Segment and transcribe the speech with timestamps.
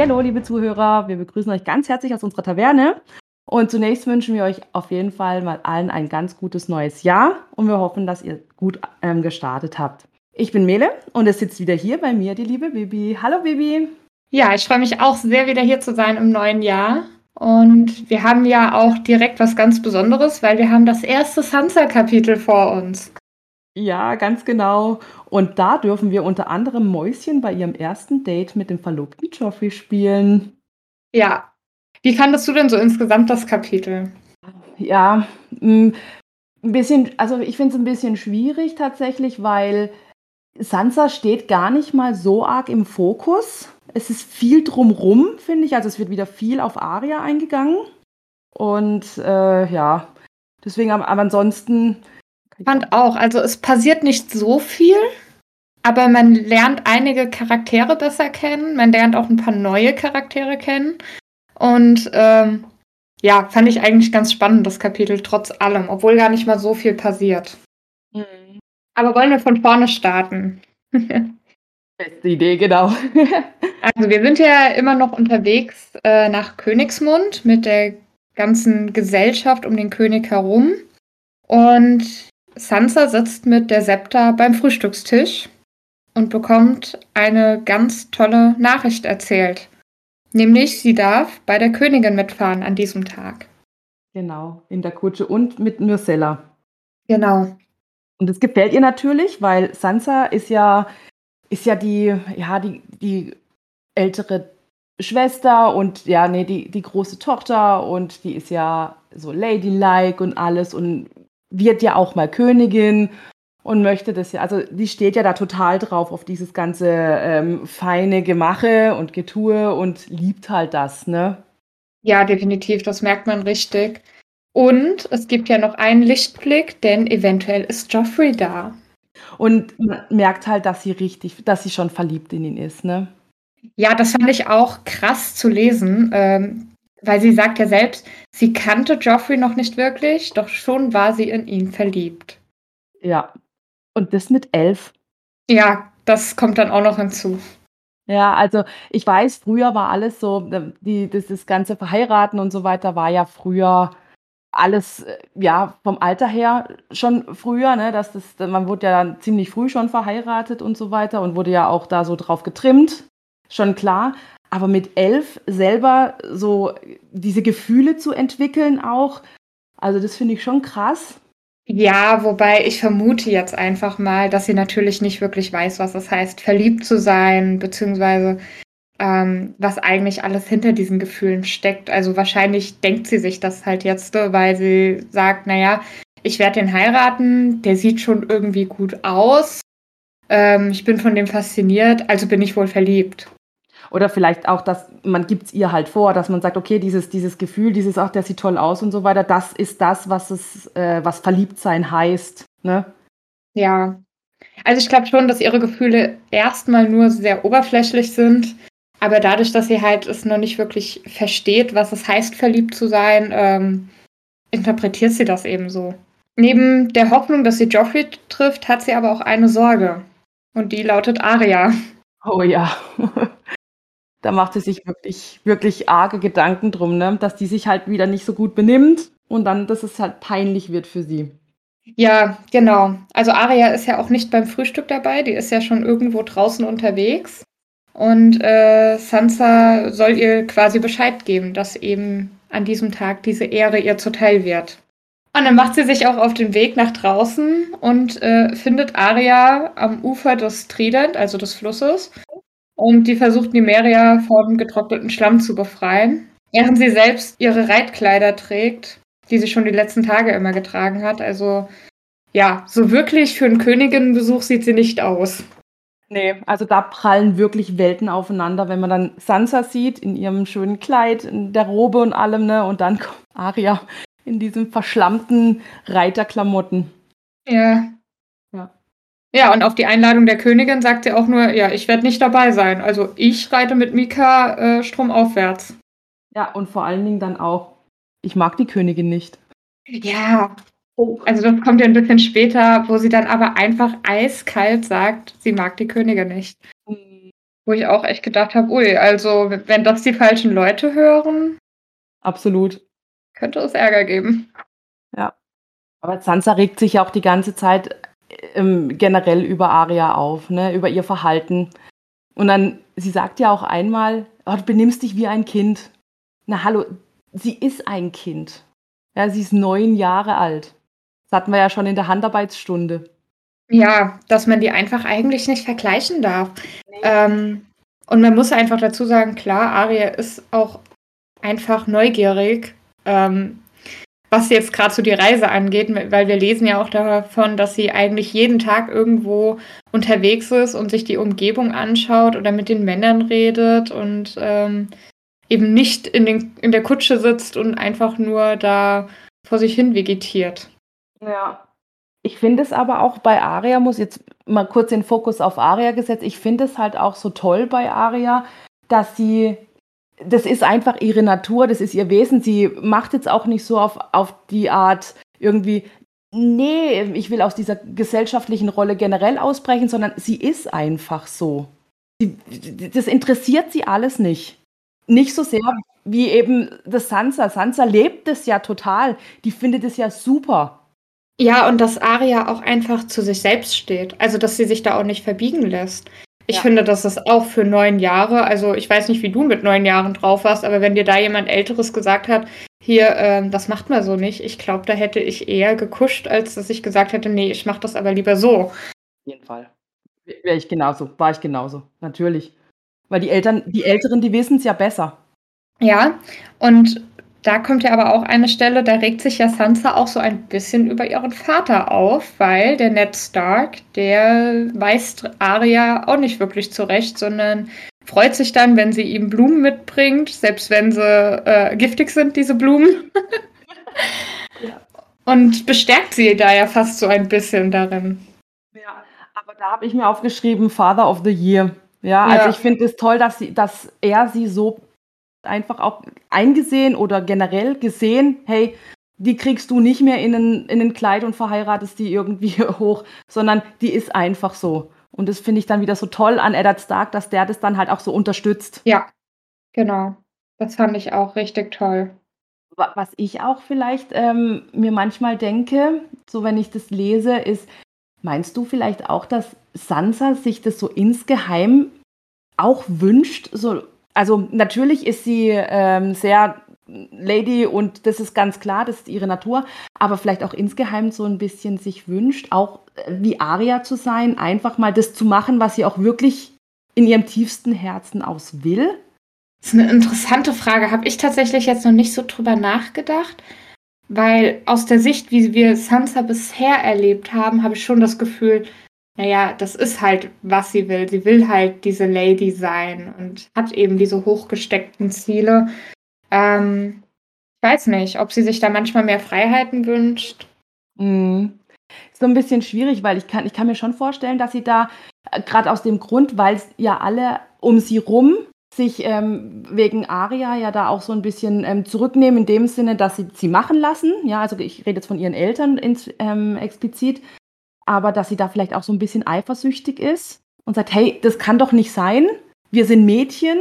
[0.00, 3.02] Hallo, liebe Zuhörer, wir begrüßen euch ganz herzlich aus unserer Taverne.
[3.44, 7.34] Und zunächst wünschen wir euch auf jeden Fall mal allen ein ganz gutes neues Jahr
[7.54, 10.08] und wir hoffen, dass ihr gut ähm, gestartet habt.
[10.32, 13.18] Ich bin Mele und es sitzt wieder hier bei mir die liebe Bibi.
[13.20, 13.88] Hallo Bibi.
[14.30, 17.02] Ja, ich freue mich auch sehr, wieder hier zu sein im neuen Jahr.
[17.34, 22.36] Und wir haben ja auch direkt was ganz Besonderes, weil wir haben das erste Sansa-Kapitel
[22.36, 23.12] vor uns.
[23.80, 25.00] Ja, ganz genau.
[25.30, 29.70] Und da dürfen wir unter anderem Mäuschen bei ihrem ersten Date mit dem verlobten Joffrey
[29.70, 30.58] spielen.
[31.14, 31.50] Ja.
[32.02, 34.12] Wie fandest du denn so insgesamt das Kapitel?
[34.76, 35.26] Ja,
[35.60, 35.88] mm,
[36.62, 39.90] ein bisschen, also ich finde es ein bisschen schwierig tatsächlich, weil
[40.58, 43.70] Sansa steht gar nicht mal so arg im Fokus.
[43.94, 45.74] Es ist viel drumrum, finde ich.
[45.74, 47.78] Also es wird wieder viel auf Aria eingegangen.
[48.54, 50.08] Und äh, ja,
[50.64, 51.96] deswegen, aber, ansonsten
[52.64, 54.96] fand auch, also es passiert nicht so viel,
[55.82, 58.76] aber man lernt einige Charaktere besser kennen.
[58.76, 60.98] Man lernt auch ein paar neue Charaktere kennen.
[61.58, 62.64] Und ähm,
[63.22, 66.74] ja, fand ich eigentlich ganz spannend, das Kapitel, trotz allem, obwohl gar nicht mal so
[66.74, 67.56] viel passiert.
[68.12, 68.58] Mhm.
[68.94, 70.60] Aber wollen wir von vorne starten?
[70.92, 72.88] Beste Idee, genau.
[73.82, 77.94] also wir sind ja immer noch unterwegs äh, nach Königsmund mit der
[78.34, 80.72] ganzen Gesellschaft um den König herum.
[81.46, 85.48] Und Sansa sitzt mit der Septa beim Frühstückstisch
[86.14, 89.68] und bekommt eine ganz tolle Nachricht erzählt.
[90.32, 93.46] Nämlich, sie darf bei der Königin mitfahren an diesem Tag.
[94.12, 96.42] Genau, in der Kutsche und mit Myrcella.
[97.08, 97.56] Genau.
[98.18, 100.86] Und es gefällt ihr natürlich, weil Sansa ist ja,
[101.48, 103.34] ist ja die, ja, die, die
[103.94, 104.50] ältere
[105.00, 110.36] Schwester und ja, nee, die, die große Tochter und die ist ja so ladylike und
[110.36, 111.08] alles und
[111.50, 113.10] wird ja auch mal Königin
[113.62, 117.66] und möchte das ja, also die steht ja da total drauf auf dieses ganze ähm,
[117.66, 121.42] feine Gemache und Getue und liebt halt das, ne?
[122.02, 124.00] Ja, definitiv, das merkt man richtig.
[124.52, 128.74] Und es gibt ja noch einen Lichtblick, denn eventuell ist Joffrey da.
[129.38, 133.08] Und man merkt halt, dass sie richtig, dass sie schon verliebt in ihn ist, ne?
[133.76, 136.10] Ja, das fand ich auch krass zu lesen.
[136.14, 136.69] Ähm,
[137.02, 141.30] weil sie sagt ja selbst, sie kannte Joffrey noch nicht wirklich, doch schon war sie
[141.30, 142.38] in ihn verliebt.
[143.00, 143.32] Ja.
[143.94, 144.92] Und das mit elf.
[145.50, 147.38] Ja, das kommt dann auch noch hinzu.
[148.06, 152.50] Ja, also ich weiß, früher war alles so, äh, die, das, das ganze Verheiraten und
[152.50, 153.92] so weiter war ja früher
[154.52, 159.20] alles, äh, ja, vom Alter her schon früher, ne, dass das, man wurde ja dann
[159.20, 163.04] ziemlich früh schon verheiratet und so weiter und wurde ja auch da so drauf getrimmt,
[163.48, 164.14] schon klar.
[164.50, 166.74] Aber mit elf selber so
[167.12, 169.22] diese Gefühle zu entwickeln auch,
[169.76, 171.20] also das finde ich schon krass.
[171.66, 176.10] Ja, wobei ich vermute jetzt einfach mal, dass sie natürlich nicht wirklich weiß, was es
[176.10, 178.38] heißt, verliebt zu sein, beziehungsweise
[178.98, 181.88] ähm, was eigentlich alles hinter diesen Gefühlen steckt.
[181.88, 185.80] Also wahrscheinlich denkt sie sich das halt jetzt, weil sie sagt, naja,
[186.22, 189.60] ich werde den heiraten, der sieht schon irgendwie gut aus,
[190.28, 193.28] ähm, ich bin von dem fasziniert, also bin ich wohl verliebt.
[193.90, 197.08] Oder vielleicht auch, dass man gibt es ihr halt vor, dass man sagt, okay, dieses,
[197.10, 200.30] dieses Gefühl, dieses, ach, der sieht toll aus und so weiter, das ist das, was
[200.30, 202.44] es, äh, was Verliebtsein heißt.
[202.62, 202.84] Ne?
[203.54, 204.00] Ja.
[204.64, 208.54] Also ich glaube schon, dass ihre Gefühle erstmal nur sehr oberflächlich sind.
[209.00, 212.86] Aber dadurch, dass sie halt es noch nicht wirklich versteht, was es heißt, verliebt zu
[212.86, 213.88] sein, ähm,
[214.50, 215.94] interpretiert sie das eben so.
[216.36, 220.02] Neben der Hoffnung, dass sie Joffrey trifft, hat sie aber auch eine Sorge.
[220.54, 221.72] Und die lautet Aria.
[222.24, 222.76] Oh ja.
[224.22, 227.16] Da macht sie sich wirklich, wirklich arge Gedanken drum, ne?
[227.18, 230.70] dass die sich halt wieder nicht so gut benimmt und dann, dass es halt peinlich
[230.72, 231.30] wird für sie.
[231.96, 232.96] Ja, genau.
[233.14, 236.64] Also Aria ist ja auch nicht beim Frühstück dabei, die ist ja schon irgendwo draußen
[236.64, 237.42] unterwegs.
[237.92, 243.78] Und äh, Sansa soll ihr quasi Bescheid geben, dass eben an diesem Tag diese Ehre
[243.78, 244.78] ihr zuteil wird.
[245.36, 249.72] Und dann macht sie sich auch auf den Weg nach draußen und äh, findet Aria
[249.76, 252.10] am Ufer des Trident, also des Flusses,
[252.80, 259.00] und die versucht Nimeria vom getrockneten Schlamm zu befreien, während sie selbst ihre Reitkleider trägt,
[259.30, 261.20] die sie schon die letzten Tage immer getragen hat.
[261.20, 261.68] Also
[262.32, 265.44] ja, so wirklich für einen Königinnenbesuch sieht sie nicht aus.
[266.08, 270.80] Nee, also da prallen wirklich Welten aufeinander, wenn man dann Sansa sieht in ihrem schönen
[270.80, 272.64] Kleid, in der Robe und allem, ne?
[272.64, 273.80] Und dann kommt Aria
[274.24, 276.90] in diesen verschlammten Reiterklamotten.
[277.46, 277.84] Ja,
[279.34, 282.20] ja, und auf die Einladung der Königin sagt sie auch nur, ja, ich werde nicht
[282.20, 282.80] dabei sein.
[282.80, 285.76] Also ich reite mit Mika äh, stromaufwärts.
[286.34, 287.76] Ja, und vor allen Dingen dann auch,
[288.22, 289.38] ich mag die Königin nicht.
[289.86, 290.54] Ja,
[291.24, 295.52] also das kommt ja ein bisschen später, wo sie dann aber einfach eiskalt sagt, sie
[295.52, 296.58] mag die Königin nicht.
[297.66, 301.58] Wo ich auch echt gedacht habe: „Ui, also wenn das die falschen Leute hören“
[302.22, 302.80] Absolut.
[303.34, 304.52] „könnte es Ärger geben.“
[305.16, 305.34] Ja.
[306.02, 307.99] Aber Sansa regt sich ja auch die ganze Zeit,
[308.54, 311.70] ähm, generell über Arya auf, ne, über ihr Verhalten.
[312.34, 315.90] Und dann sie sagt ja auch einmal: „Oh, du benimmst dich wie ein Kind.“
[316.46, 316.84] Na hallo,
[317.32, 318.64] sie ist ein Kind.
[319.16, 320.74] Ja, sie ist 9 Jahre alt.
[321.28, 323.10] Das hatten wir ja schon in der Handarbeitsstunde.
[323.70, 326.50] Ja, dass man die einfach eigentlich nicht vergleichen darf.
[326.88, 326.96] Ne.
[327.02, 327.66] Ähm,
[328.08, 330.80] und man muss einfach dazu sagen, klar, Arya ist auch
[331.40, 332.74] einfach neugierig,
[333.04, 333.62] ähm,
[334.30, 337.90] was jetzt grad so die Reise angeht, weil wir lesen ja auch davon, dass sie
[337.90, 339.58] eigentlich jeden Tag irgendwo
[339.92, 344.88] unterwegs ist und sich die Umgebung anschaut oder mit den Männern redet und, ähm,
[345.50, 349.08] eben nicht in den in der Kutsche sitzt und einfach nur da
[349.46, 350.70] vor sich hin vegetiert.
[351.20, 351.66] Ja.
[352.22, 355.92] Ich finde es aber auch bei Arya muss jetzt mal kurz den Fokus auf Arya
[355.92, 356.22] gesetzt.
[356.22, 358.44] Ich finde es halt auch so toll bei Arya,
[358.88, 359.56] dass sie
[360.26, 362.42] das ist einfach ihre Natur, das ist ihr Wesen.
[362.42, 365.84] Sie macht jetzt auch nicht so auf auf die Art irgendwie:
[366.34, 371.68] „Ne, ich will aus dieser gesellschaftlichen Rolle generell ausbrechen“, sondern sie ist einfach so.
[372.20, 372.36] Sie
[372.92, 374.58] das interessiert sie alles nicht.
[375.06, 375.60] Nicht so sehr
[376.04, 377.48] wie eben das Sansa.
[377.48, 379.16] Sansa lebt es ja total.
[379.44, 380.80] Die findet es ja super.
[381.40, 384.20] Ja, und dass Arya auch einfach zu sich selbst steht.
[384.20, 386.10] Also, dass sie sich da auch nicht verbiegen lässt.
[386.50, 386.62] Ich Ja.
[386.62, 389.86] finde, das ist auch für 9 Jahre also, ich weiß nicht, wie du mit 9
[389.86, 392.48] Jahren drauf warst, aber wenn dir da jemand Älteres gesagt hat:
[392.82, 396.56] „Hier, ähm, das macht man so nicht“, ich glaube, da hätte ich eher gekuscht, als
[396.56, 398.76] dass ich gesagt hätte: „Ne, ich mache das aber lieber so.“ Auf
[399.26, 399.70] jeden Fall.
[400.44, 402.54] Wäre ich genauso war ich genauso, natürlich.
[403.10, 405.18] Weil die Eltern die Älteren, die wissen's ja besser.
[405.80, 406.18] Ja,
[406.60, 407.02] und
[407.42, 410.42] da kommt ja aber auch eine Stelle, da regt sich ja Sansa auch so ein
[410.42, 416.72] bisschen über ihren Vater auf, weil der Ned Stark, der weist Arya auch nicht wirklich
[416.72, 417.70] zurecht, sondern
[418.04, 422.54] freut sich dann, wenn sie ihm Blumen mitbringt, selbst wenn sie, äh, giftig sind, diese
[422.54, 423.10] Blumen.
[424.62, 424.80] Ja.
[425.24, 428.18] Und bestärkt sie da ja fast so ein bisschen darin.
[428.74, 429.02] Ja,
[429.34, 431.70] aber da habe ich mir aufgeschrieben: „Father of the Year“.
[432.02, 432.50] Ja, also, Ja.
[432.50, 434.80] ich finde es toll, dass sie dass er sie so
[435.46, 438.76] einfach auch eingesehen oder generell gesehen: „Hey,
[439.18, 443.04] die kriegst du nicht mehr in 'nen in 'nen Kleid und verheiratest die irgendwie hoch,
[443.28, 446.80] sondern die ist einfach so.“ Und das finde ich dann wieder so toll an Eddard
[446.80, 448.80] Stark, dass der das dann halt auch so unterstützt.
[448.84, 449.06] Ja,
[449.72, 450.16] genau.
[450.58, 452.10] Das fand ich auch richtig toll.
[452.76, 457.68] Wa was ich auch vielleicht, ähm, mir manchmal denke, so wenn ich das lese, ist
[458.22, 461.90] meinst du vielleicht auch, dass Sansa sich das so insgeheim
[462.56, 463.48] auch wünscht?
[463.52, 463.82] So
[464.14, 466.56] also, natürlich ist sie, ähm, sehr
[467.12, 469.64] Lady und das ist ganz klar, das ist ihre Natur,
[469.98, 474.76] aber vielleicht auch insgeheim so 'n bisschen sich wünscht, auch, wie Arya zu sein, einfach
[474.78, 476.52] mal das zu machen, was sie auch wirklich
[476.96, 478.90] in ihrem tiefsten Herzen aus will?
[479.62, 483.42] Ist 'ne interessante Frage, habe ich tatsächlich jetzt noch nicht so drüber nachgedacht,
[484.08, 488.64] weil aus der Sicht, wie wir Sansa bisher erlebt haben, habe ich schon das Gefühl,
[489.20, 491.06] na ja, das ist halt, was sie will.
[491.08, 495.68] Sie will halt diese Lady sein und hat eben diese hochgesteckten Ziele.
[496.30, 497.02] Ähm,
[497.62, 500.46] ich weiß nicht, ob sie sich da manchmal mehr Freiheiten wünscht.
[500.98, 501.58] Mhm.
[502.14, 504.90] So 'n bisschen schwierig, weil ich kann ich kann mir schon vorstellen, dass sie da
[505.32, 508.36] äh, grad aus dem Grund, weil's ja alle um sie rum
[508.74, 512.96] sich, ähm, wegen Arya ja da auch so 'n bisschen, ähm, zurücknehmen in dem Sinne,
[512.96, 514.14] dass sie sie machen lassen.
[514.24, 517.22] Ja, also, ich rede jetzt von ihren Eltern ins ähm, explizit,
[517.90, 521.38] aber dass sie da vielleicht auch so 'n bisschen eifersüchtig ist und sagt: „Hey, das
[521.38, 522.28] kann doch nicht sein.
[522.70, 523.58] Wir sind Mädchen,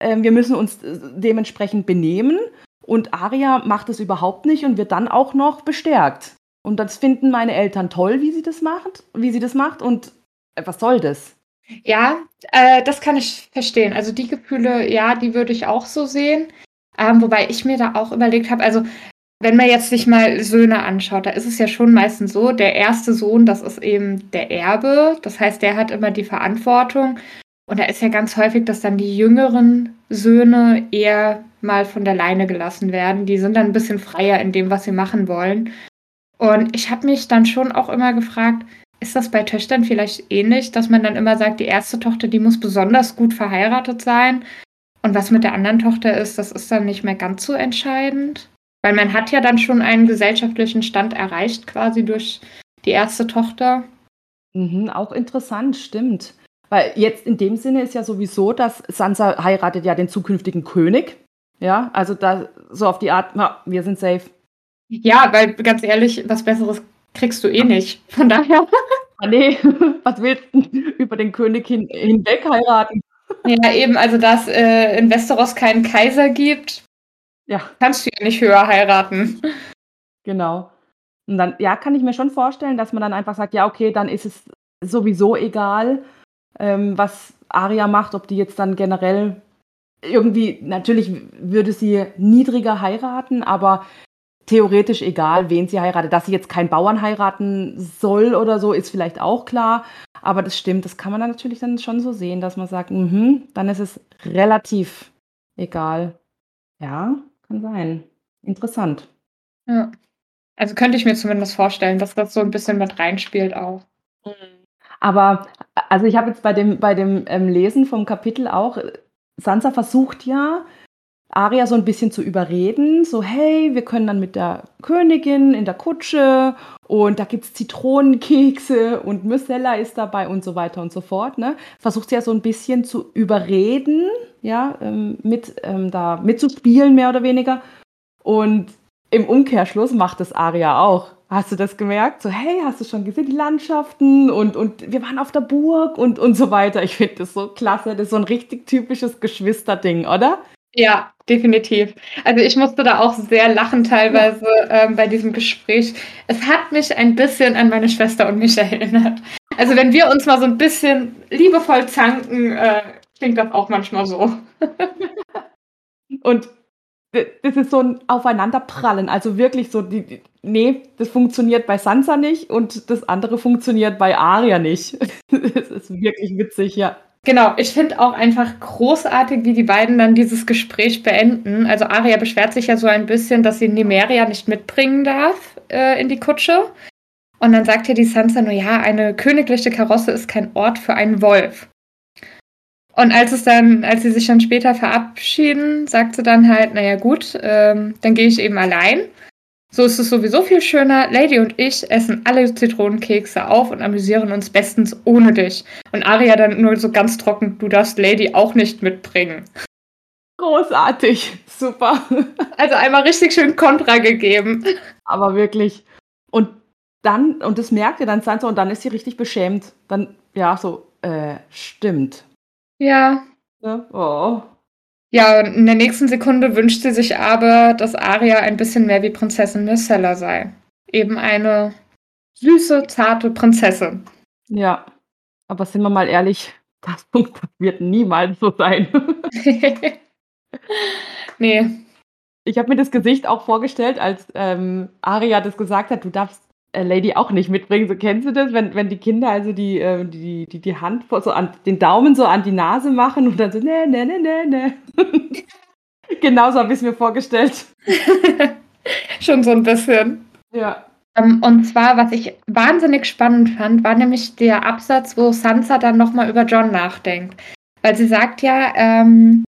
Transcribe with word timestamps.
ähm, 0.00 0.22
wir 0.22 0.32
müssen 0.32 0.56
uns, 0.56 0.82
äh, 0.82 0.98
dementsprechend 1.16 1.84
benehmen.“ 1.86 2.38
Und 2.86 3.12
Arya 3.12 3.58
macht 3.66 3.90
das 3.90 4.00
überhaupt 4.00 4.46
nicht 4.46 4.64
und 4.64 4.78
wird 4.78 4.90
dann 4.92 5.06
auch 5.08 5.34
noch 5.34 5.60
bestärkt. 5.62 6.34
Und 6.66 6.76
das 6.80 6.96
finden 6.96 7.30
meine 7.30 7.52
Eltern 7.52 7.90
toll, 7.90 8.22
wie 8.22 8.32
sie 8.32 8.42
das 8.42 8.62
macht 8.62 9.04
wie 9.14 9.30
sie 9.32 9.40
das 9.40 9.52
macht 9.54 9.82
und, 9.82 10.12
äh, 10.56 10.62
was 10.66 10.80
soll 10.80 10.98
das? 11.00 11.36
Ja, 11.84 12.16
äh, 12.52 12.82
das 12.84 13.00
kann 13.02 13.16
ich 13.18 13.48
verstehen. 13.52 13.92
Also, 13.92 14.12
die 14.12 14.28
Gefühle, 14.28 14.90
ja, 14.90 15.14
die 15.14 15.34
würde 15.34 15.52
ich 15.52 15.66
auch 15.66 15.84
so 15.86 16.06
sehen. 16.06 16.48
Ähm, 16.98 17.20
wobei 17.22 17.46
ich 17.50 17.64
mir 17.66 17.76
da 17.78 17.92
auch 17.94 18.12
überlegt 18.12 18.50
habe 18.50 18.64
also, 18.64 18.82
wenn 19.40 19.56
man 19.56 19.68
jetzt 19.68 19.90
sich 19.90 20.06
mal 20.06 20.42
Söhne 20.42 20.82
anschaut, 20.82 21.26
da 21.26 21.30
ist 21.30 21.46
es 21.46 21.58
ja 21.58 21.68
schon 21.68 21.92
meistens 21.92 22.32
so, 22.32 22.52
der 22.52 22.74
1. 22.74 23.06
Sohn, 23.06 23.46
das 23.46 23.62
ist 23.62 23.82
eben 23.82 24.30
der 24.32 24.50
Erbe. 24.50 25.16
Das 25.22 25.38
heißt, 25.38 25.62
der 25.62 25.76
hat 25.76 25.90
immer 25.90 26.10
die 26.10 26.24
Verantwortung. 26.24 27.18
Und 27.70 27.78
da 27.78 27.84
ist 27.84 28.02
ja 28.02 28.08
ganz 28.08 28.36
häufig, 28.36 28.64
dass 28.64 28.80
dann 28.80 28.96
die 28.96 29.16
jüngeren 29.16 29.94
Söhne 30.08 30.86
eher 30.90 31.44
mal 31.60 31.84
von 31.84 32.04
der 32.04 32.14
Leine 32.14 32.46
gelassen 32.46 32.92
werden. 32.92 33.26
Die 33.26 33.38
sind 33.38 33.54
dann 33.54 33.66
'n 33.68 33.72
bisschen 33.72 33.98
freier 33.98 34.40
in 34.40 34.52
dem, 34.52 34.70
was 34.70 34.84
sie 34.84 34.92
machen 34.92 35.28
wollen. 35.28 35.72
Und 36.38 36.74
ich 36.74 36.90
habe 36.90 37.06
mich 37.06 37.28
dann 37.28 37.46
schon 37.46 37.72
auch 37.72 37.88
immer 37.88 38.12
gefragt, 38.12 38.64
ist 39.00 39.14
das 39.14 39.30
bei 39.30 39.42
Töchtern 39.44 39.84
vielleicht 39.84 40.24
ähnlich, 40.30 40.72
dass 40.72 40.88
man 40.88 41.02
dann 41.02 41.16
immer 41.16 41.36
sagt, 41.36 41.60
die 41.60 41.68
1. 41.68 42.00
Tochter, 42.00 42.26
die 42.28 42.40
muss 42.40 42.58
besonders 42.58 43.14
gut 43.16 43.34
verheiratet 43.34 44.02
sein 44.02 44.44
und 45.02 45.14
was 45.14 45.30
mit 45.30 45.44
der 45.44 45.52
anderen 45.54 45.78
Tochter 45.78 46.16
ist, 46.16 46.38
das 46.38 46.52
ist 46.52 46.70
dann 46.70 46.84
nicht 46.84 47.04
mehr 47.04 47.14
ganz 47.14 47.44
so 47.46 47.52
entscheidend? 47.52 48.48
Weil 48.82 48.94
man 48.94 49.12
hat 49.12 49.30
ja 49.32 49.40
dann 49.40 49.58
schon 49.58 49.82
einen 49.82 50.06
gesellschaftlichen 50.06 50.82
Stand 50.82 51.12
erreicht 51.12 51.66
quasi 51.66 52.04
durch 52.04 52.40
die 52.84 52.92
1. 52.92 53.18
Tochter. 53.26 53.84
Mhm, 54.54 54.88
auch 54.90 55.12
interessant, 55.12 55.76
stimmt. 55.76 56.34
Weil 56.70 56.92
jetzt 56.96 57.26
in 57.26 57.36
dem 57.38 57.56
Sinne 57.56 57.82
ist 57.82 57.94
ja 57.94 58.04
sowieso, 58.04 58.52
dass 58.52 58.82
Sansa 58.88 59.42
heiratet 59.42 59.84
ja 59.84 59.94
den 59.94 60.08
zukünftigen 60.08 60.64
König. 60.64 61.16
Ja, 61.60 61.90
also, 61.92 62.14
da 62.14 62.48
so 62.70 62.86
auf 62.86 62.98
die 62.98 63.10
Art: 63.10 63.34
„Ja, 63.34 63.62
wir 63.66 63.82
sind 63.82 63.98
safe.“ 63.98 64.30
Ja, 64.88 65.28
weil 65.32 65.54
ganz 65.54 65.82
ehrlich, 65.82 66.24
was 66.28 66.44
Besseres 66.44 66.82
kriegst 67.14 67.42
du 67.42 67.48
eh 67.48 67.64
nicht. 67.64 68.00
Von 68.08 68.28
daher 68.28 68.66
Ah, 69.20 69.26
ne, 69.26 69.56
was 70.04 70.22
willst 70.22 70.44
'n 70.54 70.62
über 70.98 71.16
den 71.16 71.32
König 71.32 71.66
hin 71.66 71.88
hinweg 71.90 72.44
heiraten? 72.48 73.00
Ja, 73.46 73.72
eben, 73.72 73.96
also 73.96 74.16
dass 74.18 74.46
äh, 74.48 74.96
in 74.98 75.10
Westeros 75.10 75.54
keinen 75.56 75.82
Kaiser 75.82 76.28
gibt, 76.28 76.84
ja. 77.48 77.60
kannst 77.80 78.06
du 78.06 78.10
ja 78.16 78.24
nicht 78.24 78.40
höher 78.40 78.66
heiraten. 78.66 79.40
Genau. 80.24 80.70
Und 81.26 81.38
dann, 81.38 81.54
ja, 81.58 81.76
kann 81.76 81.94
ich 81.94 82.02
mir 82.02 82.12
schon 82.12 82.30
vorstellen, 82.30 82.76
dass 82.76 82.92
man 82.92 83.00
dann 83.00 83.12
einfach 83.12 83.34
sagt, 83.34 83.54
ja, 83.54 83.66
okay, 83.66 83.92
dann 83.92 84.08
ist 84.08 84.26
es 84.26 84.44
sowieso 84.84 85.36
egal, 85.36 86.02
ähm, 86.58 86.96
was 86.98 87.34
Aria 87.48 87.86
macht, 87.86 88.14
ob 88.14 88.26
die 88.26 88.36
jetzt 88.36 88.58
dann 88.58 88.76
generell 88.76 89.40
irgendwie, 90.02 90.58
natürlich 90.62 91.10
würde 91.40 91.72
sie 91.72 92.06
niedriger 92.16 92.80
heiraten, 92.80 93.42
aber 93.42 93.84
theoretisch 94.46 95.02
egal, 95.02 95.50
wen 95.50 95.68
sie 95.68 95.80
heiratet. 95.80 96.12
Dass 96.12 96.26
sie 96.26 96.32
jetzt 96.32 96.48
keinen 96.48 96.68
Bauern 96.68 97.02
heiraten 97.02 97.78
soll 97.78 98.34
oder 98.34 98.58
so, 98.58 98.72
ist 98.72 98.90
vielleicht 98.90 99.20
auch 99.20 99.44
klar. 99.44 99.84
Aber 100.22 100.42
das 100.42 100.58
stimmt, 100.58 100.84
das 100.84 100.96
kann 100.96 101.12
man 101.12 101.20
dann 101.20 101.30
natürlich 101.30 101.58
dann 101.58 101.78
schon 101.78 102.00
so 102.00 102.12
sehen, 102.12 102.40
dass 102.40 102.56
man 102.56 102.66
sagt, 102.66 102.90
mh, 102.90 103.42
dann 103.54 103.68
ist 103.68 103.80
es 103.80 104.00
relativ 104.24 105.12
egal. 105.56 106.18
Ja, 106.80 107.16
kann 107.48 107.60
sein. 107.60 108.04
Interessant. 108.42 109.08
Ja. 109.66 109.90
Also 110.56 110.74
könnte 110.74 110.96
ich 110.96 111.04
mir 111.04 111.14
zumindest 111.14 111.54
vorstellen, 111.54 111.98
dass 111.98 112.14
das 112.14 112.34
so 112.34 112.40
ein 112.40 112.50
bisschen 112.50 112.78
mit 112.78 112.98
reinspielt 112.98 113.54
auch. 113.54 113.82
Aber 115.00 115.46
also 115.88 116.06
ich 116.06 116.16
habe 116.16 116.28
jetzt 116.28 116.42
bei 116.42 116.52
dem, 116.52 116.80
bei 116.80 116.94
dem 116.94 117.24
ähm, 117.26 117.48
Lesen 117.48 117.86
vom 117.86 118.04
Kapitel 118.04 118.48
auch, 118.48 118.78
Sansa 119.36 119.70
versucht 119.70 120.26
ja, 120.26 120.66
Aria 121.30 121.66
so 121.66 121.74
ein 121.74 121.84
bisschen 121.84 122.10
zu 122.10 122.22
überreden, 122.22 123.04
so 123.04 123.22
hey, 123.22 123.74
wir 123.74 123.82
können 123.82 124.06
dann 124.06 124.18
mit 124.18 124.34
der 124.34 124.64
Königin 124.82 125.52
in 125.52 125.66
der 125.66 125.74
Kutsche 125.74 126.54
und 126.86 127.18
da 127.18 127.24
gibt 127.24 127.44
es 127.44 127.54
Zitronenkekse 127.54 129.00
und 129.00 129.24
Myrcella 129.24 129.74
ist 129.74 129.98
dabei 129.98 130.26
und 130.28 130.42
so 130.42 130.54
weiter 130.54 130.80
und 130.80 130.90
so 130.90 131.02
fort. 131.02 131.36
Ne? 131.36 131.56
Versucht 131.78 132.08
sie 132.08 132.14
ja 132.14 132.22
so 132.22 132.32
ein 132.32 132.40
bisschen 132.40 132.84
zu 132.84 133.10
überreden, 133.12 134.08
ja, 134.40 134.76
ähm, 134.80 135.18
mit 135.22 135.56
ähm, 135.64 135.90
da 135.90 136.16
mitzuspielen, 136.16 136.94
mehr 136.94 137.10
oder 137.10 137.22
weniger. 137.22 137.60
Und 138.22 138.66
im 139.10 139.26
Umkehrschluss 139.26 139.92
macht 139.92 140.20
es 140.20 140.32
Aria 140.32 140.80
auch. 140.80 141.12
Hast 141.30 141.52
du 141.52 141.56
das 141.56 141.76
gemerkt? 141.76 142.22
So, 142.22 142.30
hey, 142.30 142.60
hast 142.64 142.80
du 142.80 142.84
schon 142.84 143.04
gesehen, 143.04 143.26
die 143.26 143.36
Landschaften 143.36 144.30
und, 144.30 144.56
und 144.56 144.90
wir 144.90 145.02
waren 145.02 145.18
auf 145.18 145.30
der 145.30 145.42
Burg 145.42 145.98
und, 145.98 146.18
und 146.18 146.34
so 146.38 146.50
weiter. 146.50 146.82
Ich 146.82 146.96
finde 146.96 147.16
das 147.16 147.34
so 147.34 147.48
klasse. 147.48 147.90
Das 147.90 148.04
ist 148.04 148.10
so 148.10 148.16
ein 148.16 148.24
richtig 148.24 148.66
typisches 148.66 149.20
Geschwisterding, 149.20 150.06
oder? 150.06 150.38
Ja, 150.74 151.12
definitiv. 151.28 151.94
Also 152.24 152.44
ich 152.44 152.56
musste 152.56 152.82
da 152.84 153.00
auch 153.00 153.14
sehr 153.14 153.52
lachen 153.54 153.84
teilweise 153.84 154.46
ähm, 154.70 154.96
bei 154.96 155.06
diesem 155.06 155.32
Gespräch. 155.32 155.94
Es 156.26 156.42
hat 156.42 156.72
mich 156.72 156.96
ein 156.96 157.14
bisschen 157.14 157.56
an 157.56 157.70
meine 157.70 157.88
Schwester 157.88 158.28
und 158.28 158.38
mich 158.38 158.56
erinnert. 158.58 159.20
Also 159.56 159.76
wenn 159.76 159.92
wir 159.92 160.08
uns 160.10 160.26
mal 160.26 160.38
so 160.38 160.44
ein 160.44 160.58
bisschen 160.58 161.16
liebevoll 161.30 161.86
zanken, 161.88 162.52
äh, 162.56 162.82
klingt 163.18 163.38
das 163.38 163.50
auch 163.52 163.68
manchmal 163.68 164.06
so. 164.06 164.30
und 166.22 166.48
das 167.12 167.56
ist 167.56 167.70
so 167.70 167.80
ein 167.80 168.00
Aufeinanderprallen. 168.06 169.08
Also 169.08 169.38
wirklich 169.38 169.70
so, 169.70 169.80
die, 169.82 170.02
die, 170.04 170.22
nee, 170.42 170.82
das 170.98 171.08
funktioniert 171.08 171.66
bei 171.66 171.78
Sansa 171.78 172.16
nicht 172.16 172.50
und 172.50 172.90
das 172.90 173.08
andere 173.08 173.38
funktioniert 173.38 173.98
bei 173.98 174.16
Arya 174.16 174.58
nicht. 174.58 174.98
das 175.30 175.70
ist 175.70 175.90
wirklich 175.90 176.36
witzig, 176.36 176.76
ja. 176.76 176.98
Genau, 177.24 177.54
ich 177.56 177.72
finde 177.72 177.98
auch 177.98 178.12
einfach 178.12 178.58
großartig, 178.60 179.44
wie 179.44 179.52
die 179.52 179.64
beiden 179.64 179.98
dann 179.98 180.14
dieses 180.14 180.46
Gespräch 180.46 181.02
beenden. 181.02 181.66
Also 181.66 181.84
Aria 181.84 182.16
beschwert 182.16 182.52
sich 182.52 182.68
ja 182.68 182.76
so 182.76 182.86
ein 182.86 183.06
bisschen, 183.06 183.42
dass 183.42 183.58
sie 183.58 183.68
Nimeria 183.68 184.26
nicht 184.26 184.48
mitbringen 184.48 185.04
darf 185.04 185.56
äh, 185.70 186.00
in 186.00 186.08
die 186.08 186.20
Kutsche. 186.20 186.70
Und 187.40 187.52
dann 187.52 187.64
sagt 187.64 187.88
ja 187.88 187.94
die 187.94 188.04
Sansa 188.04 188.42
nur, 188.42 188.52
ja, 188.52 188.80
eine 188.80 189.14
königliche 189.14 189.70
Karosse 189.70 190.10
ist 190.12 190.28
kein 190.28 190.50
Ort 190.54 190.78
für 190.78 190.94
einen 190.94 191.20
Wolf. 191.22 191.68
Und 192.94 193.12
als 193.12 193.30
es 193.30 193.44
dann, 193.44 193.84
als 193.84 194.02
sie 194.02 194.10
sich 194.10 194.26
dann 194.26 194.40
später 194.40 194.74
verabschieden, 194.74 195.86
sagt 195.86 196.16
sie 196.16 196.24
dann 196.24 196.48
halt, 196.48 196.74
naja 196.74 196.96
gut, 196.96 197.38
ähm, 197.40 197.94
dann 198.00 198.14
gehe 198.14 198.26
ich 198.26 198.40
eben 198.40 198.58
allein. 198.58 199.02
So 199.70 199.84
ist 199.84 199.98
es 199.98 200.08
sowieso 200.08 200.42
viel 200.42 200.62
schöner. 200.62 201.10
Lady 201.10 201.38
und 201.38 201.54
ich 201.58 201.90
essen 201.90 202.22
alle 202.24 202.54
Zitronenkekse 202.54 203.48
auf 203.48 203.70
und 203.70 203.82
amüsieren 203.82 204.32
uns 204.32 204.48
bestens 204.48 204.96
ohne 205.04 205.32
dich. 205.32 205.64
Und 205.92 206.04
Aria 206.04 206.36
dann 206.36 206.60
nur 206.60 206.76
so 206.76 206.90
ganz 206.90 207.18
trocken, 207.18 207.58
du 207.58 207.68
darfst 207.68 207.98
Lady 207.98 208.34
auch 208.34 208.54
nicht 208.54 208.82
mitbringen. 208.82 209.44
Großartig, 210.38 211.36
super. 211.46 212.02
Also 212.56 212.74
einmal 212.74 213.02
richtig 213.02 213.32
schön 213.32 213.56
Kontra 213.56 213.98
gegeben. 213.98 214.64
Aber 215.04 215.34
wirklich. 215.34 215.84
Und 216.30 216.48
dann, 217.02 217.42
und 217.42 217.58
das 217.58 217.70
merkt 217.70 218.00
ihr 218.00 218.06
dann 218.06 218.22
Sansa, 218.22 218.48
und 218.48 218.56
dann 218.56 218.70
ist 218.70 218.82
sie 218.82 218.88
richtig 218.88 219.16
beschämt. 219.16 219.72
Dann, 219.86 220.16
ja, 220.34 220.56
so, 220.56 220.88
äh, 221.02 221.36
stimmt. 221.50 222.24
Ja. 222.78 223.22
ja. 223.60 223.86
Oh. 223.92 224.42
Ja, 225.10 225.40
in 225.40 225.64
der 225.64 225.74
nächsten 225.74 226.06
Sekunde 226.06 226.54
wünscht 226.54 226.82
sie 226.82 226.90
sich 226.92 227.16
aber, 227.16 227.74
dass 227.74 227.94
Aria 227.94 228.40
ein 228.40 228.58
bisschen 228.58 228.86
mehr 228.86 229.02
wie 229.02 229.10
Prinzessin 229.10 229.64
Myrcella 229.64 230.14
sei. 230.14 230.52
Eben 230.92 231.16
eine 231.16 231.74
süße, 232.34 232.86
zarte 232.88 233.30
Prinzessin. 233.30 234.04
Ja, 234.48 234.84
aber 235.48 235.64
sind 235.64 235.82
wir 235.82 235.90
mal 235.90 236.08
ehrlich, 236.08 236.52
das 236.82 237.06
wird 237.58 237.80
niemals 237.80 238.38
so 238.38 238.50
sein. 238.56 238.88
nee. 241.38 241.70
Ich 242.44 242.56
habe 242.56 242.68
mir 242.70 242.76
das 242.76 242.90
Gesicht 242.90 243.26
auch 243.26 243.44
vorgestellt, 243.44 243.98
als 243.98 244.26
ähm, 244.34 244.88
Aria 245.02 245.40
das 245.40 245.56
gesagt 245.56 245.90
hat, 245.90 246.04
du 246.04 246.10
darfst 246.10 246.47
Lady 246.74 247.14
auch 247.14 247.30
nicht 247.30 247.48
mitbringen. 247.48 247.88
So 247.88 247.96
kennst 247.96 248.26
du 248.26 248.32
das, 248.32 248.52
wenn, 248.52 248.74
wenn 248.74 248.88
die 248.88 248.98
Kinder 248.98 249.30
also 249.30 249.52
die, 249.52 249.80
äh, 249.80 250.04
die, 250.04 250.46
die, 250.46 250.60
die 250.60 250.76
Hand 250.76 251.04
vor, 251.04 251.22
so 251.22 251.30
an 251.30 251.50
den 251.66 251.78
Daumen 251.78 252.14
so 252.14 252.24
an 252.24 252.42
die 252.42 252.52
Nase 252.52 252.90
machen 252.90 253.26
und 253.26 253.40
dann 253.40 253.52
so, 253.52 253.58
ne, 253.58 253.86
ne, 253.86 254.04
ne, 254.04 254.18
ne, 254.18 254.46
ne. 254.46 254.74
Genauso 256.20 256.58
habe 256.58 256.72
ich 256.72 256.78
es 256.78 256.82
mir 256.82 256.94
vorgestellt. 256.94 257.66
Schon 259.20 259.42
so 259.42 259.50
ein 259.50 259.62
bisschen. 259.62 260.24
Ja. 260.52 260.84
Um, 261.18 261.24
ähm, 261.24 261.42
und 261.42 261.64
zwar, 261.64 261.96
was 261.96 262.12
ich 262.12 262.34
wahnsinnig 262.46 263.06
spannend 263.06 263.50
fand, 263.50 263.84
war 263.84 263.94
nämlich 263.94 264.36
der 264.36 264.64
Absatz, 264.64 265.16
wo 265.16 265.32
Sansa 265.32 265.78
dann 265.78 265.96
nochmal 265.96 266.30
über 266.30 266.44
John 266.44 266.70
nachdenkt. 266.70 267.40
Weil 267.82 267.96
sie 267.96 268.06
sagt 268.06 268.42
ja, 268.42 268.72
ähm, 268.76 269.44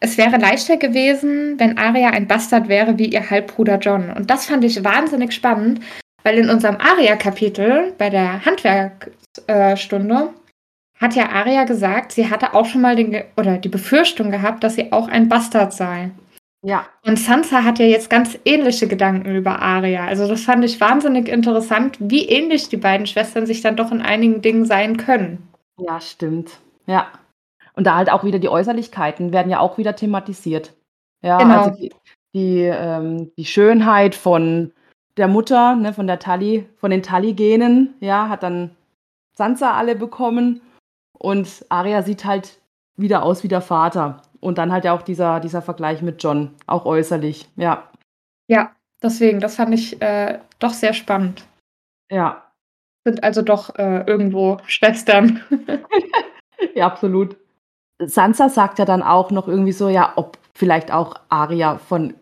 es 0.00 0.16
wäre 0.16 0.38
leichter 0.38 0.76
gewesen, 0.76 1.58
wenn 1.58 1.76
Arya 1.76 2.10
ein 2.10 2.28
Bastard 2.28 2.68
wäre 2.68 2.98
wie 2.98 3.06
ihr 3.06 3.28
Halbbruder 3.28 3.78
John. 3.78 4.10
Und 4.10 4.30
das 4.30 4.46
fand 4.46 4.64
ich 4.64 4.84
wahnsinnig 4.84 5.32
spannend, 5.32 5.80
weil 6.22 6.38
in 6.38 6.50
unserem 6.50 6.76
Aria-Kapitel 6.76 7.94
bei 7.98 8.10
der 8.10 8.44
Handwerkstunde 8.44 10.30
hat 11.00 11.14
ja 11.14 11.28
Aria 11.30 11.64
gesagt, 11.64 12.12
sie 12.12 12.28
hatte 12.28 12.54
auch 12.54 12.66
schon 12.66 12.80
mal 12.80 12.96
den, 12.96 13.22
oder 13.36 13.58
die 13.58 13.68
Befürchtung 13.68 14.30
gehabt, 14.30 14.64
dass 14.64 14.74
sie 14.74 14.92
auch 14.92 15.08
ein 15.08 15.28
Bastard 15.28 15.72
sei. 15.72 16.10
Ja. 16.62 16.86
Und 17.04 17.18
Sansa 17.18 17.62
hat 17.62 17.78
ja 17.78 17.86
jetzt 17.86 18.10
ganz 18.10 18.36
ähnliche 18.44 18.88
Gedanken 18.88 19.34
über 19.36 19.62
Aria. 19.62 20.06
Also 20.06 20.26
das 20.26 20.42
fand 20.42 20.64
ich 20.64 20.80
wahnsinnig 20.80 21.28
interessant, 21.28 21.96
wie 22.00 22.28
ähnlich 22.28 22.68
die 22.68 22.76
beiden 22.76 23.06
Schwestern 23.06 23.46
sich 23.46 23.60
dann 23.60 23.76
doch 23.76 23.92
in 23.92 24.02
einigen 24.02 24.42
Dingen 24.42 24.64
sein 24.64 24.96
können. 24.96 25.48
Ja, 25.78 26.00
stimmt. 26.00 26.58
Ja. 26.86 27.06
Und 27.74 27.86
da 27.86 27.94
halt 27.94 28.10
auch 28.10 28.24
wieder 28.24 28.40
die 28.40 28.48
Äußerlichkeiten 28.48 29.32
werden 29.32 29.50
ja 29.50 29.60
auch 29.60 29.78
wieder 29.78 29.94
thematisiert. 29.94 30.74
Ja, 31.22 31.38
genau. 31.38 31.62
also 31.62 31.78
die, 31.78 31.92
die, 32.34 32.62
ähm, 32.62 33.30
die 33.38 33.44
Schönheit 33.44 34.16
von 34.16 34.72
der 35.18 35.28
Mutter, 35.28 35.76
ne, 35.76 35.92
von 35.92 36.06
der 36.06 36.18
Tully, 36.18 36.68
von 36.76 36.90
den 36.90 37.02
Tully-Genen, 37.02 37.94
ja, 38.00 38.28
hat 38.28 38.42
dann 38.42 38.70
Sansa 39.34 39.74
alle 39.74 39.94
bekommen 39.94 40.60
und 41.12 41.64
Arya 41.68 42.02
sieht 42.02 42.24
halt 42.24 42.58
wieder 42.96 43.22
aus 43.22 43.42
wie 43.42 43.48
der 43.48 43.60
Vater. 43.60 44.22
Und 44.40 44.58
dann 44.58 44.70
halt 44.70 44.84
ja 44.84 44.92
auch 44.92 45.02
dieser, 45.02 45.40
dieser 45.40 45.62
Vergleich 45.62 46.00
mit 46.00 46.22
John, 46.22 46.54
auch 46.66 46.84
äußerlich, 46.84 47.48
ja. 47.56 47.90
Ja, 48.46 48.72
deswegen, 49.02 49.40
das 49.40 49.56
fand 49.56 49.74
ich 49.74 50.00
äh, 50.00 50.38
doch 50.60 50.72
sehr 50.72 50.92
spannend. 50.92 51.44
Ja. 52.10 52.44
Sind 53.04 53.24
also 53.24 53.42
doch 53.42 53.74
äh, 53.76 54.04
irgendwo 54.06 54.58
Schwestern. 54.66 55.40
ja, 56.74 56.86
absolut. 56.86 57.36
Sansa 58.00 58.48
sagt 58.48 58.78
ja 58.78 58.84
dann 58.84 59.02
auch 59.02 59.30
noch 59.30 59.48
irgendwie 59.48 59.72
so, 59.72 59.88
ja, 59.88 60.12
ob 60.16 60.38
vielleicht 60.54 60.92
auch 60.92 61.16
Arya 61.28 61.78
von 61.78 62.14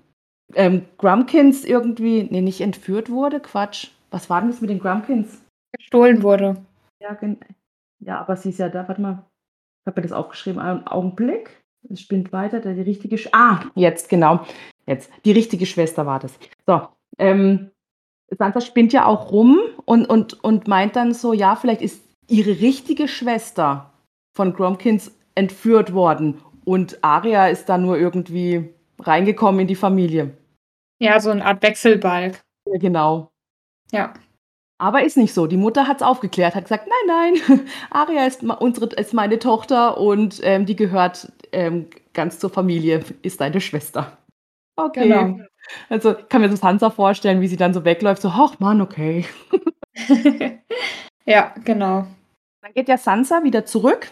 ähm, 0.55 0.87
Grumpkins 0.99 1.65
irgendwie, 1.65 2.25
nee, 2.25 2.41
nicht 2.41 2.61
entführt 2.61 3.11
wurde, 3.11 3.41
Quatsch. 3.41 3.89
Was 4.11 4.31
war 4.31 4.41
denn 4.41 4.51
das 4.51 4.61
mit 4.61 4.71
den 4.71 4.79
Grumpkins? 4.79 5.43
Gestohlen 5.73 6.23
wurde. 6.23 6.57
Ja, 7.01 7.19
ja 8.01 8.21
aber 8.21 8.37
sie 8.37 8.51
ist 8.51 8.59
ja 8.59 8.69
da, 8.69 8.87
warte 8.87 9.01
mal. 9.01 9.25
Ich 9.83 9.87
habe 9.87 10.01
mir 10.01 10.09
das 10.09 10.17
aufgeschrieben, 10.17 10.61
einen 10.61 10.87
Augenblick. 10.87 11.63
Es 11.89 12.01
spinnt 12.01 12.33
weiter, 12.33 12.61
da 12.61 12.73
die 12.73 12.83
richtige, 12.83 13.19
Sch 13.19 13.29
ah, 13.33 13.61
jetzt, 13.75 14.09
genau. 14.09 14.45
Jetzt, 14.87 15.11
die 15.25 15.33
richtige 15.33 15.67
Schwester 15.67 16.07
war 16.07 16.19
das. 16.19 16.39
So, 16.67 16.89
ähm, 17.19 17.71
Sansa 18.31 18.61
spinnt 18.61 18.93
ja 18.93 19.07
auch 19.07 19.31
rum 19.31 19.59
und, 19.85 20.07
und, 20.07 20.43
und 20.43 20.67
meint 20.67 20.97
dann 20.97 21.15
so, 21.15 21.33
ja, 21.33 21.55
vielleicht 21.55 21.83
ist 21.83 22.03
ihre 22.29 22.61
richtige 22.61 23.07
Schwester 23.07 23.93
von 24.35 24.53
Grumpkins 24.53 25.17
entführt 25.35 25.95
worden 25.95 26.43
und 26.65 27.05
Aria 27.05 27.47
ist 27.47 27.69
da 27.69 27.79
nur 27.79 27.99
irgendwie 27.99 28.75
reingekommen 29.01 29.61
in 29.63 29.67
die 29.67 29.75
Familie. 29.75 30.37
Ja, 30.99 31.21
so 31.21 31.31
eine 31.31 31.45
Art 31.45 31.63
Wechselbalg. 31.63 32.43
Ja, 32.67 32.79
genau. 32.79 33.31
Ja. 33.93 34.15
Aber 34.79 35.05
ist 35.05 35.17
nicht 35.17 35.33
so. 35.33 35.47
Die 35.47 35.57
Mutter 35.57 35.89
hat's 35.89 36.03
aufgeklärt, 36.03 36.55
hat 36.55 36.65
gesagt: 36.65 36.87
„Nein, 37.07 37.35
nein, 37.49 37.67
Aria 37.91 38.27
ist 38.27 38.43
unsere 38.43 38.87
ist 38.95 39.15
meine 39.15 39.39
Tochter 39.39 39.99
und, 39.99 40.41
ähm, 40.43 40.67
die 40.67 40.77
gehört, 40.77 41.33
ähm, 41.53 41.89
ganz 42.13 42.39
zur 42.39 42.51
Familie, 42.51 43.03
ist 43.23 43.41
deine 43.41 43.61
Schwester.“ 43.61 44.19
Genau. 44.93 45.23
Okay. 45.23 45.47
Also, 45.89 46.19
ich 46.19 46.29
kann 46.29 46.43
mir 46.43 46.55
Sansa 46.57 46.91
vorstellen, 46.91 47.41
wie 47.41 47.49
sie 47.49 47.57
dann 47.57 47.75
so 47.75 47.85
wegläuft, 47.85 48.23
so: 48.23 48.29
„Ach 48.29 48.59
Mann, 48.61 48.81
okay.“ 48.81 49.25
Ja, 51.27 51.55
genau. 51.65 52.07
Dann 52.63 52.73
geht 52.75 52.89
ja 52.89 52.99
Sansa 52.99 53.43
wieder 53.43 53.67
zurück, 53.67 54.11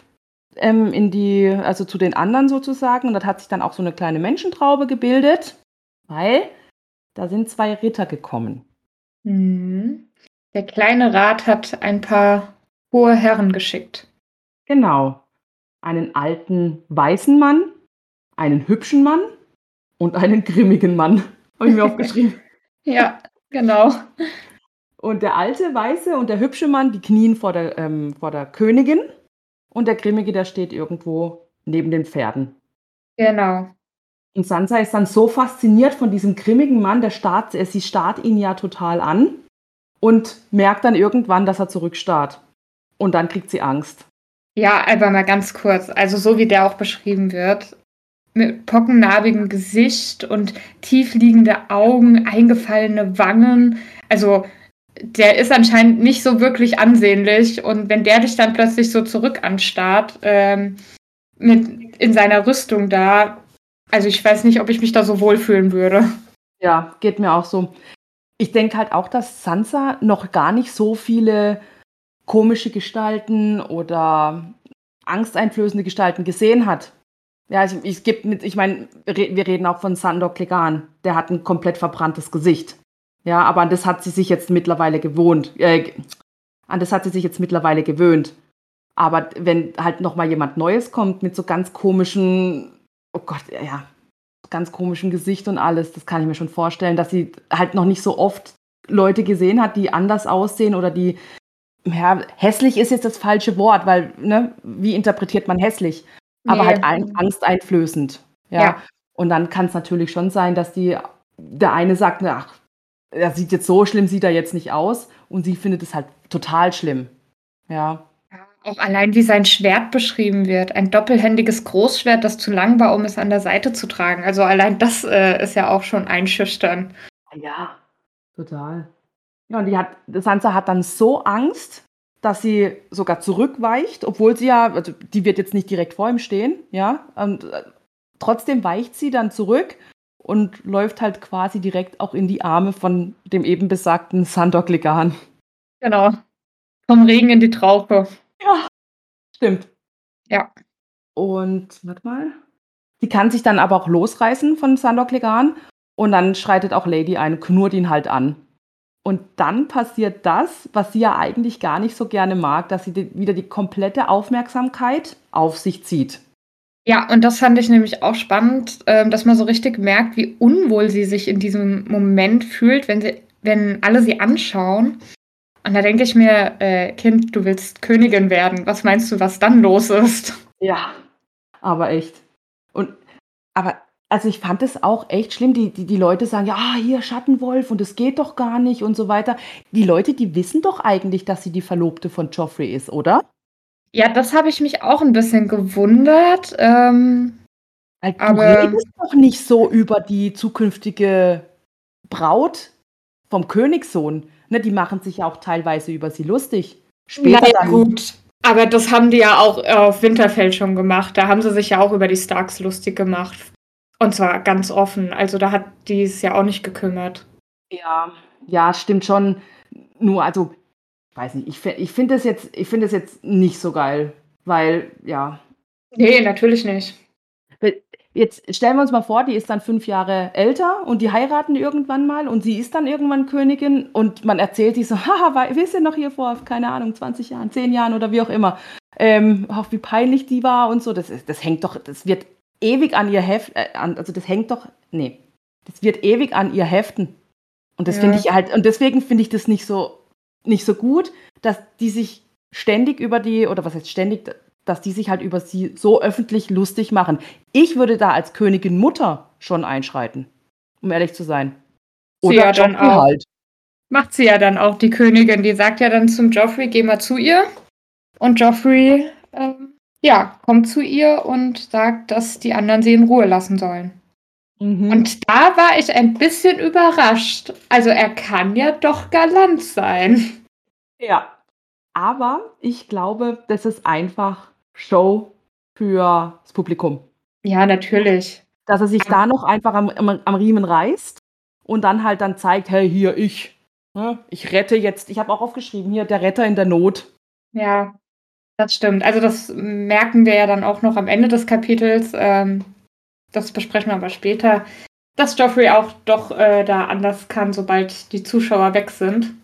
ähm, 0.56 0.92
in 0.92 1.10
die 1.10 1.48
also, 1.48 1.84
zu 1.84 1.98
den 1.98 2.14
anderen 2.14 2.48
sozusagen 2.48 3.08
und 3.08 3.14
dort 3.14 3.24
hat 3.24 3.40
sich 3.40 3.48
dann 3.48 3.62
auch 3.62 3.72
so 3.72 3.82
'ne 3.82 3.92
kleine 3.92 4.18
Menschentraube 4.18 4.86
gebildet, 4.86 5.56
weil 6.06 6.42
da 7.14 7.28
sind 7.28 7.48
2 7.48 7.74
Ritter 7.74 8.06
gekommen. 8.06 8.64
Mhm. 9.24 10.08
Der 10.54 10.64
kleine 10.64 11.12
Rat 11.12 11.46
hat 11.46 11.82
ein 11.82 12.00
paar 12.00 12.54
hohe 12.92 13.14
Herren 13.14 13.52
geschickt. 13.52 14.06
Genau. 14.66 15.20
Einen 15.80 16.14
alten 16.14 16.82
weißen 16.88 17.38
Mann, 17.38 17.64
einen 18.36 18.66
hübschen 18.68 19.02
Mann 19.02 19.20
und 19.98 20.16
einen 20.16 20.44
grimmigen 20.44 20.96
Mann, 20.96 21.24
habe 21.58 21.70
ich 21.70 21.74
mir 21.74 21.84
aufgeschrieben. 21.84 22.40
Ja, 22.86 23.18
genau. 23.48 23.94
Und 24.98 25.22
der 25.22 25.36
alte 25.38 25.74
Weiße 25.74 26.18
und 26.18 26.28
der 26.28 26.38
hübsche 26.38 26.68
Mann, 26.68 26.92
die 26.92 27.00
knien 27.00 27.34
vor 27.34 27.54
der 27.54 27.78
ähm, 27.78 28.14
vor 28.20 28.30
der 28.30 28.44
Königin 28.44 29.00
und 29.74 29.86
der 29.86 29.96
Grimmige, 29.96 30.32
der 30.32 30.46
steht 30.46 30.72
irgendwo 30.72 31.46
neben 31.66 31.90
den 31.90 32.06
Pferden. 32.06 32.54
Genau. 33.18 33.68
Und 34.36 34.46
Sansa 34.46 34.78
ist 34.78 34.94
dann 34.94 35.06
so 35.06 35.28
fasziniert 35.28 35.94
von 35.94 36.10
diesem 36.10 36.34
grimmigen 36.34 36.80
Mann, 36.80 37.00
der 37.00 37.10
starrt 37.10 37.54
äh, 37.54 37.64
sie 37.64 37.80
starrt 37.80 38.24
ihn 38.24 38.38
ja 38.38 38.54
total 38.54 39.00
an 39.00 39.36
und 40.00 40.40
merkt 40.50 40.84
dann 40.84 40.94
irgendwann, 40.94 41.46
dass 41.46 41.60
er 41.60 41.68
zurückstarrt. 41.68 42.40
Und 42.98 43.14
dann 43.14 43.28
kriegt 43.28 43.50
sie 43.50 43.60
Angst. 43.60 44.06
Ja, 44.56 44.86
aber 44.86 45.10
mal 45.10 45.24
ganz 45.24 45.52
kurz, 45.54 45.90
also 45.90 46.16
so 46.16 46.38
wie 46.38 46.46
der 46.46 46.66
auch 46.66 46.74
beschrieben 46.74 47.32
wird, 47.32 47.76
mit 48.34 48.66
pockennarbigem 48.66 49.48
Gesicht 49.48 50.24
und 50.24 50.54
tiefliegende 50.80 51.70
Augen, 51.70 52.26
eingefallene 52.26 53.18
Wangen. 53.18 53.78
Also, 54.08 54.44
der 55.00 55.38
ist 55.38 55.52
anscheinend 55.52 56.00
nicht 56.00 56.22
so 56.22 56.40
wirklich 56.40 56.78
ansehnlich 56.78 57.64
und 57.64 57.88
wenn 57.88 58.04
der 58.04 58.20
dich 58.20 58.36
dann 58.36 58.52
plötzlich 58.52 58.90
so 58.92 59.02
zurück 59.02 59.40
anstarrt, 59.42 60.18
ähm, 60.22 60.76
mit 61.38 61.96
in 61.98 62.12
seiner 62.12 62.46
Rüstung 62.46 62.88
da, 62.88 63.38
also 63.90 64.08
ich 64.08 64.24
weiß 64.24 64.44
nicht, 64.44 64.60
ob 64.60 64.70
ich 64.70 64.80
mich 64.80 64.92
da 64.92 65.04
so 65.04 65.20
wohlfühlen 65.20 65.72
würde. 65.72 66.08
Ja, 66.62 66.96
geht 67.00 67.18
mir 67.18 67.32
auch 67.32 67.44
so. 67.44 67.74
Ich 68.38 68.52
denke 68.52 68.78
halt 68.78 68.92
auch, 68.92 69.08
dass 69.08 69.44
Sansa 69.44 69.98
noch 70.00 70.32
gar 70.32 70.52
nicht 70.52 70.72
so 70.72 70.94
viele 70.94 71.60
komische 72.26 72.70
Gestalten 72.70 73.60
oder 73.60 74.54
angsteinflößende 75.06 75.84
Gestalten 75.84 76.24
gesehen 76.24 76.66
hat. 76.66 76.92
Ja, 77.50 77.60
also 77.60 77.80
gibt 78.04 78.24
mit 78.24 78.42
ich 78.44 78.56
meine, 78.56 78.88
wir 79.06 79.46
reden 79.46 79.66
auch 79.66 79.80
von 79.80 79.96
Sandor 79.96 80.34
Clegane. 80.34 80.88
Der 81.04 81.14
hat 81.16 81.30
'n 81.30 81.44
komplett 81.44 81.78
verbranntes 81.78 82.30
Gesicht. 82.30 82.76
Ja, 83.24 83.42
aber 83.42 83.62
an 83.62 83.70
das 83.70 83.86
hat 83.86 84.04
sie 84.04 84.10
sich 84.10 84.28
jetzt 84.28 84.50
mittlerweile 84.50 85.00
gewohnt 85.00 85.58
äh, 85.58 85.92
an 86.66 86.80
das 86.80 86.92
hat 86.92 87.04
sie 87.04 87.10
sich 87.10 87.22
jetzt 87.24 87.40
mittlerweile 87.40 87.82
gewöhnt. 87.82 88.34
Aber 88.96 89.28
wenn 89.38 89.72
halt 89.78 90.00
noch 90.00 90.16
mal 90.16 90.28
jemand 90.28 90.56
Neues 90.56 90.92
kommt 90.92 91.22
mit 91.22 91.36
so 91.36 91.42
ganz 91.42 91.72
komischen 91.72 92.72
oh 93.12 93.20
Gott, 93.24 93.42
ja, 93.50 93.84
ganz 94.50 94.72
komischem 94.72 95.10
Gesicht 95.10 95.48
und 95.48 95.58
alles, 95.58 95.92
das 95.92 96.06
kann 96.06 96.20
ich 96.22 96.26
mir 96.28 96.34
schon 96.34 96.48
vorstellen, 96.48 96.96
dass 96.96 97.10
sie 97.10 97.32
halt 97.52 97.74
noch 97.74 97.84
nicht 97.84 98.02
so 98.02 98.18
oft 98.18 98.54
Leute 98.88 99.24
gesehen 99.24 99.60
hat, 99.62 99.76
die 99.76 99.92
anders 99.92 100.26
aussehen 100.26 100.74
oder 100.74 100.90
die 100.90 101.18
ja, 101.86 102.20
hässlich 102.36 102.78
ist 102.78 102.90
jetzt 102.90 103.04
das 103.04 103.18
falsche 103.18 103.58
Wort, 103.58 103.84
weil, 103.86 104.12
ne, 104.18 104.54
wie 104.62 104.94
interpretiert 104.94 105.48
man 105.48 105.58
hässlich? 105.58 106.04
Aber 106.46 106.62
Ne. 106.62 106.68
halt 106.68 106.84
ein 106.84 107.16
angsteinflößend, 107.16 108.20
ja. 108.50 108.62
Ja. 108.62 108.82
Und 109.16 109.28
dann 109.28 109.50
kann's 109.50 109.74
natürlich 109.74 110.10
schon 110.12 110.30
sein, 110.30 110.54
dass 110.54 110.72
die 110.72 110.96
der 111.38 111.72
eine 111.74 111.96
sagt: 111.96 112.22
„Ne, 112.22 112.34
ach, 112.36 112.54
er 113.10 113.30
sieht 113.32 113.52
jetzt 113.52 113.66
so 113.66 113.86
schlimm 113.86 114.06
sieht 114.08 114.24
er 114.24 114.30
jetzt 114.30 114.54
nicht 114.54 114.72
aus.“ 114.72 115.08
Und 115.28 115.44
sie 115.44 115.56
findet 115.56 115.82
es 115.82 115.94
halt 115.94 116.06
total 116.28 116.72
schlimm. 116.72 117.08
Ja. 117.68 118.04
Auch 118.64 118.78
allein 118.78 119.14
wie 119.14 119.22
sein 119.22 119.44
Schwert 119.44 119.90
beschrieben 119.90 120.46
wird. 120.46 120.74
Ein 120.74 120.90
doppelhändiges 120.90 121.64
Großschwert, 121.64 122.24
das 122.24 122.38
zu 122.38 122.50
lang 122.50 122.80
war, 122.80 122.94
um 122.94 123.04
es 123.04 123.18
an 123.18 123.28
der 123.28 123.40
Seite 123.40 123.74
zu 123.74 123.86
tragen. 123.86 124.24
Also 124.24 124.42
allein 124.42 124.78
das, 124.78 125.04
äh, 125.04 125.42
ist 125.42 125.54
ja 125.54 125.68
auch 125.68 125.82
schon 125.82 126.06
einschüchternd. 126.06 126.94
Ja, 127.34 127.76
total. 128.36 128.88
Ja, 129.48 129.58
und 129.58 129.66
die 129.66 129.76
hat 129.76 129.88
Sansa 130.08 130.54
hat 130.54 130.68
dann 130.68 130.82
so 130.82 131.24
Angst, 131.24 131.84
dass 132.22 132.40
sie 132.40 132.76
sogar 132.90 133.20
zurückweicht, 133.20 134.04
obwohl 134.04 134.34
sie 134.36 134.46
ja 134.46 134.72
also, 134.72 134.92
die 134.92 135.26
wird 135.26 135.36
jetzt 135.36 135.52
nicht 135.52 135.68
direkt 135.68 135.94
vor 135.94 136.08
ihm 136.08 136.18
stehen, 136.18 136.54
ja? 136.70 137.04
Und, 137.16 137.44
äh, 137.44 137.64
trotzdem 138.18 138.64
weicht 138.64 138.94
sie 138.94 139.10
dann 139.10 139.30
zurück 139.30 139.76
und 140.24 140.64
läuft 140.64 141.00
halt 141.02 141.20
quasi 141.20 141.60
direkt 141.60 142.00
auch 142.00 142.14
in 142.14 142.26
die 142.26 142.42
Arme 142.42 142.72
von 142.72 143.14
dem 143.24 143.44
eben 143.44 143.68
besagten 143.68 144.24
Sandor 144.24 144.64
Clegane. 144.64 145.14
Genau. 145.80 146.12
Vom 146.88 147.04
Regen 147.04 147.28
in 147.28 147.40
die 147.40 147.50
Traufe. 147.50 148.08
Ja, 148.42 148.66
stimmt. 149.36 149.68
Ja. 150.28 150.50
Und 151.14 151.78
warte 151.82 152.00
mal. 152.04 152.32
Sie 153.00 153.08
kann 153.08 153.30
sich 153.30 153.42
dann 153.42 153.58
aber 153.58 153.76
auch 153.76 153.86
losreißen 153.86 154.56
von 154.56 154.78
Sandor 154.78 155.06
Clegane 155.06 155.56
und 155.94 156.12
dann 156.12 156.34
schreitet 156.34 156.72
auch 156.72 156.86
Lady 156.86 157.18
ein, 157.18 157.38
knurrt 157.38 157.74
ihn 157.74 157.90
halt 157.90 158.08
an. 158.08 158.36
Und 159.06 159.20
dann 159.36 159.68
passiert 159.68 160.24
das, 160.24 160.70
was 160.72 160.94
sie 160.94 161.00
ja 161.00 161.18
eigentlich 161.18 161.60
gar 161.60 161.78
nicht 161.78 161.94
so 161.94 162.08
gerne 162.08 162.34
mag, 162.34 162.70
dass 162.70 162.86
sie 162.86 163.10
wieder 163.14 163.34
die 163.34 163.46
komplette 163.46 164.08
Aufmerksamkeit 164.08 165.18
auf 165.30 165.58
sich 165.58 165.84
zieht. 165.84 166.22
Ja, 166.86 167.08
und 167.10 167.22
das 167.24 167.38
fand 167.38 167.58
ich 167.58 167.70
nämlich 167.70 168.02
auch 168.02 168.14
spannend, 168.14 168.80
ähm, 168.86 169.10
dass 169.10 169.24
man 169.24 169.36
so 169.36 169.44
richtig 169.44 169.78
merkt, 169.78 170.16
wie 170.18 170.36
unwohl 170.38 170.90
sie 170.90 171.04
sich 171.06 171.28
in 171.28 171.38
diesem 171.38 171.84
Moment 171.88 172.44
fühlt, 172.44 172.88
wenn 172.88 173.00
sie 173.00 173.22
wenn 173.42 173.82
alle 173.82 174.02
sie 174.02 174.20
anschauen. 174.20 174.98
Und 175.66 175.74
da 175.74 175.82
denke 175.82 176.02
ich 176.04 176.14
mir: 176.14 176.56
„Äh, 176.60 176.92
Kind, 176.92 177.36
du 177.36 177.44
willst 177.44 177.82
Königin 177.82 178.30
werden. 178.30 178.66
Was 178.66 178.84
meinst 178.84 179.12
du, 179.12 179.20
was 179.20 179.38
dann 179.40 179.62
los 179.62 179.90
ist?“ 179.90 180.34
Ja, 180.60 180.92
aber 181.62 181.90
echt. 181.90 182.14
Und 182.74 182.90
aber 183.54 183.76
also, 184.10 184.28
ich 184.28 184.40
fand 184.40 184.62
es 184.62 184.82
auch 184.82 185.10
echt 185.10 185.34
schlimm, 185.34 185.54
die 185.54 185.70
die 185.70 185.86
die 185.86 185.96
Leute 185.98 186.26
sagen: 186.26 186.46
„Ja, 186.48 186.74
hier 186.76 187.02
Schattenwolf 187.02 187.70
und 187.72 187.80
das 187.80 187.96
geht 187.96 188.18
doch 188.20 188.36
gar 188.36 188.58
nicht“ 188.60 188.82
und 188.82 188.96
so 188.96 189.08
weiter. 189.08 189.36
Die 189.72 189.84
Leute, 189.84 190.14
die 190.14 190.34
wissen 190.36 190.62
doch 190.62 190.80
eigentlich, 190.80 191.24
dass 191.26 191.44
sie 191.44 191.52
die 191.52 191.62
Verlobte 191.62 192.10
von 192.10 192.30
Joffrey 192.32 192.74
ist, 192.74 192.90
oder? 192.90 193.22
Ja, 193.94 194.08
das 194.08 194.32
habe 194.32 194.48
ich 194.48 194.60
mich 194.60 194.82
auch 194.82 195.02
'n 195.02 195.12
bisschen 195.12 195.46
gewundert, 195.46 196.52
ähm, 196.58 197.38
Weil 198.02 198.12
du 198.14 198.20
aber 198.20 198.62
redest 198.64 198.88
doch 198.98 199.14
nicht 199.14 199.46
so 199.46 199.70
über 199.70 200.00
die 200.00 200.32
zukünftige 200.32 201.42
Braut 202.10 202.72
vom 203.30 203.46
Königssohn, 203.46 204.28
ne? 204.48 204.58
Die 204.58 204.72
machen 204.72 205.00
sich 205.00 205.18
ja 205.18 205.26
auch 205.26 205.36
teilweise 205.36 205.92
über 205.92 206.10
sie 206.10 206.24
lustig. 206.24 206.82
Später 207.08 207.46
ja, 207.46 207.60
dann. 207.60 207.70
gut. 207.70 208.14
Aber 208.42 208.66
das 208.66 208.90
haben 208.90 209.12
die 209.12 209.18
ja 209.18 209.38
auch 209.38 209.64
auf 209.64 210.02
Winterfell 210.02 210.52
schon 210.52 210.74
gemacht. 210.74 211.16
Da 211.16 211.28
haben 211.28 211.40
sie 211.40 211.52
sich 211.52 211.70
ja 211.70 211.80
auch 211.80 211.92
über 211.92 212.08
die 212.08 212.16
Starks 212.16 212.58
lustig 212.58 212.96
gemacht. 212.96 213.52
Und 214.00 214.14
zwar 214.14 214.40
ganz 214.40 214.72
offen. 214.72 215.12
Also, 215.12 215.38
da 215.38 215.52
hat 215.52 215.66
die's 215.86 216.20
ja 216.20 216.34
auch 216.34 216.42
nicht 216.42 216.64
gekümmert. 216.64 217.26
Ja, 217.72 218.10
ja, 218.46 218.74
stimmt 218.74 219.04
schon. 219.04 219.40
Nur 220.00 220.24
also, 220.24 220.52
weiß 221.14 221.34
nicht, 221.34 221.48
ich 221.48 221.64
ich 221.78 221.92
finde 221.92 222.14
das 222.14 222.24
jetzt 222.24 222.56
ich 222.56 222.68
finde 222.68 222.86
das 222.86 222.92
jetzt 222.92 223.24
nicht 223.24 223.58
so 223.58 223.72
geil, 223.72 224.12
weil 224.44 224.90
ja. 225.04 225.40
Ne, 225.96 226.20
natürlich 226.22 226.64
nicht. 226.64 226.98
Jetzt 228.16 228.54
stellen 228.54 228.76
wir 228.76 228.82
uns 228.82 228.92
mal 228.92 229.02
vor, 229.02 229.24
die 229.24 229.34
ist 229.34 229.50
dann 229.50 229.60
5 229.60 229.88
Jahre 229.88 230.30
älter 230.34 230.86
und 230.86 231.02
die 231.02 231.10
heiraten 231.10 231.56
irgendwann 231.56 232.06
mal 232.06 232.28
und 232.28 232.44
sie 232.44 232.58
ist 232.58 232.72
dann 232.76 232.86
irgendwann 232.86 233.26
Königin 233.26 233.86
und 233.92 234.24
man 234.24 234.38
erzählt 234.38 234.76
die 234.76 234.84
so: 234.84 234.94
„Haha, 235.06 235.48
wisst 235.54 235.74
ihr 235.74 235.80
noch 235.80 235.96
hier 235.96 236.12
vor, 236.12 236.36
keine 236.44 236.70
Ahnung, 236.70 236.94
20 236.94 237.30
Jahren, 237.30 237.50
10 237.50 237.72
Jahren“ 237.72 237.92
oder 237.92 238.12
wie 238.12 238.20
auch 238.20 238.28
immer, 238.28 238.56
ähm, 239.00 239.46
ach, 239.48 239.66
wie 239.72 239.78
peinlich 239.78 240.26
die 240.26 240.44
war 240.44 240.68
und 240.68 240.80
so. 240.80 240.92
Das 240.92 241.10
ist 241.10 241.28
das 241.28 241.42
hängt 241.42 241.64
doch 241.64 241.76
das 241.76 242.06
wird 242.06 242.24
ewig 242.60 242.94
an 242.96 243.12
ihr 243.12 243.20
heft 243.20 243.50
äh, 243.56 243.70
an 243.74 243.98
also, 243.98 244.12
das 244.12 244.28
hängt 244.28 244.52
doch 244.52 244.68
ne, 244.92 245.18
das 245.64 245.82
wird 245.82 246.04
ewig 246.04 246.34
an 246.36 246.54
ihr 246.54 246.64
heften. 246.64 247.16
Und 247.76 247.88
das 247.88 247.98
finde 247.98 248.16
Ja. 248.18 248.24
ich 248.24 248.32
halt 248.32 248.54
und 248.54 248.64
deswegen 248.64 249.00
finde 249.00 249.22
ich 249.22 249.28
das 249.28 249.48
nicht 249.48 249.66
so 249.66 249.98
nicht 250.44 250.64
so 250.64 250.74
gut, 250.74 251.12
dass 251.42 251.58
die 251.80 251.90
sich 251.90 252.22
ständig 252.52 253.00
über 253.00 253.20
die 253.20 253.46
oder 253.46 253.64
was 253.64 253.74
heißt 253.74 253.88
ständig, 253.88 254.30
dass 254.64 254.80
die 254.80 254.92
sich 254.92 255.10
halt 255.10 255.20
über 255.22 255.40
sie 255.40 255.74
so 255.76 256.00
öffentlich 256.00 256.50
lustig 256.50 256.92
machen. 256.92 257.18
Ich 257.52 257.76
würde 257.76 257.96
da 257.96 258.10
als 258.10 258.32
Königin 258.32 258.78
Mutter 258.78 259.30
schon 259.38 259.64
einschreiten, 259.64 260.26
um 260.80 260.90
ehrlich 260.90 261.14
zu 261.14 261.24
sein. 261.24 261.54
Sie 262.22 262.28
Oder 262.28 262.46
ja 262.46 262.52
dann 262.52 262.76
auch. 262.76 263.02
halt. 263.02 263.24
Macht 263.90 264.14
sie 264.14 264.24
ja 264.24 264.38
dann 264.38 264.56
auch, 264.56 264.78
die 264.78 264.90
Königin. 264.90 265.42
Die 265.42 265.52
sagt 265.54 265.80
ja 265.80 265.90
dann 265.90 266.08
zum 266.08 266.30
Joffrey: 266.30 266.68
„Geh 266.68 266.82
mal 266.82 267.00
zu 267.00 267.16
ihr.“ 267.16 267.44
Und 268.18 268.40
Joffrey, 268.40 269.10
ähm, 269.32 269.74
ja, 270.00 270.38
kommt 270.42 270.68
zu 270.68 270.80
ihr 270.80 271.24
und 271.26 271.58
sagt, 271.58 272.10
dass 272.10 272.38
die 272.38 272.54
anderen 272.54 272.82
sie 272.82 272.94
in 272.94 273.04
Ruhe 273.04 273.26
lassen 273.26 273.58
sollen. 273.58 273.92
Mhm. 274.64 274.90
Und 274.90 275.28
da 275.28 275.56
war 275.58 275.78
ich 275.78 275.94
ein 275.94 276.14
bisschen 276.14 276.58
überrascht. 276.58 277.52
Also, 277.68 277.90
er 277.90 278.08
kann 278.10 278.56
ja 278.56 278.72
doch 278.72 279.10
galant 279.10 279.62
sein. 279.62 280.46
Ja. 281.00 281.30
Aber 281.94 282.52
ich 282.60 282.88
glaube, 282.88 283.44
das 283.48 283.66
ist 283.66 283.86
einfach 283.86 284.50
Show 284.74 285.32
fürs 285.76 286.52
Publikum. 286.54 287.00
Ja, 287.44 287.66
natürlich. 287.66 288.42
Dass 288.66 288.80
er 288.80 288.88
sich 288.88 289.02
da 289.04 289.26
noch 289.26 289.44
einfach 289.44 289.74
am 289.74 289.90
am 289.90 290.20
am 290.24 290.34
Riemen 290.36 290.64
reißt 290.64 291.18
und 291.64 291.82
dann 291.84 292.04
halt 292.04 292.20
dann 292.22 292.36
zeigt: 292.38 292.70
„Hey, 292.70 292.88
hier 292.90 293.16
ich, 293.18 293.58
ne? 293.94 294.18
Ich 294.30 294.52
rette 294.52 294.76
jetzt“ 294.76 295.10
ich 295.10 295.18
habe 295.18 295.32
auch 295.32 295.42
aufgeschrieben 295.42 295.92
hier: 295.92 296.04
„Der 296.06 296.22
Retter 296.22 296.46
in 296.46 296.56
der 296.56 296.66
Not.“ 296.66 297.12
Ja, 297.52 297.94
das 298.58 298.74
stimmt. 298.74 299.04
Also, 299.04 299.20
das 299.20 299.50
merken 299.54 300.26
wir 300.26 300.34
ja 300.36 300.46
dann 300.48 300.64
auch 300.64 300.82
noch 300.82 300.96
am 300.96 301.08
Ende 301.08 301.28
des 301.28 301.46
Kapitels, 301.46 302.12
ähm, 302.14 302.64
das 303.34 303.52
besprechen 303.52 303.90
wir 303.90 303.96
aber 303.96 304.10
später, 304.10 304.64
dass 305.16 305.38
Joffrey 305.38 305.68
auch 305.68 305.92
doch, 306.04 306.30
äh, 306.30 306.64
da 306.64 306.86
anders 306.86 307.28
kann, 307.28 307.52
sobald 307.52 308.12
die 308.12 308.22
Zuschauer 308.22 308.74
weg 308.74 308.90
sind. 308.90 309.34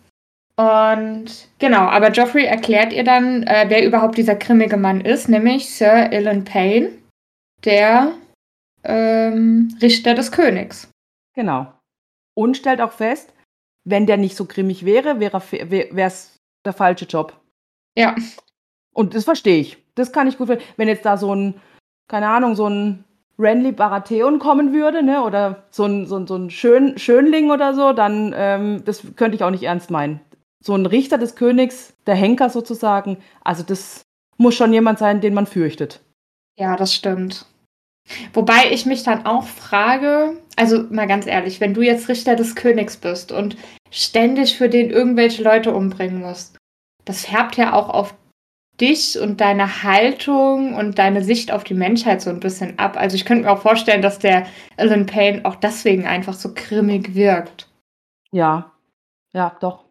Und 0.57 1.49
genau, 1.59 1.81
aber 1.81 2.11
Joffrey 2.11 2.45
erklärt 2.45 2.93
ihr 2.93 3.03
dann, 3.03 3.43
äh, 3.43 3.65
wer 3.69 3.85
überhaupt 3.85 4.17
dieser 4.17 4.35
grimmige 4.35 4.77
Mann 4.77 5.01
ist, 5.01 5.29
nämlich 5.29 5.69
Sir 5.73 6.11
Ilan 6.11 6.43
Payne, 6.43 6.91
der, 7.63 8.13
ähm, 8.83 9.75
Richter 9.81 10.13
des 10.13 10.31
Königs. 10.31 10.89
Genau. 11.35 11.71
Und 12.35 12.57
stellt 12.57 12.81
auch 12.81 12.91
fest, 12.91 13.33
wenn 13.85 14.05
der 14.05 14.17
nicht 14.17 14.35
so 14.35 14.45
grimmig 14.45 14.85
wäre, 14.85 15.19
wäre 15.19 15.41
wär 15.51 15.95
wär's 15.95 16.37
der 16.65 16.73
falsche 16.73 17.05
Job. 17.05 17.39
Ja. 17.97 18.15
Und 18.93 19.15
das 19.15 19.23
verstehe 19.23 19.59
ich. 19.59 19.77
Das 19.95 20.11
kann 20.11 20.27
ich 20.27 20.37
gut 20.37 20.47
ver 20.47 20.57
wenn 20.77 20.87
jetzt 20.87 21.05
da 21.05 21.17
so 21.17 21.33
'n 21.33 21.59
keine 22.07 22.27
Ahnung, 22.29 22.55
so 22.55 22.67
'n 22.67 23.03
Renly 23.41 23.71
Baratheon 23.73 24.39
kommen 24.39 24.73
würde, 24.73 25.03
ne, 25.03 25.23
oder 25.23 25.63
so 25.71 25.85
'n 25.85 26.05
so 26.07 26.17
'n 26.17 26.27
so 26.27 26.35
'n 26.35 26.49
Schön 26.51 26.97
Schönling 26.97 27.51
oder 27.51 27.73
so, 27.75 27.93
dann, 27.93 28.33
ähm 28.37 28.83
das 28.85 29.03
könnte 29.17 29.35
ich 29.35 29.43
auch 29.43 29.51
nicht 29.51 29.63
ernst 29.63 29.91
meinen. 29.91 30.21
So 30.63 30.73
'n 30.75 30.85
Richter 30.85 31.17
des 31.17 31.35
Königs, 31.35 31.93
der 32.07 32.15
Henker 32.15 32.49
sozusagen, 32.49 33.17
also 33.43 33.63
das 33.63 34.03
muss 34.37 34.55
schon 34.55 34.73
jemand 34.73 34.99
sein, 34.99 35.21
den 35.21 35.33
man 35.33 35.47
fürchtet. 35.47 36.01
Ja, 36.59 36.75
das 36.75 36.93
stimmt. 36.93 37.45
Wobei 38.33 38.71
ich 38.71 38.85
mich 38.85 39.03
dann 39.03 39.25
auch 39.25 39.45
frage 39.45 40.37
also, 40.57 40.83
mal 40.91 41.07
ganz 41.07 41.27
ehrlich, 41.27 41.61
wenn 41.61 41.73
du 41.73 41.81
jetzt 41.81 42.09
Richter 42.09 42.35
des 42.35 42.55
Königs 42.55 42.97
bist 42.97 43.31
und 43.31 43.57
ständig 43.91 44.57
für 44.57 44.69
den 44.69 44.91
irgendwelche 44.91 45.43
Leute 45.43 45.73
umbringen 45.73 46.21
musst, 46.21 46.57
das 47.05 47.25
färbt 47.25 47.57
ja 47.57 47.73
auch 47.73 47.89
auf 47.89 48.15
dich 48.81 49.19
und 49.19 49.41
deine 49.41 49.83
Haltung 49.83 50.73
und 50.75 50.99
deine 50.99 51.23
Sicht 51.23 51.51
auf 51.53 51.63
die 51.63 51.75
Menschheit 51.75 52.21
so 52.21 52.29
'n 52.31 52.39
bisschen 52.41 52.79
ab. 52.79 52.97
Also, 52.99 53.15
ich 53.15 53.25
könnte 53.25 53.45
mir 53.45 53.51
auch 53.51 53.61
vorstellen, 53.61 54.01
dass 54.01 54.19
der 54.19 54.45
Ilan 54.79 55.05
Payne 55.07 55.45
auch 55.45 55.55
deswegen 55.55 56.07
einfach 56.07 56.33
so 56.33 56.51
grimmig 56.55 57.15
wirkt. 57.15 57.69
Ja. 58.31 58.71
Ja, 59.33 59.57
doch. 59.61 59.85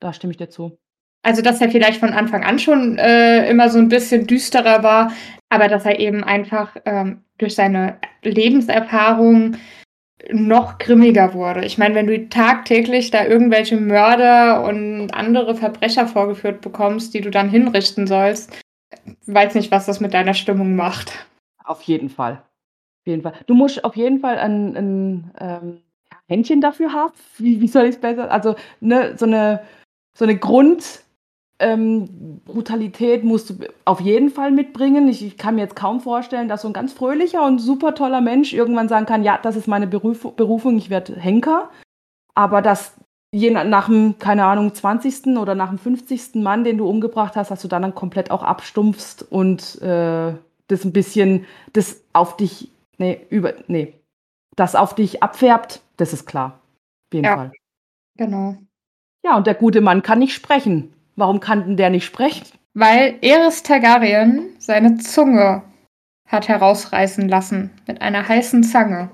Da 0.00 0.12
stimme 0.14 0.32
ich 0.32 0.38
dir 0.38 0.50
zu. 0.50 0.78
Also, 1.24 1.42
dass 1.42 1.60
er 1.62 1.70
vielleicht 1.70 2.00
von 2.00 2.10
Anfang 2.14 2.44
an 2.44 2.58
schon, 2.60 2.98
äh, 2.98 3.48
immer 3.50 3.70
so 3.70 3.78
'n 3.80 3.88
bisschen 3.90 4.26
düsterer 4.28 4.82
war, 4.84 5.12
aber 5.50 5.68
dass 5.68 5.86
er 5.86 6.00
eben 6.00 6.24
einfach, 6.24 6.76
ähm, 6.86 7.24
durch 7.38 7.54
seine 7.56 7.98
Lebenserfahrung 8.24 9.56
noch 10.32 10.78
grimmiger 10.78 11.34
wurde. 11.34 11.64
Ich 11.64 11.78
meine, 11.78 11.94
wenn 11.94 12.06
du 12.06 12.28
tagtäglich 12.28 13.10
da 13.10 13.24
irgendwelche 13.26 13.76
Mörder 13.78 14.64
und 14.64 15.10
andere 15.14 15.54
Verbrecher 15.56 16.06
vorgeführt 16.06 16.60
bekommst, 16.60 17.14
die 17.14 17.20
du 17.20 17.30
dann 17.30 17.48
hinrichten 17.50 18.06
sollst, 18.06 18.52
weiß 19.26 19.54
nicht, 19.56 19.70
was 19.72 19.86
das 19.86 20.00
mit 20.00 20.14
deiner 20.14 20.34
Stimmung 20.34 20.76
macht. 20.76 21.26
Auf 21.64 21.82
jeden 21.82 22.10
Fall. 22.10 22.34
Auf 22.34 22.66
jeden 23.08 23.22
Fall. 23.22 23.34
Du 23.46 23.54
musst 23.54 23.84
auf 23.84 23.96
jeden 23.96 24.20
Fall 24.20 24.38
'n 24.38 24.76
'n, 24.76 25.32
ähm, 25.40 25.82
Händchen 26.28 26.60
dafür 26.62 26.92
haben. 26.92 27.14
Wie 27.38 27.60
wie 27.62 27.68
soll 27.68 27.86
ich's 27.86 28.00
besser 28.00 28.30
also, 28.32 28.56
ne, 28.80 29.16
so 29.18 29.26
'ne 29.26 29.62
so 30.18 30.26
'ne 30.26 30.36
Grund 30.38 31.03
ähm, 31.60 32.40
Brutalität 32.44 33.24
musst 33.24 33.50
du 33.50 33.54
auf 33.84 34.00
jeden 34.00 34.30
Fall 34.30 34.50
mitbringen. 34.50 35.08
Ich 35.08 35.24
ich 35.24 35.38
kann 35.38 35.54
mir 35.56 35.62
jetzt 35.62 35.76
kaum 35.76 36.00
vorstellen, 36.00 36.48
dass 36.48 36.62
so 36.62 36.68
'n 36.68 36.72
ganz 36.74 36.92
fröhlicher 36.92 37.44
und 37.46 37.58
super 37.60 37.94
toller 37.94 38.20
Mensch 38.20 38.52
irgendwann 38.52 38.88
sagen 38.88 39.06
kann: 39.06 39.24
„Ja, 39.24 39.38
das 39.42 39.56
ist 39.56 39.68
meine 39.68 39.86
Beruf 39.86 40.22
Berufung, 40.36 40.76
ich 40.78 40.90
werde 40.90 41.14
Henker.“ 41.16 41.70
Aber 42.34 42.62
dass 42.62 42.94
je 43.32 43.50
na 43.52 43.64
nach 43.64 43.86
dem, 43.88 44.18
keine 44.18 44.44
Ahnung, 44.46 44.74
20. 44.74 45.38
oder 45.38 45.54
nach 45.56 45.70
dem 45.70 45.78
50. 45.78 46.42
Mann, 46.42 46.64
den 46.64 46.78
du 46.78 46.88
umgebracht 46.88 47.36
hast, 47.36 47.50
dass 47.50 47.62
du 47.62 47.68
dann 47.68 47.82
dann 47.82 47.94
komplett 47.94 48.30
auch 48.30 48.42
abstumpfst 48.44 49.24
und, 49.30 49.80
äh, 49.82 50.34
das 50.68 50.84
'n 50.86 50.92
bisschen 50.92 51.46
das 51.74 52.02
auf 52.14 52.36
dich 52.38 52.70
ne, 52.98 53.18
über 53.30 53.54
ne, 53.68 53.94
das 54.56 54.76
auf 54.76 54.94
dich 54.96 55.22
abfärbt, 55.22 55.82
das 55.98 56.12
ist 56.14 56.26
klar. 56.26 56.60
Auf 57.10 57.14
jeden 57.14 57.24
Ja, 57.26 57.36
Fall. 57.36 57.52
genau. 58.18 58.56
Ja, 59.24 59.36
und 59.38 59.46
der 59.48 59.54
gute 59.56 59.80
Mann 59.82 60.02
kann 60.02 60.20
nicht 60.20 60.34
sprechen. 60.34 60.93
Warum 61.16 61.40
kann 61.40 61.64
denn 61.64 61.76
der 61.76 61.90
nicht 61.90 62.04
sprechen? 62.04 62.44
Weil 62.74 63.18
Aerys 63.22 63.62
Targaryen 63.62 64.48
seine 64.58 64.96
Zunge 64.98 65.62
hat 66.28 66.48
herausreißen 66.48 67.28
lassen 67.28 67.70
mit 67.86 68.02
einer 68.02 68.26
heißen 68.28 68.64
Zange. 68.64 69.10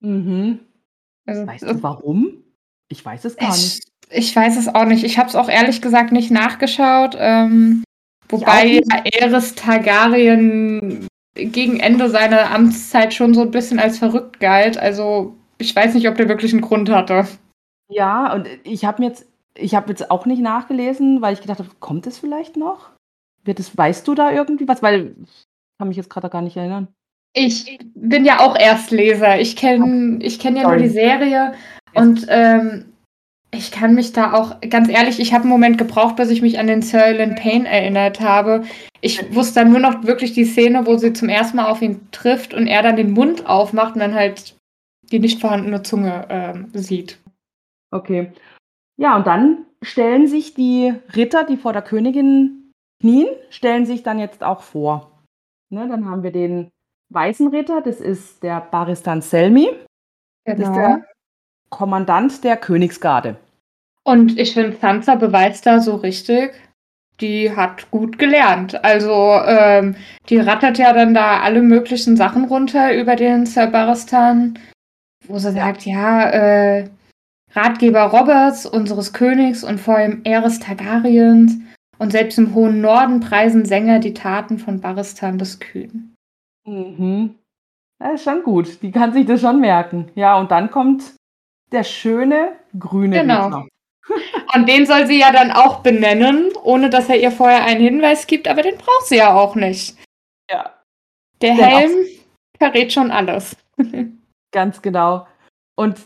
Mhm. 0.00 0.60
Also, 1.26 1.46
Weißt 1.46 1.62
du 1.64 1.82
warum? 1.82 2.44
Ich 2.90 3.04
weiß 3.04 3.24
es 3.26 3.36
gar 3.36 3.54
Ich 3.54 3.62
nicht. 3.64 3.88
ich 4.10 4.36
weiß 4.36 4.58
es 4.58 4.68
auch 4.74 4.84
nicht. 4.86 5.04
Ich 5.04 5.18
habe 5.18 5.28
es 5.28 5.36
auch 5.36 5.48
ehrlich 5.48 5.82
gesagt 5.82 6.12
nicht 6.12 6.30
nachgeschaut, 6.30 7.16
ähm, 7.18 7.84
wobei 8.28 8.80
Aerys 9.14 9.54
Targaryen 9.54 11.06
gegen 11.36 11.80
Ende 11.80 12.10
seiner 12.10 12.50
Amtszeit 12.50 13.14
schon 13.14 13.34
so 13.34 13.42
'n 13.42 13.50
bisschen 13.52 13.78
als 13.80 13.98
verrückt 13.98 14.40
galt. 14.40 14.78
Also, 14.78 15.36
ich 15.58 15.74
weiß 15.76 15.94
nicht, 15.94 16.08
ob 16.08 16.16
der 16.16 16.28
wirklich 16.28 16.52
'n 16.54 16.60
Grund 16.62 16.90
hatte. 16.90 17.26
Ja, 17.90 18.34
und 18.34 18.48
ich 18.64 18.84
habe 18.86 19.02
mir 19.02 19.08
jetzt 19.10 19.26
ich 19.54 19.74
habe 19.74 19.90
jetzt 19.90 20.10
auch 20.10 20.26
nicht 20.26 20.40
nachgelesen, 20.42 21.22
weil 21.22 21.34
ich 21.34 21.40
gedacht 21.40 21.58
habe: 21.58 21.70
„Kommt 21.80 22.06
es 22.06 22.18
vielleicht 22.18 22.56
noch?“ 22.56 22.90
Wird 23.44 23.60
es 23.60 23.76
weißt 23.76 24.06
du 24.08 24.14
da 24.14 24.32
irgendwie 24.32 24.68
was? 24.68 24.82
Weil 24.82 25.14
ich 25.24 25.42
kann 25.78 25.88
mich 25.88 25.96
jetzt 25.96 26.10
grade 26.10 26.28
gar 26.30 26.42
nicht 26.42 26.56
erinnern. 26.56 26.88
Ich 27.34 27.78
bin 27.94 28.24
ja 28.24 28.40
auch 28.40 28.56
Erstleser. 28.58 29.38
Ich 29.40 29.56
kenne 29.56 30.18
ich 30.22 30.38
kenne 30.40 30.60
ja 30.62 30.68
nur 30.68 30.76
die 30.78 30.88
Sorry. 30.88 31.06
Serie 31.06 31.54
und, 31.94 32.26
ähm, 32.28 32.86
ich 33.52 33.72
kann 33.72 33.94
mich 33.94 34.12
da 34.12 34.32
auch 34.34 34.60
ganz 34.68 34.88
ehrlich, 34.88 35.18
ich 35.20 35.32
habe 35.34 35.44
'n 35.44 35.48
Moment 35.50 35.78
gebraucht, 35.78 36.16
bis 36.16 36.30
ich 36.30 36.42
mich 36.42 36.58
an 36.58 36.66
den 36.68 36.82
Sir 36.82 37.08
Ilan 37.10 37.34
Payne 37.34 37.68
erinnert 37.68 38.20
habe. 38.20 38.62
Ich 39.00 39.34
wusste 39.34 39.60
dann 39.60 39.70
nur 39.70 39.80
noch 39.80 40.04
wirklich 40.04 40.32
die 40.34 40.44
Szene, 40.44 40.86
wo 40.86 40.96
sie 40.98 41.12
zum 41.12 41.28
ersten 41.28 41.56
Mal 41.56 41.66
auf 41.68 41.82
ihn 41.82 42.00
trifft 42.12 42.54
und 42.54 42.66
er 42.68 42.82
dann 42.82 42.96
den 42.96 43.12
Mund 43.12 43.46
aufmacht 43.46 43.94
und 43.94 44.00
dann 44.00 44.14
halt 44.14 44.54
die 45.10 45.18
nicht 45.18 45.40
vorhandene 45.40 45.82
Zunge, 45.82 46.26
ähm, 46.30 46.68
sieht. 46.74 47.18
Okay. 47.92 48.32
Ja, 49.00 49.16
und 49.16 49.26
dann 49.26 49.64
stellen 49.82 50.26
sich 50.26 50.52
die 50.52 50.92
Ritter, 51.16 51.44
die 51.44 51.56
vor 51.56 51.72
der 51.72 51.80
Königin 51.80 52.70
knien, 53.00 53.28
stellen 53.48 53.86
sich 53.86 54.02
dann 54.02 54.18
jetzt 54.18 54.42
auch 54.42 54.60
vor. 54.60 55.10
Ne, 55.70 55.88
dann 55.88 56.04
haben 56.04 56.22
wir 56.22 56.32
den 56.32 56.70
weißen 57.08 57.48
Ritter, 57.48 57.80
das 57.80 58.00
ist 58.00 58.42
der 58.42 58.60
Barristan 58.60 59.22
Selmy. 59.22 59.70
Das 60.44 60.58
ist 60.58 60.64
Genau. 60.66 60.76
der 60.76 61.04
Kommandant 61.70 62.44
der 62.44 62.58
Königsgarde. 62.58 63.36
Und 64.04 64.38
ich 64.38 64.52
finde, 64.52 64.76
Sansa 64.76 65.14
beweist 65.14 65.64
da 65.64 65.80
so 65.80 65.96
richtig, 65.96 66.52
die 67.20 67.54
hat 67.56 67.90
gut 67.90 68.18
gelernt. 68.18 68.84
Also, 68.84 69.12
ähm, 69.46 69.94
die 70.28 70.38
rattert 70.38 70.76
ja 70.78 70.92
dann 70.92 71.14
da 71.14 71.40
alle 71.40 71.62
möglichen 71.62 72.16
Sachen 72.16 72.44
runter 72.44 72.94
über 72.94 73.16
den 73.16 73.46
Sir 73.46 73.68
Barristan, 73.68 74.58
wo 75.26 75.38
sie 75.38 75.52
sagt, 75.52 75.86
ja, 75.86 76.30
äh, 76.30 76.88
Ratgeber 77.52 78.04
Roberts, 78.04 78.66
unseres 78.66 79.12
Königs 79.12 79.64
und 79.64 79.78
vor 79.78 79.96
allem 79.96 80.22
Aerys 80.24 80.60
Targaryens 80.60 81.58
und 81.98 82.12
selbst 82.12 82.38
im 82.38 82.54
hohen 82.54 82.80
Norden 82.80 83.20
preisen 83.20 83.64
Sänger 83.64 83.98
die 83.98 84.14
Taten 84.14 84.58
von 84.58 84.80
Barristan 84.80 85.38
des 85.38 85.58
Kühnen. 85.58 86.14
Mhm. 86.66 87.34
Ja, 88.00 88.12
ist 88.12 88.24
schon 88.24 88.42
gut. 88.42 88.82
Die 88.82 88.90
kann 88.90 89.12
sich 89.12 89.26
das 89.26 89.40
schon 89.40 89.60
merken. 89.60 90.10
Ja, 90.14 90.38
und 90.38 90.50
dann 90.50 90.70
kommt 90.70 91.14
der 91.72 91.84
schöne 91.84 92.52
grüne 92.78 93.20
Genau. 93.20 93.66
Und 94.54 94.68
den 94.68 94.86
soll 94.86 95.06
sie 95.06 95.20
ja 95.20 95.30
dann 95.30 95.52
auch 95.52 95.80
benennen, 95.80 96.50
ohne 96.64 96.90
dass 96.90 97.08
er 97.08 97.20
ihr 97.20 97.30
vorher 97.30 97.64
einen 97.64 97.80
Hinweis 97.80 98.26
gibt, 98.26 98.48
aber 98.48 98.62
den 98.62 98.76
braucht 98.76 99.06
sie 99.06 99.18
ja 99.18 99.34
auch 99.34 99.54
nicht. 99.54 99.96
Ja. 100.50 100.74
Der 101.40 101.54
Helm 101.54 101.92
verrät 102.58 102.92
schon 102.92 103.12
alles. 103.12 103.56
Ganz 104.52 104.82
genau. 104.82 105.28
Und 105.76 106.00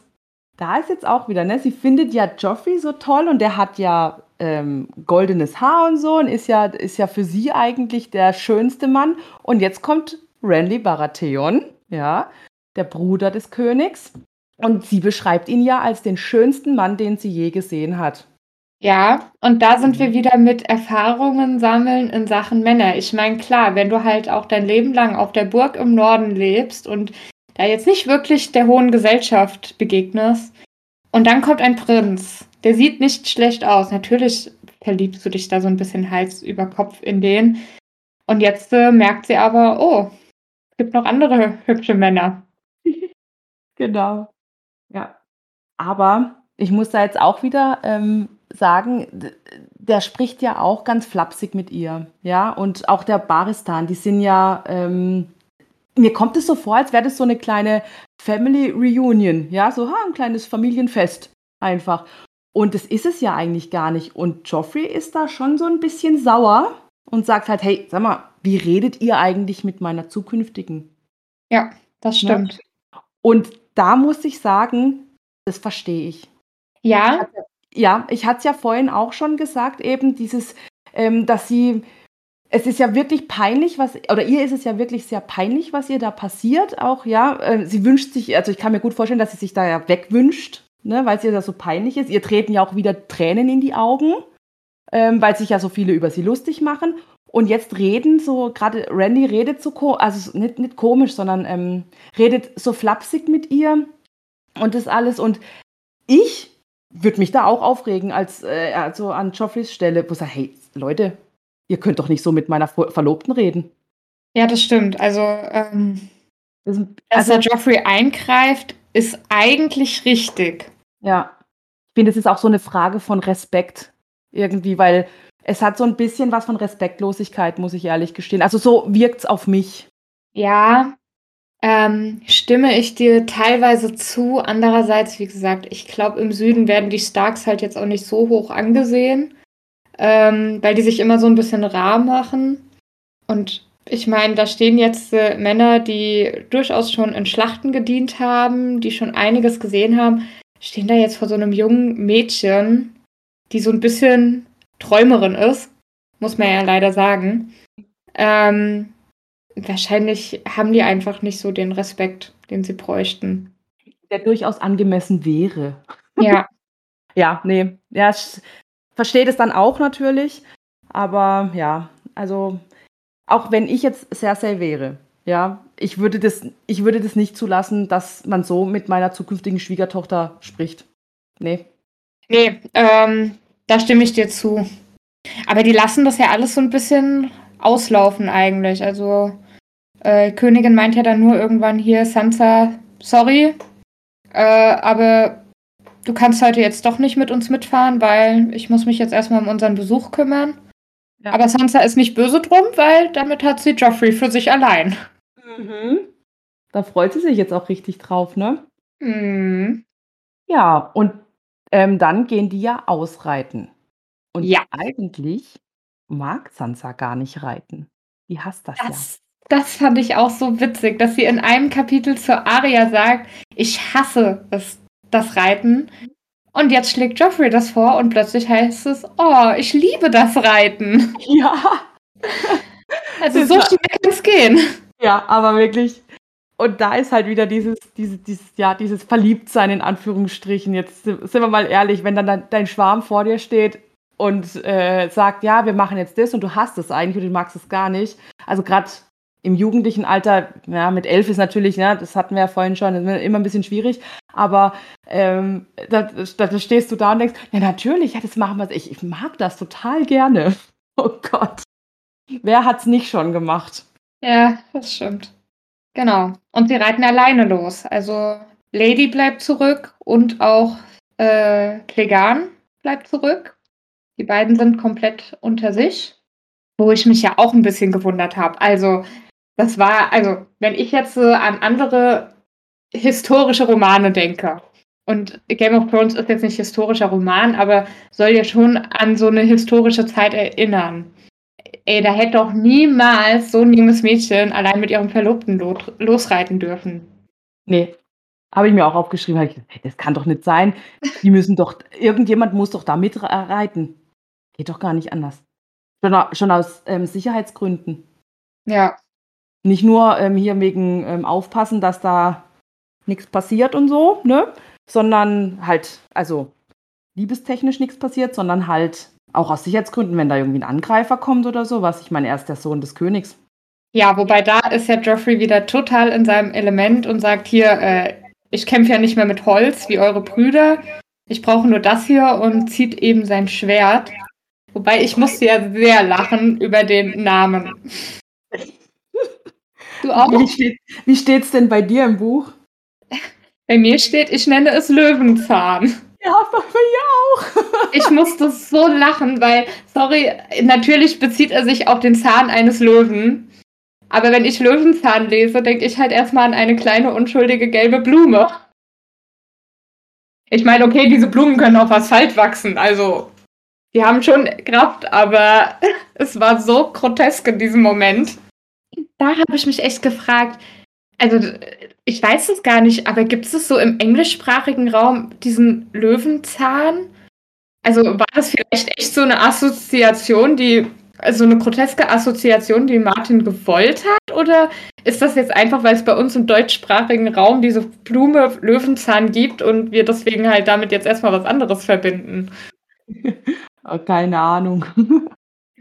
da 0.57 0.77
ist 0.77 0.89
jetzt 0.89 1.07
auch 1.07 1.29
wieder, 1.29 1.45
ne, 1.45 1.59
sie 1.59 1.73
findet 1.73 2.15
ja 2.15 2.31
Joffrey 2.39 2.79
so 2.79 2.93
toll 2.93 3.29
und 3.29 3.41
der 3.41 3.57
hat 3.57 3.79
ja, 3.79 4.19
ähm, 4.39 4.89
goldenes 5.07 5.61
Haar 5.61 5.89
und 5.89 5.97
so 5.97 6.19
und 6.19 6.29
ist 6.29 6.49
ja 6.49 6.65
ist 6.65 6.97
ja 6.97 7.07
für 7.07 7.25
sie 7.25 7.53
eigentlich 7.53 8.11
der 8.11 8.33
schönste 8.33 8.89
Mann. 8.89 9.17
Und 9.43 9.61
jetzt 9.61 9.83
kommt 9.83 10.19
Renly 10.43 10.79
Baratheon, 10.79 11.65
ja, 11.89 12.31
der 12.77 12.85
Bruder 12.85 13.31
des 13.31 13.51
Königs. 13.51 14.13
Und 14.57 14.85
sie 14.85 15.01
beschreibt 15.01 15.49
ihn 15.49 15.63
ja 15.63 15.81
als 15.81 16.03
den 16.03 16.17
schönsten 16.17 16.77
Mann, 16.77 16.97
den 16.97 17.17
sie 17.17 17.29
je 17.29 17.51
gesehen 17.51 17.99
hat. 17.99 18.29
Ja, 18.81 19.31
und 19.41 19.63
da 19.63 19.79
sind 19.79 19.99
wir 19.99 20.13
wieder 20.13 20.37
mit 20.37 20.69
Erfahrungen 20.69 21.59
sammeln 21.59 22.11
in 22.11 22.27
Sachen 22.27 22.61
Männer. 22.61 22.97
Ich 22.97 23.13
meine, 23.13 23.39
klar, 23.39 23.75
wenn 23.75 23.89
du 23.89 24.05
halt 24.05 24.29
auch 24.29 24.47
dein 24.47 24.67
Leben 24.67 24.93
lang 24.93 25.17
auf 25.17 25.33
der 25.33 25.47
Burg 25.47 25.77
im 25.77 25.95
Norden 25.95 26.33
lebst 26.33 26.87
und 26.87 27.13
da 27.55 27.65
jetzt 27.65 27.87
nicht 27.87 28.07
wirklich 28.07 28.53
der 28.53 28.67
hohen 28.67 28.91
Gesellschaft 28.91 29.79
begegnest 29.79 30.55
und 31.15 31.29
dann 31.29 31.43
kommt 31.43 31.61
ein 31.61 31.77
Prinz, 31.77 32.49
der 32.65 32.75
sieht 32.75 32.99
nicht 32.99 33.29
schlecht 33.29 33.65
aus. 33.65 33.93
Natürlich 33.93 34.51
verliebst 34.83 35.25
du 35.25 35.31
dich 35.31 35.47
da 35.47 35.61
so 35.61 35.69
ein 35.69 35.77
bisschen 35.77 36.11
Hals 36.11 36.43
über 36.43 36.67
Kopf 36.67 37.01
in 37.03 37.21
den. 37.21 37.59
Und 38.27 38.41
jetzt 38.41 38.73
äh, 38.73 38.91
merkt 38.91 39.27
sie 39.27 39.37
aber, 39.37 39.79
oh, 39.81 40.11
es 40.71 40.77
gibt 40.79 40.93
noch 40.93 41.05
andere 41.05 41.59
hübsche 41.67 41.95
Männer. 41.95 42.43
genau. 43.77 44.29
Ja. 44.93 45.17
Aber 45.77 46.43
ich 46.57 46.73
muss 46.73 46.91
da 46.91 47.05
jetzt 47.05 47.21
auch 47.21 47.45
wieder 47.45 47.79
ähm, 47.85 48.29
sagen, 48.53 49.07
der 49.75 50.01
spricht 50.01 50.43
ja 50.43 50.59
auch 50.59 50.83
ganz 50.83 51.07
flapsig 51.07 51.55
mit 51.55 51.71
ihr. 51.71 52.07
Ja, 52.23 52.51
und 52.51 52.89
auch 52.89 53.05
der 53.05 53.19
Baristan, 53.19 53.87
die 53.87 53.95
sind 53.95 54.21
ja. 54.21 54.65
Ähm, 54.67 55.29
mir 55.97 56.13
kommt 56.13 56.37
es 56.37 56.47
so 56.47 56.55
vor, 56.55 56.77
als 56.77 56.93
wäre 56.93 57.05
das 57.05 57.17
so 57.17 57.25
eine 57.25 57.37
kleine 57.37 57.83
Family 58.21 58.71
Reunion. 58.71 59.51
Ja, 59.51 59.71
so 59.71 59.89
ha, 59.89 59.95
ein 60.07 60.15
kleines 60.15 60.47
Familienfest 60.47 61.31
einfach. 61.61 62.07
Und 62.53 62.75
das 62.75 62.85
ist 62.85 63.07
es 63.07 63.21
ja 63.21 63.35
eigentlich 63.35 63.71
gar 63.71 63.91
nicht. 63.91 64.15
Und 64.15 64.49
Joffrey 64.49 64.87
ist 64.87 65.15
da 65.15 65.29
schon 65.29 65.59
so 65.59 65.65
ein 65.65 65.81
bisschen 65.81 66.23
sauer 66.23 66.73
und 67.11 67.27
sagt 67.27 67.49
halt, 67.49 67.63
hey, 67.63 67.87
sag 67.91 68.03
mal, 68.03 68.31
wie 68.43 68.57
redet 68.57 69.01
ihr 69.01 69.19
eigentlich 69.19 69.65
mit 69.65 69.81
meiner 69.81 70.09
zukünftigen? 70.09 70.95
Ja, 71.51 71.71
das 72.01 72.23
ne? 72.23 72.31
stimmt. 72.31 72.61
Und 73.23 73.51
da 73.75 73.97
muss 73.97 74.25
ich 74.25 74.41
sagen, 74.41 75.17
das 75.47 75.59
verstehe 75.59 76.09
ich. 76.09 76.29
Ja. 76.83 77.27
Ja, 77.77 78.07
ich 78.09 78.25
hatte 78.25 78.39
es 78.39 78.45
ja 78.45 78.53
vorhin 78.53 78.89
auch 78.89 79.13
schon 79.13 79.37
gesagt, 79.37 79.81
eben 79.81 80.15
dieses, 80.15 80.55
ähm, 80.93 81.27
dass 81.27 81.49
sie, 81.49 81.83
es 82.55 82.69
ist 82.69 82.79
ja 82.79 82.95
wirklich 82.95 83.27
peinlich, 83.27 83.81
was, 83.81 83.97
oder 84.09 84.25
ihr 84.25 84.45
ist 84.45 84.53
es 84.53 84.63
ja 84.63 84.79
wirklich 84.79 85.07
sehr 85.07 85.21
peinlich, 85.21 85.73
was 85.73 85.91
ihr 85.91 85.99
da 85.99 86.13
passiert, 86.13 86.81
auch, 86.81 87.05
ja. 87.05 87.37
Äh, 87.41 87.67
sie 87.67 87.85
wünscht 87.85 88.13
sich, 88.13 88.37
also 88.37 88.53
ich 88.53 88.59
kann 88.59 88.71
mir 88.71 88.79
gut 88.79 88.95
vorstellen, 88.95 89.19
dass 89.19 89.33
sie 89.33 89.39
sich 89.39 89.55
da 89.55 89.67
ja 89.67 89.89
wegwünscht, 89.89 90.63
ne, 90.85 91.05
weil 91.05 91.19
es 91.19 91.25
ihr 91.25 91.33
da 91.33 91.43
so 91.43 91.53
peinlich 91.53 91.97
ist. 91.97 92.11
Ihr 92.11 92.23
treten 92.23 92.53
ja 92.53 92.65
auch 92.65 92.77
wieder 92.77 93.09
Tränen 93.09 93.49
in 93.49 93.61
die 93.61 93.75
Augen, 93.75 94.15
ähm, 94.93 95.21
weil 95.21 95.37
sich 95.37 95.49
ja 95.49 95.59
so 95.59 95.69
viele 95.69 95.95
über 95.95 96.11
sie 96.11 96.23
lustig 96.23 96.61
machen. 96.61 96.95
Und 97.27 97.49
jetzt 97.49 97.77
reden 97.77 98.21
so, 98.21 98.53
gerade 98.55 98.87
Randy 98.89 99.27
redet 99.27 99.61
so, 99.61 99.97
also 99.97 100.39
nicht, 100.39 100.61
nicht 100.61 100.77
komisch, 100.77 101.15
sondern 101.15 101.45
ähm, 101.47 101.83
redet 102.17 102.53
so 102.55 102.73
flapsig 102.73 103.27
mit 103.27 103.51
ihr 103.51 103.89
und 104.61 104.77
das 104.77 104.87
alles. 104.87 105.19
Und 105.19 105.41
ich 106.07 106.53
würde 106.91 107.19
mich 107.19 107.33
da 107.33 107.47
auch 107.47 107.63
aufregen, 107.63 108.13
als 108.13 108.45
äh, 108.45 108.75
also 108.75 109.11
an 109.11 109.33
Joffreys 109.33 109.73
Stelle, 109.73 110.09
wo 110.09 110.13
ich 110.13 110.19
sage, 110.19 110.31
hey, 110.31 110.55
Leute, 110.75 111.17
ihr 111.69 111.79
könnt 111.79 111.99
doch 111.99 112.09
nicht 112.09 112.23
so 112.23 112.33
mit 112.33 112.49
meiner 112.49 112.69
Verlobten 112.69 113.33
reden. 113.33 113.71
Ja, 114.37 114.47
das 114.47 114.63
stimmt. 114.63 115.01
Also, 115.01 115.21
ähm, 115.21 116.09
das, 116.65 116.79
dass 117.09 117.31
also, 117.31 117.33
er 117.33 117.39
Joffrey 117.41 117.79
eingreift, 117.85 118.75
ist 118.93 119.19
eigentlich 119.29 120.05
richtig. 120.05 120.71
Ja. 121.01 121.31
Ich 121.91 122.01
finde, 122.01 122.11
es 122.11 122.17
ist 122.17 122.27
auch 122.27 122.39
so 122.39 122.49
eine 122.49 122.59
Frage 122.59 122.99
von 123.01 123.21
Respekt 123.21 123.93
irgendwie, 124.33 124.79
weil 124.79 125.07
es 125.45 125.63
hat 125.63 125.77
so 125.77 125.85
ein 125.85 125.97
bisschen 125.97 126.33
was 126.33 126.47
von 126.47 126.57
Respektlosigkeit, 126.57 127.59
muss 127.59 127.75
ich 127.75 127.85
ehrlich 127.85 128.15
gestehen. 128.15 128.43
Also 128.43 128.59
so 128.59 128.87
wirkt 128.89 129.21
es 129.21 129.27
auf 129.27 129.47
mich. 129.47 129.89
Ja, 130.33 130.97
ähm, 131.63 132.21
stimme 132.27 132.77
ich 132.77 132.95
dir 132.95 133.25
teilweise 133.25 133.95
zu. 133.95 134.39
Andererseits, 134.39 135.19
wie 135.19 135.27
gesagt, 135.27 135.67
ich 135.71 135.87
glaube, 135.87 136.21
im 136.21 136.31
Süden 136.31 136.69
werden 136.69 136.91
die 136.91 136.99
Starks 136.99 137.47
halt 137.47 137.63
jetzt 137.63 137.79
auch 137.79 137.87
nicht 137.87 138.05
so 138.05 138.29
hoch 138.29 138.51
angesehen, 138.51 139.35
ähm, 139.99 140.63
weil 140.63 140.75
die 140.75 140.83
sich 140.83 141.01
immer 141.01 141.19
so 141.19 141.27
ein 141.27 141.35
bisschen 141.35 141.65
rar 141.65 141.99
machen. 141.99 142.71
Und 143.27 143.67
ich 143.89 144.07
meine, 144.07 144.35
da 144.35 144.47
stehen 144.47 144.79
jetzt 144.79 145.13
äh, 145.13 145.37
Männer, 145.37 145.81
die 145.81 146.45
durchaus 146.51 146.93
schon 146.93 147.13
in 147.13 147.27
Schlachten 147.27 147.73
gedient 147.73 148.19
haben, 148.19 148.81
die 148.81 148.91
schon 148.91 149.15
einiges 149.15 149.61
gesehen 149.61 150.01
haben, 150.01 150.29
stehen 150.61 150.87
da 150.87 150.95
jetzt 150.95 151.17
vor 151.17 151.29
so 151.29 151.35
einem 151.35 151.53
jungen 151.53 152.07
Mädchen, 152.07 152.97
die 153.53 153.61
so 153.61 153.71
ein 153.71 153.81
bisschen 153.81 154.47
Träumerin 154.79 155.35
ist, 155.35 155.71
muss 156.19 156.39
man 156.39 156.49
ja 156.49 156.63
leider 156.63 156.93
sagen. 156.93 157.53
Ähm, 158.15 158.93
wahrscheinlich 159.55 160.41
haben 160.49 160.73
die 160.73 160.83
einfach 160.83 161.23
nicht 161.23 161.39
so 161.39 161.53
den 161.53 161.73
Respekt, 161.73 162.35
den 162.51 162.65
sie 162.65 162.73
bräuchten. 162.73 163.55
Der 164.11 164.19
durchaus 164.21 164.59
angemessen 164.59 165.25
wäre. 165.25 165.83
Ja. 166.19 166.49
ja, 167.15 167.41
nee. 167.45 167.77
Ja, 167.91 168.15
ich 168.95 168.97
verstehe 168.97 169.25
das 169.25 169.37
dann 169.37 169.51
auch 169.51 169.81
natürlich. 169.81 170.43
Aber 170.89 171.51
ja, 171.53 171.91
also 172.15 172.61
auch 173.27 173.51
wenn 173.51 173.67
ich 173.67 173.83
jetzt 173.83 174.15
Cersei 174.15 174.61
wäre, 174.61 174.99
ja, 175.25 175.65
ich 175.81 175.99
würde 175.99 176.21
das, 176.21 176.47
ich 176.69 176.85
würde 176.85 177.01
das 177.01 177.17
nicht 177.17 177.37
zulassen, 177.37 177.89
dass 177.89 178.25
man 178.25 178.45
so 178.45 178.65
mit 178.65 178.89
meiner 178.89 179.11
zukünftigen 179.11 179.59
Schwiegertochter 179.59 180.37
spricht. 180.39 180.85
Nee. 181.41 181.65
Nee, 182.29 182.61
ähm, 182.73 183.37
da 183.67 183.81
stimme 183.81 184.05
ich 184.05 184.13
dir 184.13 184.29
zu. 184.29 184.65
Aber 185.49 185.65
die 185.65 185.73
lassen 185.73 186.05
das 186.05 186.19
ja 186.19 186.31
alles 186.31 186.55
so 186.55 186.61
ein 186.61 186.71
bisschen 186.71 187.33
auslaufen 187.59 188.29
eigentlich. 188.29 188.85
Also 188.85 189.33
äh, 190.01 190.31
Königin 190.31 190.77
meint 190.77 190.95
ja 190.95 191.03
dann 191.03 191.19
nur 191.19 191.37
irgendwann 191.37 191.81
hier, 191.81 192.07
Sansa, 192.07 192.75
sorry, 193.03 193.57
äh, 194.33 194.77
aber 194.77 195.44
du 196.05 196.15
kannst 196.15 196.43
heute 196.43 196.61
jetzt 196.61 196.85
doch 196.87 196.99
nicht 196.99 197.17
mit 197.17 197.31
uns 197.31 197.51
mitfahren, 197.51 198.01
weil 198.01 198.55
ich 198.55 198.71
muss 198.71 198.87
mich 198.87 198.99
jetzt 198.99 199.13
erstmal 199.13 199.43
um 199.43 199.49
unseren 199.49 199.75
Besuch 199.75 200.11
kümmern. 200.11 200.59
Ja. 201.19 201.33
Aber 201.33 201.49
Sansa 201.49 201.81
ist 201.81 201.97
nicht 201.97 202.15
böse 202.15 202.41
drum, 202.41 202.65
weil 202.77 203.11
damit 203.13 203.43
hat 203.43 203.61
sie 203.61 203.71
Joffrey 203.71 204.13
für 204.13 204.31
sich 204.31 204.53
allein. 204.53 204.97
Mhm. 205.59 206.01
Da 206.73 206.83
freut 206.83 207.13
sie 207.13 207.21
sich 207.21 207.37
jetzt 207.37 207.53
auch 207.53 207.69
richtig 207.69 207.99
drauf, 207.99 208.37
ne? 208.37 208.67
Mhm. 209.01 209.85
Ja, 210.47 210.79
und 210.95 211.13
ähm, 211.73 211.99
dann 211.99 212.27
gehen 212.27 212.51
die 212.51 212.61
ja 212.61 212.83
ausreiten. 212.87 213.71
Und 214.35 214.45
Ja. 214.45 214.65
eigentlich 214.71 215.61
mag 216.09 216.51
Sansa 216.53 216.93
gar 216.93 217.17
nicht 217.17 217.43
reiten. 217.43 217.89
Die 218.29 218.41
hasst 218.41 218.69
das 218.69 218.79
ja. 218.79 218.89
Das 218.89 219.21
das 219.51 219.77
fand 219.77 219.99
ich 219.99 220.17
auch 220.17 220.31
so 220.31 220.59
witzig, 220.59 220.99
dass 220.99 221.17
sie 221.17 221.25
in 221.25 221.39
einem 221.39 221.69
Kapitel 221.69 222.17
zur 222.17 222.47
Arya 222.47 222.89
sagt: 222.89 223.29
„Ich 223.55 223.95
hasse 223.95 224.47
es 224.51 224.79
das 225.15 225.37
Reiten.“ 225.37 225.91
Und 226.53 226.71
jetzt 226.71 226.91
schlägt 226.91 227.19
Joffrey 227.19 227.51
das 227.51 227.71
vor 227.71 227.97
und 227.97 228.11
plötzlich 228.11 228.49
heißt 228.49 228.87
es: 228.87 229.05
„Oh, 229.19 229.53
ich 229.57 229.73
liebe 229.73 230.11
das 230.11 230.37
Reiten.“ 230.37 231.17
Ja. 231.27 231.55
Also, 233.21 233.45
so 233.45 233.55
schnell 233.61 233.79
kann 233.91 234.11
es 234.11 234.23
gehen. 234.23 234.59
Ja, 235.01 235.25
aber 235.27 235.57
wirklich 235.57 236.03
und 236.57 236.81
da 236.81 236.95
ist 236.95 237.13
halt 237.13 237.27
wieder 237.27 237.47
dieses, 237.47 237.79
dieses, 237.97 238.23
dieses, 238.23 238.57
ja, 238.57 238.75
dieses 238.75 239.03
Verliebtsein 239.03 239.71
in 239.71 239.81
Anführungsstrichen. 239.81 240.73
Jetzt 240.73 241.05
sind 241.05 241.33
wir 241.33 241.49
mal 241.49 241.67
ehrlich, 241.67 242.05
wenn 242.05 242.15
dann 242.15 242.27
dein, 242.27 242.45
dein 242.51 242.67
Schwarm 242.67 243.03
vor 243.03 243.25
dir 243.25 243.39
steht 243.39 243.81
und 244.17 244.65
äh, 244.65 245.09
sagt, 245.09 245.43
ja, 245.43 245.67
wir 245.67 245.73
machen 245.73 245.99
jetzt 245.99 246.17
das 246.17 246.33
und 246.33 246.43
du 246.43 246.55
hast 246.55 246.79
es 246.79 246.91
eigentlich 246.93 247.17
und 247.17 247.29
du 247.29 247.33
magst 247.33 247.57
es 247.57 247.69
gar 247.69 247.89
nicht. 247.89 248.19
Also 248.47 248.63
gerade 248.63 248.89
im 249.45 249.55
jugendlichen 249.55 250.05
Alter, 250.05 250.49
ja, 250.67 250.91
mit 250.91 251.07
elf 251.07 251.29
ist 251.29 251.37
natürlich, 251.37 251.77
ja, 251.77 251.95
das 251.95 252.17
hatten 252.17 252.35
wir 252.35 252.43
ja 252.43 252.49
vorhin 252.49 252.77
schon, 252.77 252.95
immer 252.95 253.39
ein 253.39 253.43
bisschen 253.43 253.63
schwierig, 253.63 254.01
aber 254.33 254.73
ähm, 255.07 255.67
da, 255.91 256.03
da, 256.03 256.59
stehst 256.59 256.91
du 256.91 256.97
da 256.97 257.13
und 257.13 257.19
denkst, 257.19 257.39
ja, 257.53 257.61
natürlich, 257.61 258.15
ja, 258.15 258.21
das 258.21 258.37
machen 258.37 258.59
wir. 258.59 258.71
Ich, 258.71 258.91
ich 258.91 259.03
mag 259.03 259.39
das 259.39 259.57
total 259.57 260.05
gerne. 260.05 260.55
Oh 260.97 261.11
Gott. 261.29 261.65
Wer 262.45 262.65
hat's 262.65 262.87
nicht 262.87 263.09
schon 263.11 263.33
gemacht? 263.33 263.85
Ja, 264.23 264.59
das 264.73 264.95
stimmt. 264.95 265.35
Genau. 265.93 266.35
Und 266.53 266.69
sie 266.69 266.77
reiten 266.77 267.03
alleine 267.03 267.47
los. 267.47 267.85
Also 267.85 268.39
Lady 268.71 269.09
bleibt 269.09 269.41
zurück 269.41 269.97
und 269.99 270.41
auch 270.41 270.77
äh, 271.17 271.81
Clegane 271.89 272.47
bleibt 272.83 273.09
zurück. 273.09 273.59
Die 274.17 274.23
beiden 274.23 274.55
sind 274.55 274.77
komplett 274.77 275.37
unter 275.41 275.73
sich. 275.73 276.15
Wo 276.79 276.93
ich 276.93 277.07
mich 277.07 277.23
ja 277.23 277.35
auch 277.37 277.55
ein 277.55 277.63
bisschen 277.63 277.91
gewundert 277.91 278.37
habe. 278.37 278.61
Also, 278.61 279.05
das 279.57 279.79
war, 279.79 280.13
also, 280.13 280.47
wenn 280.59 280.75
ich 280.75 280.93
jetzt 280.93 281.17
äh, 281.17 281.35
an 281.35 281.59
andere 281.61 282.35
historische 282.93 283.67
Romane 283.67 284.13
denke, 284.13 284.61
und 285.07 285.41
Game 285.49 285.75
of 285.75 285.91
Thrones 285.91 286.15
ist 286.15 286.29
jetzt 286.29 286.43
nicht 286.43 286.57
historischer 286.57 287.07
Roman, 287.07 287.55
aber 287.55 287.87
soll 288.11 288.31
ja 288.31 288.45
schon 288.45 288.77
an 288.77 289.17
so 289.17 289.29
eine 289.29 289.43
historische 289.43 290.07
Zeit 290.07 290.33
erinnern. 290.33 291.13
Ey, 291.85 292.01
da 292.03 292.13
hätte 292.15 292.39
doch 292.39 292.53
niemals 292.53 293.53
so 293.53 293.61
ein 293.61 293.75
junges 293.75 294.03
Mädchen 294.03 294.53
allein 294.53 294.81
mit 294.81 294.91
ihrem 294.91 295.11
Verlobten 295.11 295.59
lo 295.59 295.77
losreiten 295.99 296.59
dürfen. 296.59 297.07
Nee, 297.67 297.95
habe 298.55 298.69
ich 298.69 298.75
mir 298.75 298.87
auch 298.87 298.95
aufgeschrieben. 298.95 299.43
Ich, 299.43 299.57
hey, 299.69 299.81
das 299.83 299.97
kann 299.97 300.15
doch 300.15 300.25
nicht 300.25 300.45
sein. 300.45 300.75
Die 301.23 301.31
müssen 301.31 301.57
doch, 301.57 301.79
irgendjemand 301.99 302.55
muss 302.55 302.71
doch 302.71 302.85
da 302.85 302.97
mitreiten. 302.97 304.01
Geht 304.57 304.71
doch 304.71 304.79
gar 304.79 304.95
nicht 304.95 305.13
anders. 305.13 305.45
Schon, 306.03 306.15
schon 306.33 306.51
aus 306.51 306.83
ähm, 306.87 307.07
Sicherheitsgründen. 307.07 308.05
Ja. 308.67 308.97
Nicht 309.67 309.83
nur 309.83 310.19
ähm, 310.19 310.37
hier 310.37 310.59
wegen 310.61 311.05
ähm, 311.07 311.25
Aufpassen, 311.25 311.81
dass 311.81 312.01
da 312.01 312.45
nichts 313.07 313.27
passiert 313.27 313.75
und 313.75 313.89
so, 313.89 314.21
ne? 314.25 314.53
Sondern 314.89 315.67
halt, 315.67 316.01
also 316.13 316.53
liebestechnisch 317.17 317.81
nichts 317.81 317.99
passiert, 317.99 318.35
sondern 318.35 318.67
halt 318.67 319.11
auch 319.33 319.51
aus 319.51 319.65
Sicherheitsgründen, 319.65 320.17
wenn 320.17 320.29
da 320.29 320.37
irgendwie 320.37 320.59
ein 320.59 320.65
Angreifer 320.65 321.17
kommt 321.17 321.47
oder 321.47 321.65
sowas. 321.65 322.01
Ich 322.03 322.11
meine, 322.11 322.29
er 322.29 322.37
ist 322.37 322.49
der 322.49 322.57
Sohn 322.57 322.81
des 322.81 322.95
Königs. 322.95 323.39
Ja, 323.95 324.17
wobei 324.17 324.43
da 324.43 324.59
ist 324.71 324.89
ja 324.89 325.01
Joffrey 325.01 325.39
wieder 325.39 325.67
total 325.67 326.09
in 326.09 326.25
seinem 326.25 326.53
Element 326.53 327.07
und 327.07 327.21
sagt 327.21 327.47
hier, 327.47 327.71
äh, 327.81 328.15
ich 328.51 328.67
kämpfe 328.67 328.93
ja 328.93 328.99
nicht 328.99 329.17
mehr 329.17 329.25
mit 329.25 329.47
Holz 329.47 329.89
wie 329.89 329.99
eure 329.99 330.21
Brüder. 330.21 330.79
Ich 331.29 331.43
brauche 331.43 331.67
nur 331.67 331.79
das 331.79 332.05
hier 332.05 332.41
und 332.43 332.69
zieht 332.69 332.95
eben 333.01 333.25
sein 333.25 333.49
Schwert. 333.49 334.13
Wobei 334.73 335.03
ich 335.03 335.17
musste 335.17 335.47
ja 335.47 335.71
sehr 335.71 336.03
lachen 336.03 336.61
über 336.61 336.85
den 336.85 337.23
Namen. 337.23 337.73
Du 340.05 340.13
auch? 340.13 340.31
Wie, 340.31 340.47
steht, 340.47 340.79
wie 341.07 341.17
steht's 341.17 341.51
denn 341.51 341.71
bei 341.71 341.81
dir 341.81 342.05
im 342.05 342.19
Buch? 342.19 342.53
Bei 343.67 343.79
mir 343.79 343.99
steht, 343.99 344.31
ich 344.31 344.47
nenne 344.47 344.71
es 344.71 344.91
Löwenzahn. 344.91 345.95
Ja, 346.23 346.35
bei 346.53 346.59
mir 346.59 347.03
auch. 347.33 347.93
ich 347.93 348.11
musste 348.11 348.51
so 348.51 348.87
lachen, 348.87 349.41
weil, 349.41 349.67
sorry, 349.95 350.31
natürlich 350.63 351.19
bezieht 351.19 351.51
er 351.51 351.65
sich 351.65 351.89
auf 351.89 352.01
den 352.01 352.15
Zahn 352.15 352.51
eines 352.51 352.81
Löwen. 352.81 353.51
Aber 354.11 354.31
wenn 354.31 354.45
ich 354.45 354.61
Löwenzahn 354.61 355.31
lese, 355.31 355.63
denke 355.63 355.87
ich 355.87 355.99
halt 355.99 356.13
erstmal 356.13 356.45
an 356.45 356.55
eine 356.55 356.77
kleine, 356.77 357.15
unschuldige 357.15 357.69
gelbe 357.69 358.01
Blume. 358.01 358.49
Ich 360.51 360.65
meine, 360.65 360.85
okay, 360.85 361.09
diese 361.09 361.29
Blumen 361.29 361.57
können 361.57 361.77
auf 361.77 361.91
Asphalt 361.91 362.37
wachsen, 362.37 362.77
also 362.77 363.31
die 363.95 364.05
haben 364.05 364.23
schon 364.23 364.45
Kraft, 364.65 365.11
aber 365.11 365.79
es 366.15 366.39
war 366.39 366.61
so 366.61 366.93
grotesk 366.93 367.49
in 367.49 367.59
diesem 367.59 367.81
Moment. 367.81 368.37
Da 369.19 369.29
habe 369.29 369.55
ich 369.55 369.67
mich 369.67 369.83
echt 369.83 370.03
gefragt, 370.03 370.61
also 371.19 371.39
ich 372.05 372.23
weiß 372.23 372.49
es 372.49 372.63
gar 372.63 372.81
nicht, 372.81 373.07
aber 373.07 373.25
gibt 373.25 373.47
es 373.47 373.69
so 373.69 373.79
im 373.79 373.99
englischsprachigen 373.99 374.89
Raum 374.89 375.31
diesen 375.43 375.89
Löwenzahn? 375.93 377.07
Also 377.83 378.19
war 378.19 378.27
das 378.35 378.51
vielleicht 378.51 378.99
echt 378.99 379.15
so 379.15 379.23
eine 379.23 379.41
Assoziation, 379.41 380.57
die, 380.57 380.87
also 381.19 381.45
eine 381.45 381.59
groteske 381.59 382.09
Assoziation, 382.09 382.87
die 382.87 382.99
Martin 382.99 383.45
gewollt 383.45 384.05
hat? 384.05 384.37
Oder 384.37 384.71
ist 385.05 385.23
das 385.23 385.35
jetzt 385.35 385.55
einfach, 385.55 385.85
weil 385.85 385.95
es 385.95 386.05
bei 386.05 386.17
uns 386.17 386.35
im 386.35 386.47
deutschsprachigen 386.47 387.33
Raum 387.35 387.63
diese 387.63 387.83
Blume 387.83 388.57
Löwenzahn 388.63 389.33
gibt 389.33 389.63
und 389.63 389.93
wir 389.93 390.05
deswegen 390.05 390.49
halt 390.49 390.67
damit 390.67 390.93
jetzt 390.93 391.07
erstmal 391.07 391.33
was 391.33 391.45
anderes 391.45 391.85
verbinden? 391.85 392.51
Keine 394.07 394.39
Ahnung. 394.39 394.85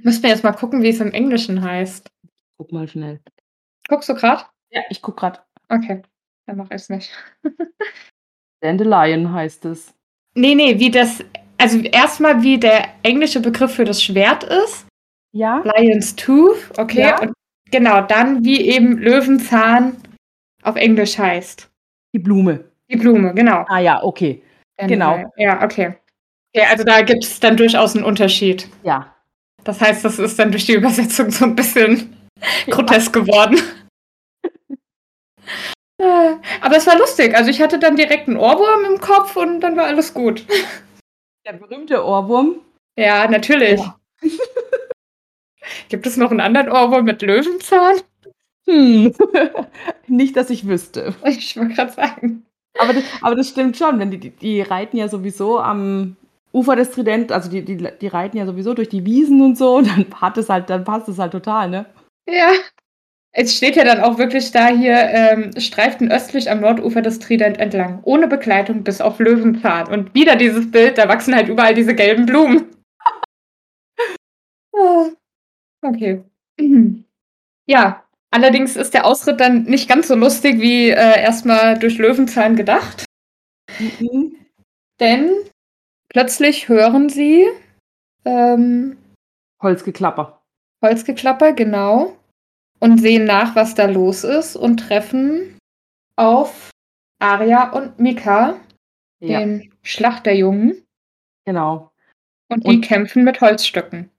Müssen 0.03 0.23
wir 0.23 0.29
jetzt 0.29 0.43
mal 0.43 0.51
gucken, 0.51 0.83
wie 0.83 0.89
es 0.89 0.99
im 0.99 1.11
Englischen 1.11 1.63
heißt. 1.63 2.12
Guck 2.63 2.71
mal 2.71 2.87
schnell. 2.87 3.19
Guckst 3.89 4.07
du 4.07 4.15
gerade? 4.15 4.43
Ja, 4.69 4.83
ich 4.89 5.01
guck 5.01 5.17
gerade. 5.17 5.41
Okay, 5.67 6.01
dann 6.45 6.55
mach 6.55 6.67
ich 6.67 6.75
es 6.75 6.89
nicht. 6.89 7.11
Dandelion 8.61 9.33
heißt 9.33 9.65
es. 9.65 9.93
Nee, 10.33 10.55
nee, 10.55 10.79
wie 10.79 10.89
das, 10.89 11.25
also 11.57 11.79
erstmal 11.79 12.41
wie 12.41 12.57
der 12.57 12.87
englische 13.03 13.41
Begriff 13.41 13.75
für 13.75 13.83
das 13.83 14.01
Schwert 14.01 14.45
ist. 14.45 14.87
Ja. 15.33 15.61
Lion's 15.65 16.15
Tooth, 16.15 16.71
okay. 16.77 17.01
Ja. 17.01 17.21
Und 17.21 17.33
genau, 17.69 18.01
dann 18.01 18.45
wie 18.45 18.61
eben 18.61 18.97
Löwenzahn 18.97 19.97
auf 20.61 20.77
Englisch 20.77 21.17
heißt. 21.17 21.69
Die 22.15 22.19
Blume. 22.19 22.63
Die 22.89 22.95
Blume, 22.95 23.33
genau. 23.33 23.65
Ah 23.67 23.79
ja, 23.79 24.01
okay. 24.01 24.41
Genau. 24.77 25.29
Ja, 25.35 25.61
okay. 25.61 25.97
Ja, 26.55 26.69
also 26.69 26.85
da 26.85 27.01
gibt 27.01 27.25
es 27.25 27.41
dann 27.41 27.57
durchaus 27.57 27.93
einen 27.93 28.05
Unterschied. 28.05 28.69
Ja. 28.83 29.13
Das 29.65 29.81
heißt, 29.81 30.05
das 30.05 30.17
ist 30.17 30.39
dann 30.39 30.51
durch 30.51 30.65
die 30.65 30.75
Übersetzung 30.75 31.29
so 31.29 31.43
ein 31.43 31.57
bisschen 31.57 32.22
grotesk 32.69 33.13
geworden. 33.13 33.57
Äh, 35.97 36.35
aber 36.61 36.77
es 36.77 36.87
war 36.87 36.97
lustig. 36.97 37.35
Also 37.35 37.49
ich 37.49 37.61
hatte 37.61 37.79
dann 37.79 37.95
direkt 37.95 38.27
einen 38.27 38.37
Ohrwurm 38.37 38.85
im 38.85 38.99
Kopf 38.99 39.35
und 39.35 39.61
dann 39.61 39.75
war 39.77 39.85
alles 39.85 40.13
gut. 40.13 40.45
Der 41.45 41.53
berühmte 41.53 42.03
Ohrwurm? 42.03 42.57
Ja, 42.97 43.27
natürlich. 43.29 43.79
Ja. 43.79 43.99
Gibt 45.89 46.05
es 46.05 46.17
noch 46.17 46.31
einen 46.31 46.41
anderen 46.41 46.69
Ohrwurm 46.69 47.05
mit 47.05 47.21
Löwenzahn? 47.21 47.97
Hm. 48.65 49.13
Nicht, 50.07 50.35
dass 50.35 50.49
ich 50.49 50.67
wüsste. 50.67 51.15
Ich 51.25 51.57
wollte 51.57 51.73
gerade 51.73 51.91
sagen. 51.91 52.45
Aber 52.79 52.93
das, 52.93 53.03
aber 53.21 53.35
das 53.35 53.49
stimmt 53.49 53.77
schon, 53.77 53.99
wenn 53.99 54.11
die, 54.11 54.17
die, 54.17 54.31
die 54.31 54.61
reiten 54.61 54.97
ja 54.97 55.07
sowieso 55.07 55.59
am 55.59 56.15
Ufer 56.51 56.75
des 56.75 56.91
Trident, 56.91 57.31
also 57.31 57.49
die, 57.49 57.63
die, 57.63 57.77
die 57.77 58.07
reiten 58.07 58.37
ja 58.37 58.45
sowieso 58.45 58.73
durch 58.73 58.89
die 58.89 59.05
Wiesen 59.05 59.41
und 59.41 59.57
so, 59.57 59.77
und 59.77 59.87
dann 59.87 60.05
hat 60.21 60.37
es 60.37 60.49
halt, 60.49 60.69
dann 60.69 60.83
passt 60.83 61.07
es 61.07 61.19
halt 61.19 61.31
total, 61.31 61.69
ne? 61.69 61.85
Ja. 62.27 62.53
Es 63.35 63.55
steht 63.57 63.75
ja 63.75 63.83
dann 63.83 63.99
auch 63.99 64.19
wirklich 64.19 64.51
da 64.51 64.67
hier, 64.67 64.95
ähm, 64.95 65.59
streiften 65.59 66.11
östlich 66.11 66.51
am 66.51 66.59
Nordufer 66.61 67.01
des 67.01 67.17
Trident 67.17 67.57
entlang, 67.59 67.99
ohne 68.03 68.27
Begleitung 68.27 68.83
bis 68.83 69.01
auf 69.01 69.19
Löwenzahn. 69.19 69.87
Und 69.87 70.13
wieder 70.13 70.35
dieses 70.35 70.69
Bild, 70.69 70.99
da 70.99 71.07
wachsen 71.09 71.35
halt 71.35 71.47
überall 71.49 71.73
diese 71.73 71.95
gelben 71.95 72.25
Blumen. 72.25 72.75
oh. 74.71 75.11
Okay. 75.81 76.23
Ja, 77.65 78.03
allerdings 78.29 78.75
ist 78.75 78.93
der 78.93 79.05
Ausritt 79.05 79.39
dann 79.39 79.63
nicht 79.63 79.87
ganz 79.87 80.09
so 80.09 80.15
lustig 80.15 80.59
wie 80.59 80.89
äh, 80.89 81.21
erstmal 81.21 81.79
durch 81.79 81.97
Löwenzahn 81.97 82.57
gedacht. 82.57 83.05
Mhm. 83.79 84.35
Denn 84.99 85.31
Plötzlich 86.13 86.69
hören 86.69 87.09
sie 87.09 87.47
ähm, 88.23 88.97
Holzgeklapper. 89.63 90.42
Holzgeklapper, 90.83 91.53
genau. 91.53 92.17
Und 92.79 92.99
sehen 92.99 93.25
nach, 93.25 93.55
was 93.55 93.73
da 93.73 93.85
los 93.85 94.23
ist 94.23 94.55
und 94.55 94.77
treffen 94.77 95.57
auf 96.17 96.69
Aria 97.19 97.71
und 97.71 97.97
Mika, 97.99 98.59
ja. 99.21 99.39
den 99.39 99.71
Schlachterjungen. 99.81 100.83
Genau. 101.45 101.91
Und 102.49 102.65
die 102.65 102.75
und, 102.75 102.81
kämpfen 102.81 103.23
mit 103.23 103.39
Holzstöcken. 103.41 104.09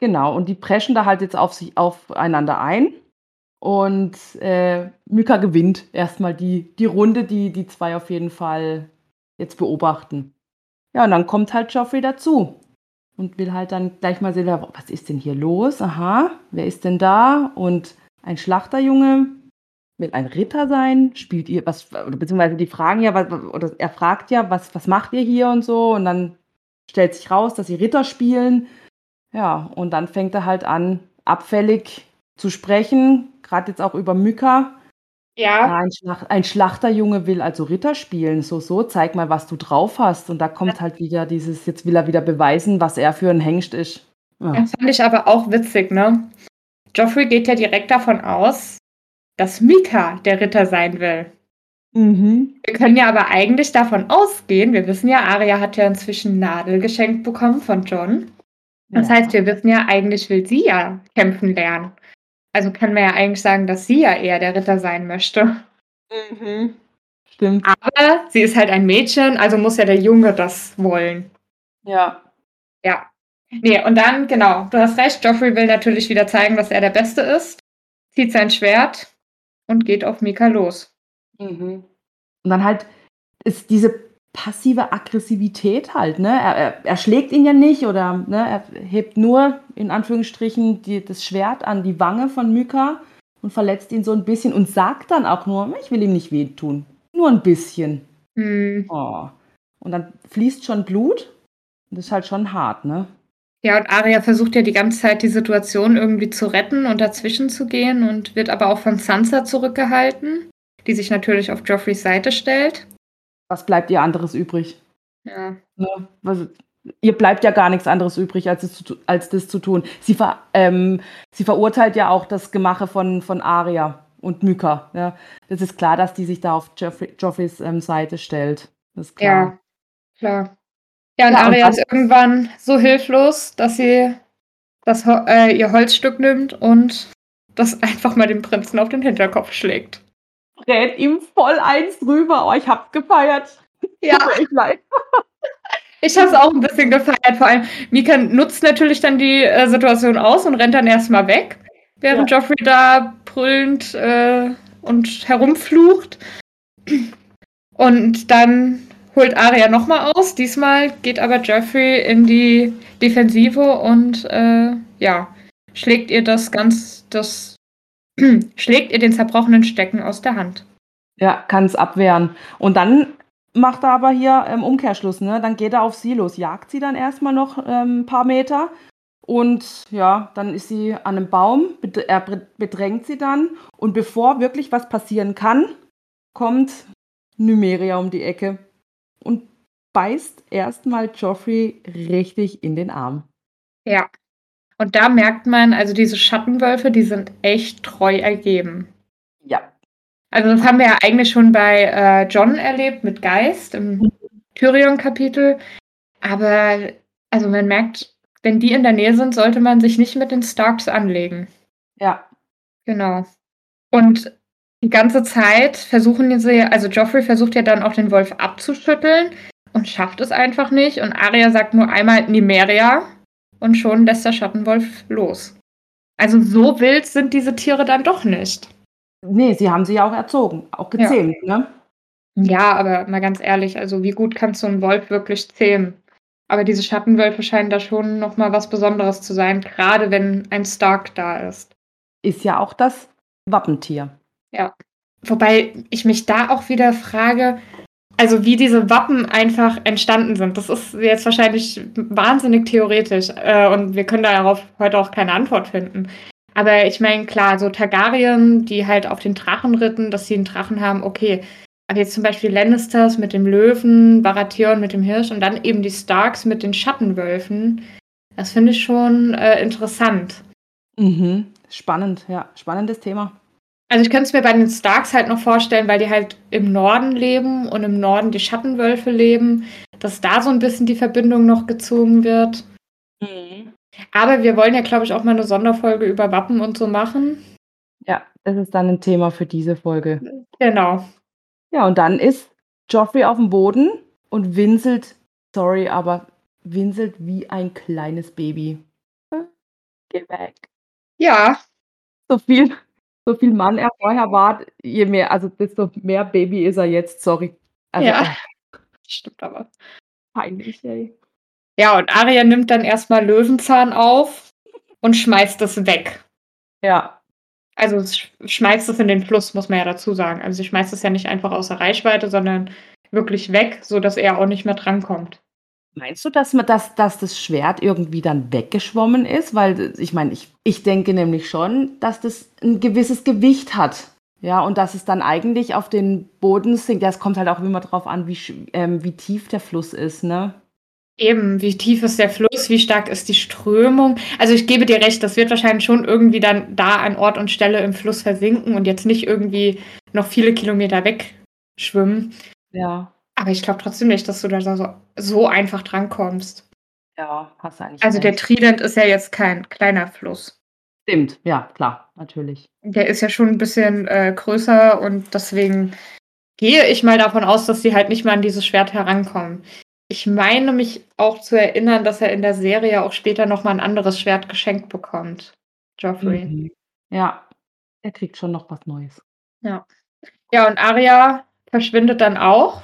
Genau, 0.00 0.34
und 0.34 0.48
die 0.48 0.54
preschen 0.54 0.94
da 0.94 1.04
halt 1.04 1.20
jetzt 1.20 1.36
auf 1.36 1.54
sich 1.54 1.76
aufeinander 1.76 2.60
ein. 2.60 2.92
Und 3.60 4.16
äh, 4.40 4.90
Mika 5.06 5.36
gewinnt 5.36 5.84
erstmal 5.92 6.34
die, 6.34 6.74
die 6.76 6.84
Runde, 6.86 7.24
die 7.24 7.52
die 7.52 7.66
zwei 7.66 7.96
auf 7.96 8.10
jeden 8.10 8.30
Fall 8.30 8.88
jetzt 9.38 9.58
beobachten. 9.58 10.34
Ja, 10.94 11.04
und 11.04 11.10
dann 11.10 11.26
kommt 11.26 11.52
halt 11.52 11.72
Joffrey 11.72 12.00
dazu 12.00 12.60
und 13.16 13.38
will 13.38 13.52
halt 13.52 13.72
dann 13.72 13.98
gleich 14.00 14.20
mal 14.20 14.34
sehen, 14.34 14.46
was 14.46 14.90
ist 14.90 15.08
denn 15.08 15.18
hier 15.18 15.34
los? 15.34 15.80
Aha, 15.80 16.30
wer 16.50 16.66
ist 16.66 16.84
denn 16.84 16.98
da? 16.98 17.52
Und 17.54 17.94
ein 18.22 18.36
Schlachterjunge 18.36 19.26
will 19.98 20.10
ein 20.12 20.26
Ritter 20.26 20.68
sein, 20.68 21.12
spielt 21.14 21.48
ihr 21.48 21.64
was, 21.64 21.90
oder 21.92 22.16
beziehungsweise 22.16 22.56
die 22.56 22.66
fragen 22.66 23.00
ja, 23.02 23.14
was, 23.14 23.32
oder 23.32 23.72
er 23.78 23.88
fragt 23.88 24.30
ja, 24.30 24.50
was, 24.50 24.74
was 24.74 24.86
macht 24.86 25.12
ihr 25.12 25.22
hier 25.22 25.48
und 25.48 25.64
so, 25.64 25.94
und 25.94 26.04
dann 26.04 26.36
stellt 26.90 27.14
sich 27.14 27.30
raus, 27.30 27.54
dass 27.54 27.68
sie 27.68 27.76
Ritter 27.76 28.04
spielen. 28.04 28.66
Ja, 29.32 29.70
und 29.74 29.90
dann 29.90 30.08
fängt 30.08 30.34
er 30.34 30.44
halt 30.44 30.64
an, 30.64 31.00
abfällig 31.24 32.06
zu 32.36 32.50
sprechen, 32.50 33.32
gerade 33.42 33.70
jetzt 33.70 33.80
auch 33.80 33.94
über 33.94 34.14
Myka. 34.14 34.74
Ja. 35.36 35.76
Ein, 35.76 35.92
Schlacht, 35.92 36.30
ein 36.30 36.44
Schlachterjunge 36.44 37.26
will 37.26 37.42
also 37.42 37.64
Ritter 37.64 37.94
spielen. 37.94 38.42
So, 38.42 38.58
so, 38.58 38.82
zeig 38.82 39.14
mal, 39.14 39.28
was 39.28 39.46
du 39.46 39.56
drauf 39.56 39.98
hast. 39.98 40.30
Und 40.30 40.38
da 40.38 40.48
kommt 40.48 40.80
halt 40.80 40.98
wieder 40.98 41.26
dieses, 41.26 41.66
jetzt 41.66 41.84
will 41.84 41.94
er 41.94 42.06
wieder 42.06 42.22
beweisen, 42.22 42.80
was 42.80 42.96
er 42.96 43.12
für 43.12 43.30
ein 43.30 43.40
Hengst 43.40 43.74
ist. 43.74 44.06
Ja. 44.40 44.52
Das 44.52 44.72
fand 44.72 44.90
ich 44.90 45.02
aber 45.02 45.28
auch 45.28 45.50
witzig, 45.50 45.90
ne? 45.90 46.24
Joffrey 46.94 47.26
geht 47.26 47.48
ja 47.48 47.54
direkt 47.54 47.90
davon 47.90 48.20
aus, 48.22 48.78
dass 49.36 49.60
Mika 49.60 50.18
der 50.24 50.40
Ritter 50.40 50.64
sein 50.64 50.98
will. 50.98 51.26
Mhm. 51.92 52.54
Wir 52.64 52.74
können 52.74 52.96
ja 52.96 53.08
aber 53.08 53.28
eigentlich 53.28 53.72
davon 53.72 54.10
ausgehen, 54.10 54.72
wir 54.72 54.86
wissen 54.86 55.08
ja, 55.08 55.20
Arya 55.20 55.60
hat 55.60 55.76
ja 55.76 55.86
inzwischen 55.86 56.38
Nadel 56.38 56.78
geschenkt 56.78 57.22
bekommen 57.22 57.60
von 57.60 57.84
John. 57.84 58.30
Das 58.88 59.08
ja. 59.08 59.16
heißt, 59.16 59.32
wir 59.32 59.46
wissen 59.46 59.68
ja, 59.68 59.86
eigentlich 59.88 60.28
will 60.30 60.46
sie 60.46 60.64
ja 60.66 61.00
kämpfen 61.14 61.54
lernen. 61.54 61.92
Also 62.56 62.70
kann 62.70 62.94
man 62.94 63.02
ja 63.02 63.12
eigentlich 63.12 63.42
sagen, 63.42 63.66
dass 63.66 63.86
sie 63.86 64.00
ja 64.00 64.14
eher 64.14 64.38
der 64.38 64.56
Ritter 64.56 64.78
sein 64.78 65.06
möchte. 65.06 65.62
Mhm. 66.30 66.74
Stimmt. 67.28 67.66
Aber 67.66 68.24
sie 68.30 68.40
ist 68.40 68.56
halt 68.56 68.70
ein 68.70 68.86
Mädchen, 68.86 69.36
also 69.36 69.58
muss 69.58 69.76
ja 69.76 69.84
der 69.84 70.00
Junge 70.00 70.32
das 70.32 70.72
wollen. 70.78 71.30
Ja. 71.84 72.22
Ja. 72.82 73.10
Nee, 73.50 73.84
und 73.84 73.94
dann, 73.94 74.26
genau, 74.26 74.68
du 74.70 74.78
hast 74.78 74.96
recht, 74.96 75.22
Joffrey 75.22 75.54
will 75.54 75.66
natürlich 75.66 76.08
wieder 76.08 76.26
zeigen, 76.26 76.56
dass 76.56 76.70
er 76.70 76.80
der 76.80 76.88
Beste 76.88 77.20
ist, 77.20 77.60
zieht 78.14 78.32
sein 78.32 78.48
Schwert 78.48 79.14
und 79.66 79.84
geht 79.84 80.02
auf 80.02 80.22
Mika 80.22 80.46
los. 80.46 80.96
Mhm. 81.38 81.84
Und 82.42 82.50
dann 82.50 82.64
halt 82.64 82.86
ist 83.44 83.68
diese 83.68 84.05
passive 84.36 84.92
Aggressivität 84.92 85.94
halt, 85.94 86.18
ne? 86.18 86.28
Er, 86.28 86.56
er, 86.56 86.84
er, 86.84 86.96
schlägt 86.98 87.32
ihn 87.32 87.46
ja 87.46 87.54
nicht 87.54 87.86
oder 87.86 88.22
ne, 88.26 88.36
er 88.36 88.64
hebt 88.84 89.16
nur 89.16 89.60
in 89.74 89.90
Anführungsstrichen 89.90 90.82
die, 90.82 91.02
das 91.02 91.24
Schwert 91.24 91.66
an 91.66 91.82
die 91.82 91.98
Wange 91.98 92.28
von 92.28 92.52
Myka 92.52 93.00
und 93.40 93.52
verletzt 93.52 93.92
ihn 93.92 94.04
so 94.04 94.12
ein 94.12 94.26
bisschen 94.26 94.52
und 94.52 94.68
sagt 94.68 95.10
dann 95.10 95.24
auch 95.24 95.46
nur, 95.46 95.74
ich 95.82 95.90
will 95.90 96.02
ihm 96.02 96.12
nicht 96.12 96.32
wehtun. 96.32 96.84
Nur 97.16 97.30
ein 97.30 97.40
bisschen. 97.40 98.02
Mhm. 98.34 98.84
Oh. 98.90 99.30
Und 99.80 99.92
dann 99.92 100.12
fließt 100.28 100.64
schon 100.64 100.84
Blut. 100.84 101.32
Das 101.90 102.06
ist 102.06 102.12
halt 102.12 102.26
schon 102.26 102.52
hart, 102.52 102.84
ne? 102.84 103.06
Ja, 103.64 103.78
und 103.78 103.88
Arya 103.88 104.20
versucht 104.20 104.54
ja 104.54 104.60
die 104.60 104.72
ganze 104.72 105.00
Zeit 105.00 105.22
die 105.22 105.28
Situation 105.28 105.96
irgendwie 105.96 106.28
zu 106.28 106.46
retten 106.46 106.84
und 106.84 107.00
dazwischen 107.00 107.48
zu 107.48 107.66
gehen 107.66 108.06
und 108.06 108.36
wird 108.36 108.50
aber 108.50 108.66
auch 108.66 108.78
von 108.78 108.98
Sansa 108.98 109.44
zurückgehalten, 109.44 110.50
die 110.86 110.94
sich 110.94 111.10
natürlich 111.10 111.50
auf 111.50 111.62
Joffreys 111.64 112.02
Seite 112.02 112.32
stellt 112.32 112.86
was 113.48 113.66
bleibt 113.66 113.90
ihr 113.90 114.02
anderes 114.02 114.34
übrig? 114.34 114.80
Ja. 115.24 115.56
Ne? 115.76 116.08
Was, 116.22 116.48
ihr 117.00 117.16
bleibt 117.16 117.44
ja 117.44 117.50
gar 117.50 117.70
nichts 117.70 117.86
anderes 117.86 118.16
übrig, 118.18 118.48
als, 118.48 118.62
es 118.62 118.84
zu, 118.84 118.96
als 119.06 119.28
das 119.28 119.48
zu 119.48 119.58
tun. 119.58 119.84
Sie, 120.00 120.14
ver, 120.14 120.40
ähm, 120.54 121.00
sie 121.32 121.44
verurteilt 121.44 121.96
ja 121.96 122.08
auch 122.08 122.26
das 122.26 122.50
Gemache 122.50 122.86
von, 122.86 123.22
von 123.22 123.40
Aria 123.40 124.06
und 124.20 124.42
Myka. 124.42 124.90
Ja? 124.94 125.16
Das 125.48 125.60
ist 125.60 125.78
klar, 125.78 125.96
dass 125.96 126.14
die 126.14 126.24
sich 126.24 126.40
da 126.40 126.54
auf 126.54 126.72
Joffrey, 126.76 127.14
Joffreys 127.18 127.60
ähm, 127.60 127.80
Seite 127.80 128.18
stellt. 128.18 128.70
Das 128.94 129.08
ist 129.08 129.16
klar. 129.16 129.28
Ja, 129.30 129.58
klar. 130.18 130.56
Ja, 131.18 131.28
und 131.28 131.32
ja, 131.32 131.38
Arya 131.38 131.68
ist 131.68 131.78
irgendwann 131.78 132.50
so 132.58 132.78
hilflos, 132.78 133.56
dass 133.56 133.78
sie 133.78 134.14
das, 134.84 135.04
äh, 135.06 135.56
ihr 135.56 135.72
Holzstück 135.72 136.20
nimmt 136.20 136.52
und 136.52 137.08
das 137.54 137.82
einfach 137.82 138.16
mal 138.16 138.26
dem 138.26 138.42
Prinzen 138.42 138.78
auf 138.78 138.90
den 138.90 139.02
Hinterkopf 139.02 139.52
schlägt. 139.52 140.02
Rät 140.66 140.98
ihm 140.98 141.20
voll 141.34 141.58
eins 141.58 141.98
drüber. 141.98 142.46
Oh, 142.46 142.52
ich 142.52 142.66
hab's 142.66 142.92
gefeiert. 142.92 143.58
Ja. 144.00 144.18
ich 144.40 144.48
leid. 144.50 144.80
Ich 146.00 146.16
habe 146.16 146.28
es 146.28 146.34
auch 146.34 146.52
ein 146.52 146.60
bisschen 146.60 146.90
gefeiert. 146.90 147.36
Vor 147.38 147.46
allem, 147.46 147.64
Mika 147.90 148.16
nutzt 148.16 148.62
natürlich 148.62 149.00
dann 149.00 149.18
die 149.18 149.44
äh, 149.44 149.68
Situation 149.68 150.16
aus 150.16 150.46
und 150.46 150.54
rennt 150.54 150.74
dann 150.74 150.86
erstmal 150.86 151.26
weg, 151.26 151.58
während 151.96 152.30
ja. 152.30 152.38
Joffrey 152.38 152.62
da 152.62 153.14
brüllend 153.24 153.94
äh, 153.94 154.50
und 154.82 155.28
herumflucht. 155.28 156.18
Und 157.74 158.30
dann 158.30 158.86
holt 159.16 159.36
Arya 159.36 159.68
nochmal 159.68 160.12
aus. 160.14 160.34
Diesmal 160.34 160.92
geht 161.02 161.18
aber 161.18 161.40
Joffrey 161.40 162.02
in 162.02 162.26
die 162.26 162.72
Defensive 163.02 163.78
und 163.78 164.24
äh, 164.26 164.72
ja, 164.98 165.34
schlägt 165.74 166.10
ihr 166.10 166.22
das 166.22 166.52
ganz, 166.52 167.06
das 167.10 167.55
schlägt 168.56 168.92
ihr 168.92 168.98
den 168.98 169.12
zerbrochenen 169.12 169.64
Stecken 169.64 170.02
aus 170.02 170.22
der 170.22 170.36
Hand. 170.36 170.64
Ja, 171.18 171.44
kann 171.48 171.64
es 171.64 171.74
abwehren. 171.74 172.36
Und 172.58 172.76
dann 172.76 173.14
macht 173.54 173.82
er 173.84 173.90
aber 173.90 174.10
hier 174.10 174.46
im 174.52 174.62
Umkehrschluss, 174.62 175.20
ne? 175.20 175.40
Dann 175.40 175.56
geht 175.56 175.72
er 175.72 175.82
auf 175.82 175.94
sie 175.94 176.14
los, 176.14 176.36
jagt 176.36 176.70
sie 176.70 176.80
dann 176.80 176.94
erstmal 176.94 177.32
noch 177.32 177.58
ähm, 177.66 178.00
ein 178.00 178.06
paar 178.06 178.24
Meter 178.24 178.70
und 179.26 179.84
ja, 179.90 180.30
dann 180.34 180.54
ist 180.54 180.68
sie 180.68 180.94
an 180.94 181.16
einem 181.16 181.28
Baum, 181.28 181.74
er 182.06 182.20
bedrängt 182.58 183.06
sie 183.06 183.18
dann 183.18 183.50
und 183.76 183.92
bevor 183.92 184.40
wirklich 184.40 184.70
was 184.70 184.88
passieren 184.88 185.34
kann, 185.34 185.74
kommt 186.32 186.86
Numeria 187.36 187.96
um 187.96 188.10
die 188.10 188.22
Ecke 188.22 188.58
und 189.24 189.48
beißt 189.92 190.44
erstmal 190.50 191.10
Joffrey 191.12 191.82
richtig 191.86 192.62
in 192.62 192.76
den 192.76 192.90
Arm. 192.90 193.24
Ja. 193.84 194.08
Und 194.78 194.94
da 194.94 195.08
merkt 195.08 195.46
man, 195.46 195.72
also 195.72 195.94
diese 195.94 196.16
Schattenwölfe, 196.16 196.90
die 196.90 197.02
sind 197.02 197.32
echt 197.42 197.82
treu 197.82 198.16
ergeben. 198.16 198.88
Ja. 199.44 199.72
Also 200.30 200.50
das 200.50 200.62
haben 200.62 200.78
wir 200.78 200.86
ja 200.86 200.98
eigentlich 201.02 201.30
schon 201.30 201.52
bei 201.52 201.84
äh, 201.84 202.26
John 202.28 202.56
erlebt 202.56 203.04
mit 203.04 203.22
Geist 203.22 203.74
im 203.74 204.12
Tyrion-Kapitel. 204.54 205.58
Aber 206.20 206.78
also 207.30 207.48
man 207.48 207.66
merkt, 207.66 208.14
wenn 208.42 208.60
die 208.60 208.72
in 208.72 208.82
der 208.82 208.92
Nähe 208.92 209.14
sind, 209.14 209.34
sollte 209.34 209.60
man 209.60 209.80
sich 209.80 209.98
nicht 209.98 210.16
mit 210.16 210.30
den 210.30 210.42
Starks 210.42 210.88
anlegen. 210.88 211.48
Ja. 211.98 212.24
Genau. 212.84 213.24
Und 213.90 214.32
die 214.82 214.90
ganze 214.90 215.22
Zeit 215.22 215.76
versuchen 215.76 216.38
sie, 216.38 216.62
also 216.62 216.86
Joffrey 216.88 217.22
versucht 217.22 217.54
ja 217.54 217.62
dann 217.62 217.82
auch 217.82 217.94
den 217.94 218.10
Wolf 218.10 218.32
abzuschütteln 218.32 219.30
und 219.72 219.88
schafft 219.88 220.20
es 220.20 220.32
einfach 220.32 220.70
nicht. 220.70 221.00
Und 221.00 221.12
Arya 221.12 221.50
sagt 221.50 221.74
nur 221.74 221.88
einmal 221.88 222.28
Nimeria 222.28 223.02
und 223.60 223.74
schon 223.74 224.06
lässt 224.06 224.24
der 224.24 224.32
Schattenwolf 224.32 225.04
los. 225.08 225.58
Also 226.18 226.40
so 226.40 226.80
wild 226.80 227.06
sind 227.06 227.34
diese 227.34 227.54
Tiere 227.54 227.84
dann 227.84 228.04
doch 228.04 228.24
nicht. 228.24 228.68
Nee, 229.26 229.54
sie 229.54 229.70
haben 229.70 229.84
sie 229.84 229.94
ja 229.94 230.08
auch 230.08 230.14
erzogen, 230.14 230.66
auch 230.72 230.90
gezähmt, 230.90 231.36
ja. 231.42 231.58
ne? 231.58 231.66
Ja, 232.38 232.74
aber 232.74 233.06
mal 233.08 233.20
ganz 233.20 233.40
ehrlich, 233.40 233.78
also 233.78 234.02
wie 234.02 234.10
gut 234.10 234.34
kannst 234.34 234.62
du 234.62 234.66
einen 234.66 234.82
Wolf 234.82 235.08
wirklich 235.08 235.48
zähmen? 235.48 235.94
Aber 236.48 236.64
diese 236.64 236.82
Schattenwölfe 236.82 237.42
scheinen 237.42 237.70
da 237.70 237.80
schon 237.80 238.18
nochmal 238.18 238.52
was 238.52 238.70
Besonderes 238.70 239.22
zu 239.22 239.32
sein, 239.32 239.62
gerade 239.62 240.10
wenn 240.10 240.46
ein 240.50 240.64
Stark 240.64 241.14
da 241.14 241.38
ist. 241.38 241.74
Ist 242.22 242.44
ja 242.44 242.60
auch 242.60 242.72
das 242.72 243.08
Wappentier. 243.48 244.10
Ja. 244.52 244.74
Wobei 245.22 245.72
ich 245.90 246.04
mich 246.04 246.26
da 246.26 246.50
auch 246.50 246.68
wieder 246.68 246.92
frage, 246.92 247.58
also 248.16 248.44
wie 248.44 248.56
diese 248.56 248.88
Wappen 248.88 249.26
einfach 249.26 249.78
entstanden 249.84 250.36
sind. 250.36 250.56
Das 250.56 250.70
ist 250.70 250.94
jetzt 250.94 251.24
wahrscheinlich 251.24 251.80
wahnsinnig 251.94 252.66
theoretisch 252.66 253.28
äh, 253.30 253.68
und 253.68 253.94
wir 253.94 254.04
können 254.04 254.22
darauf 254.22 254.62
heute 254.78 254.98
auch 254.98 255.10
keine 255.10 255.32
Antwort 255.32 255.68
finden. 255.68 256.08
Aber 256.54 256.86
ich 256.86 257.00
meine, 257.00 257.26
klar, 257.26 257.58
so 257.58 257.68
Targaryen, 257.68 258.64
die 258.64 258.86
halt 258.86 259.06
auf 259.06 259.20
den 259.20 259.34
Drachen 259.34 259.74
ritten, 259.74 260.10
dass 260.10 260.26
sie 260.26 260.34
einen 260.34 260.44
Drachen 260.44 260.80
haben, 260.80 261.02
okay. 261.02 261.42
Aber 261.88 261.98
jetzt 261.98 262.14
zum 262.14 262.22
Beispiel 262.22 262.50
Lannisters 262.50 263.18
mit 263.18 263.32
dem 263.32 263.46
Löwen, 263.46 264.22
Baratheon 264.22 264.80
mit 264.80 264.92
dem 264.92 265.02
Hirsch 265.02 265.30
und 265.30 265.40
dann 265.40 265.62
eben 265.64 265.82
die 265.82 265.90
Starks 265.90 266.44
mit 266.46 266.62
den 266.62 266.72
Schattenwölfen. 266.72 267.82
Das 268.36 268.52
finde 268.52 268.72
ich 268.72 268.82
schon 268.82 269.34
äh, 269.34 269.62
interessant. 269.62 270.42
Mhm. 270.98 271.46
Spannend, 271.68 272.24
ja. 272.28 272.48
Spannendes 272.54 273.00
Thema. 273.00 273.32
Also 273.88 274.02
ich 274.02 274.10
könnte 274.10 274.24
es 274.24 274.32
mir 274.32 274.42
bei 274.42 274.52
den 274.52 274.68
Starks 274.68 275.14
halt 275.14 275.28
noch 275.28 275.38
vorstellen, 275.38 275.86
weil 275.86 275.98
die 275.98 276.10
halt 276.10 276.36
im 276.50 276.72
Norden 276.72 277.12
leben 277.12 277.68
und 277.68 277.84
im 277.84 278.00
Norden 278.00 278.32
die 278.32 278.40
Schattenwölfe 278.40 279.10
leben, 279.10 279.64
dass 280.00 280.20
da 280.20 280.42
so 280.42 280.50
ein 280.50 280.58
bisschen 280.58 280.86
die 280.86 280.96
Verbindung 280.96 281.46
noch 281.46 281.66
gezogen 281.66 282.24
wird. 282.24 282.64
Mhm. 283.20 283.72
Aber 284.12 284.42
wir 284.42 284.56
wollen 284.56 284.74
ja, 284.74 284.82
glaube 284.82 285.04
ich, 285.04 285.12
auch 285.12 285.24
mal 285.24 285.32
eine 285.32 285.44
Sonderfolge 285.44 286.04
über 286.04 286.32
Wappen 286.32 286.60
und 286.60 286.76
so 286.76 286.86
machen. 286.86 287.44
Ja, 288.06 288.22
das 288.44 288.56
ist 288.56 288.74
dann 288.74 288.88
ein 288.88 289.00
Thema 289.00 289.30
für 289.30 289.46
diese 289.46 289.76
Folge. 289.76 290.20
Genau. 290.58 291.04
Ja, 291.72 291.86
und 291.86 291.98
dann 291.98 292.18
ist 292.18 292.50
Joffrey 292.90 293.24
auf 293.24 293.36
dem 293.36 293.50
Boden 293.50 293.90
und 294.28 294.56
winselt, 294.56 295.16
sorry, 295.54 295.88
aber 295.88 296.26
winselt 296.62 297.14
wie 297.18 297.48
ein 297.48 297.72
kleines 297.72 298.30
Baby. 298.30 298.78
Geh 300.10 300.28
weg. 300.28 300.54
Ja. 301.18 301.58
So 302.28 302.38
viel, 302.38 302.74
so 303.26 303.34
viel 303.34 303.52
Mann 303.52 303.78
er 303.78 303.90
vorher 304.00 304.30
war, 304.30 304.64
je 304.82 305.04
mehr, 305.04 305.32
also 305.32 305.48
desto 305.48 305.90
mehr 305.96 306.24
Baby 306.24 306.64
ist 306.64 306.76
er 306.76 306.84
jetzt, 306.84 307.22
sorry. 307.22 307.56
Also, 307.92 308.08
ja. 308.08 308.22
Äh, 308.22 308.78
Stimmt 309.08 309.42
aber. 309.42 309.70
Peinlich, 310.32 310.84
ey. 310.84 311.14
Ja, 311.78 311.98
und 311.98 312.14
Arya 312.14 312.44
nimmt 312.44 312.70
dann 312.70 312.84
erstmal 312.84 313.24
Löwenzahn 313.24 313.92
auf 313.92 314.50
und 315.00 315.14
schmeißt 315.14 315.60
es 315.62 315.86
weg. 315.86 316.24
Ja. 316.82 317.20
Also 317.74 318.02
schmeißt 318.46 318.88
es 318.88 318.98
in 318.98 319.08
den 319.08 319.26
Fluss, 319.26 319.52
muss 319.52 319.68
man 319.68 319.78
ja 319.78 319.84
dazu 319.84 320.14
sagen. 320.14 320.40
Also 320.40 320.56
sie 320.56 320.68
schmeißt 320.68 320.94
es 320.94 321.02
ja 321.02 321.10
nicht 321.10 321.26
einfach 321.26 321.52
außer 321.52 321.78
Reichweite, 321.78 322.30
sondern 322.30 322.70
wirklich 323.10 323.52
weg, 323.52 323.80
sodass 323.82 324.16
er 324.16 324.38
auch 324.38 324.46
nicht 324.46 324.64
mehr 324.64 324.74
drankommt. 324.74 325.42
Meinst 325.98 326.22
du, 326.26 326.30
dass, 326.30 326.52
man 326.52 326.66
das, 326.66 326.94
dass 326.94 327.18
das 327.18 327.40
Schwert 327.40 327.82
irgendwie 327.82 328.20
dann 328.20 328.52
weggeschwommen 328.52 329.24
ist? 329.24 329.54
Weil 329.54 329.94
ich 329.96 330.12
meine, 330.12 330.32
ich, 330.32 330.48
ich 330.62 330.82
denke 330.82 331.14
nämlich 331.14 331.48
schon, 331.48 331.98
dass 332.00 332.20
das 332.20 332.50
ein 332.62 332.80
gewisses 332.80 333.24
Gewicht 333.24 333.76
hat. 333.76 334.08
Ja, 334.42 334.60
und 334.60 334.76
dass 334.76 334.94
es 334.94 335.06
dann 335.06 335.22
eigentlich 335.22 335.74
auf 335.74 335.88
den 335.88 336.28
Boden 336.40 336.76
sinkt. 336.76 337.02
Ja, 337.02 337.08
es 337.08 337.18
kommt 337.18 337.38
halt 337.38 337.48
auch 337.48 337.60
immer 337.60 337.80
darauf 337.80 338.06
an, 338.06 338.26
wie, 338.26 338.36
ähm, 338.74 339.02
wie 339.02 339.12
tief 339.12 339.48
der 339.48 339.60
Fluss 339.60 339.94
ist, 339.94 340.22
ne? 340.22 340.54
Eben, 341.18 341.62
wie 341.62 341.78
tief 341.78 342.02
ist 342.02 342.18
der 342.18 342.28
Fluss, 342.28 342.68
wie 342.68 342.78
stark 342.78 343.08
ist 343.08 343.30
die 343.30 343.34
Strömung? 343.34 344.16
Also 344.38 344.52
ich 344.52 344.66
gebe 344.66 344.84
dir 344.84 344.96
recht, 345.00 345.22
das 345.22 345.36
wird 345.38 345.48
wahrscheinlich 345.48 345.86
schon 345.86 346.04
irgendwie 346.04 346.40
dann 346.40 346.76
da 346.76 346.96
an 346.96 347.16
Ort 347.16 347.38
und 347.38 347.50
Stelle 347.50 347.80
im 347.80 347.94
Fluss 347.94 348.20
versinken 348.20 348.74
und 348.74 348.86
jetzt 348.86 349.06
nicht 349.06 349.26
irgendwie 349.26 349.80
noch 350.12 350.26
viele 350.26 350.52
Kilometer 350.52 351.02
wegschwimmen. 351.04 352.34
Ja. 352.70 353.15
Aber 353.36 353.50
ich 353.50 353.62
glaube 353.62 353.82
trotzdem 353.82 354.08
nicht, 354.08 354.26
dass 354.28 354.42
du 354.42 354.48
da 354.48 354.60
so, 354.60 354.94
so 355.16 355.46
einfach 355.46 355.82
drankommst. 355.82 356.68
Ja, 357.18 357.52
hast 357.58 357.80
du 357.80 357.84
eigentlich. 357.84 358.02
Also 358.02 358.18
der 358.18 358.36
Trident 358.36 358.80
ist 358.80 358.96
ja 358.96 359.04
jetzt 359.04 359.32
kein 359.32 359.68
kleiner 359.68 360.08
Fluss. 360.08 360.60
Stimmt, 361.08 361.38
ja, 361.44 361.70
klar, 361.74 362.10
natürlich. 362.16 362.66
Der 362.82 363.06
ist 363.06 363.20
ja 363.20 363.28
schon 363.28 363.48
ein 363.48 363.58
bisschen 363.58 364.08
äh, 364.08 364.32
größer 364.34 365.00
und 365.00 365.32
deswegen 365.32 365.92
gehe 366.56 366.86
ich 366.88 367.02
mal 367.02 367.18
davon 367.18 367.44
aus, 367.44 367.66
dass 367.66 367.82
sie 367.82 367.94
halt 367.94 368.08
nicht 368.08 368.24
mal 368.24 368.32
an 368.32 368.42
dieses 368.42 368.66
Schwert 368.66 368.92
herankommen. 368.92 369.62
Ich 370.08 370.26
meine 370.26 370.72
mich 370.72 371.04
auch 371.16 371.40
zu 371.40 371.58
erinnern, 371.58 372.04
dass 372.04 372.20
er 372.20 372.32
in 372.32 372.42
der 372.42 372.54
Serie 372.54 373.02
auch 373.02 373.12
später 373.12 373.46
noch 373.46 373.64
mal 373.64 373.70
ein 373.70 373.80
anderes 373.80 374.18
Schwert 374.18 374.48
geschenkt 374.48 374.88
bekommt, 374.88 375.52
Joffrey. 375.98 376.44
Mhm. 376.44 376.70
Ja, 377.10 377.46
er 378.02 378.12
kriegt 378.12 378.36
schon 378.36 378.52
noch 378.52 378.70
was 378.70 378.86
Neues. 378.86 379.22
Ja. 379.62 379.86
Ja, 380.52 380.68
und 380.68 380.78
Arya 380.78 381.44
verschwindet 381.70 382.20
dann 382.20 382.36
auch, 382.36 382.82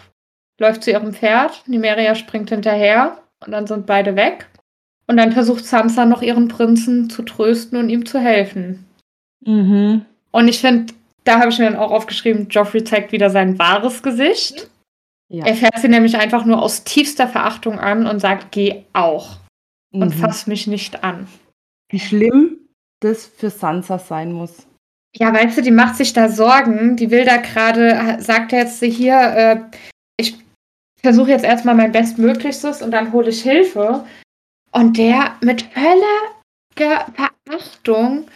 läuft 0.63 0.85
zu 0.85 0.91
ihrem 0.91 1.13
Pferd, 1.13 1.63
Nimeria 1.67 2.15
springt 2.15 2.49
hinterher 2.49 3.19
und 3.45 3.53
dann 3.53 3.67
sind 3.67 3.87
beide 3.87 4.17
weg. 4.17 4.49
Und 5.07 5.17
dann 5.17 5.33
versucht 5.33 5.67
Sansa 5.67 6.07
noch 6.07 6.23
ihren 6.23 6.49
Prinzen 6.49 7.11
zu 7.11 7.23
trösten 7.23 7.77
und 7.79 7.91
ihm 7.91 8.07
zu 8.07 8.19
helfen. 8.19 8.87
Mhm. 9.45 10.07
Und 10.31 10.49
ich 10.49 10.61
finde, 10.61 10.95
da 11.25 11.41
habe 11.41 11.51
ich 11.51 11.59
mir 11.59 11.67
dann 11.67 11.77
auch 11.77 11.91
aufgeschrieben, 11.91 12.49
Joffrey 12.49 12.85
zeigt 12.85 13.13
wieder 13.13 13.29
sein 13.29 13.59
wahres 13.59 14.03
Gesicht. 14.03 14.71
Ja. 15.29 15.45
Er 15.45 15.55
fährt 15.55 15.79
sie 15.79 15.89
nämlich 15.89 16.17
einfach 16.17 16.45
nur 16.45 16.63
aus 16.63 16.85
tiefster 16.85 17.27
Verachtung 17.27 17.79
an 17.79 18.07
und 18.07 18.21
sagt, 18.21 18.53
geh 18.53 18.85
auch. 18.93 19.39
Mhm. 19.91 20.03
Und 20.03 20.15
fass 20.15 20.47
mich 20.47 20.67
nicht 20.67 21.05
an. 21.05 21.27
Wie 21.91 22.01
schlimm 22.01 22.63
das 23.01 23.27
für 23.27 23.51
Sansa 23.51 23.99
sein 23.99 24.33
muss. 24.33 24.67
Ja, 25.15 25.33
weißt 25.33 25.59
du, 25.59 25.63
die 25.63 25.71
macht 25.71 25.97
sich 25.97 26.13
da 26.13 26.29
Sorgen. 26.29 26.97
Die 26.97 27.11
will 27.11 27.25
da 27.25 27.37
gerade, 27.37 28.17
sagt 28.21 28.53
jetzt 28.53 28.83
hier, 28.83 29.17
äh, 29.17 29.61
ich 30.17 30.39
versuche 31.03 31.31
jetzt 31.31 31.45
erstmal 31.45 31.75
mein 31.75 31.93
Bestmöglichstes 31.93 32.83
und 32.83 32.91
dann 32.91 33.13
hole 33.13 33.31
ich 33.31 33.43
Hilfe. 33.43 34.05
Und 34.71 34.97
der 34.97 35.37
mit 35.43 35.63
völliger 35.63 37.07
Verachtung 37.15 38.27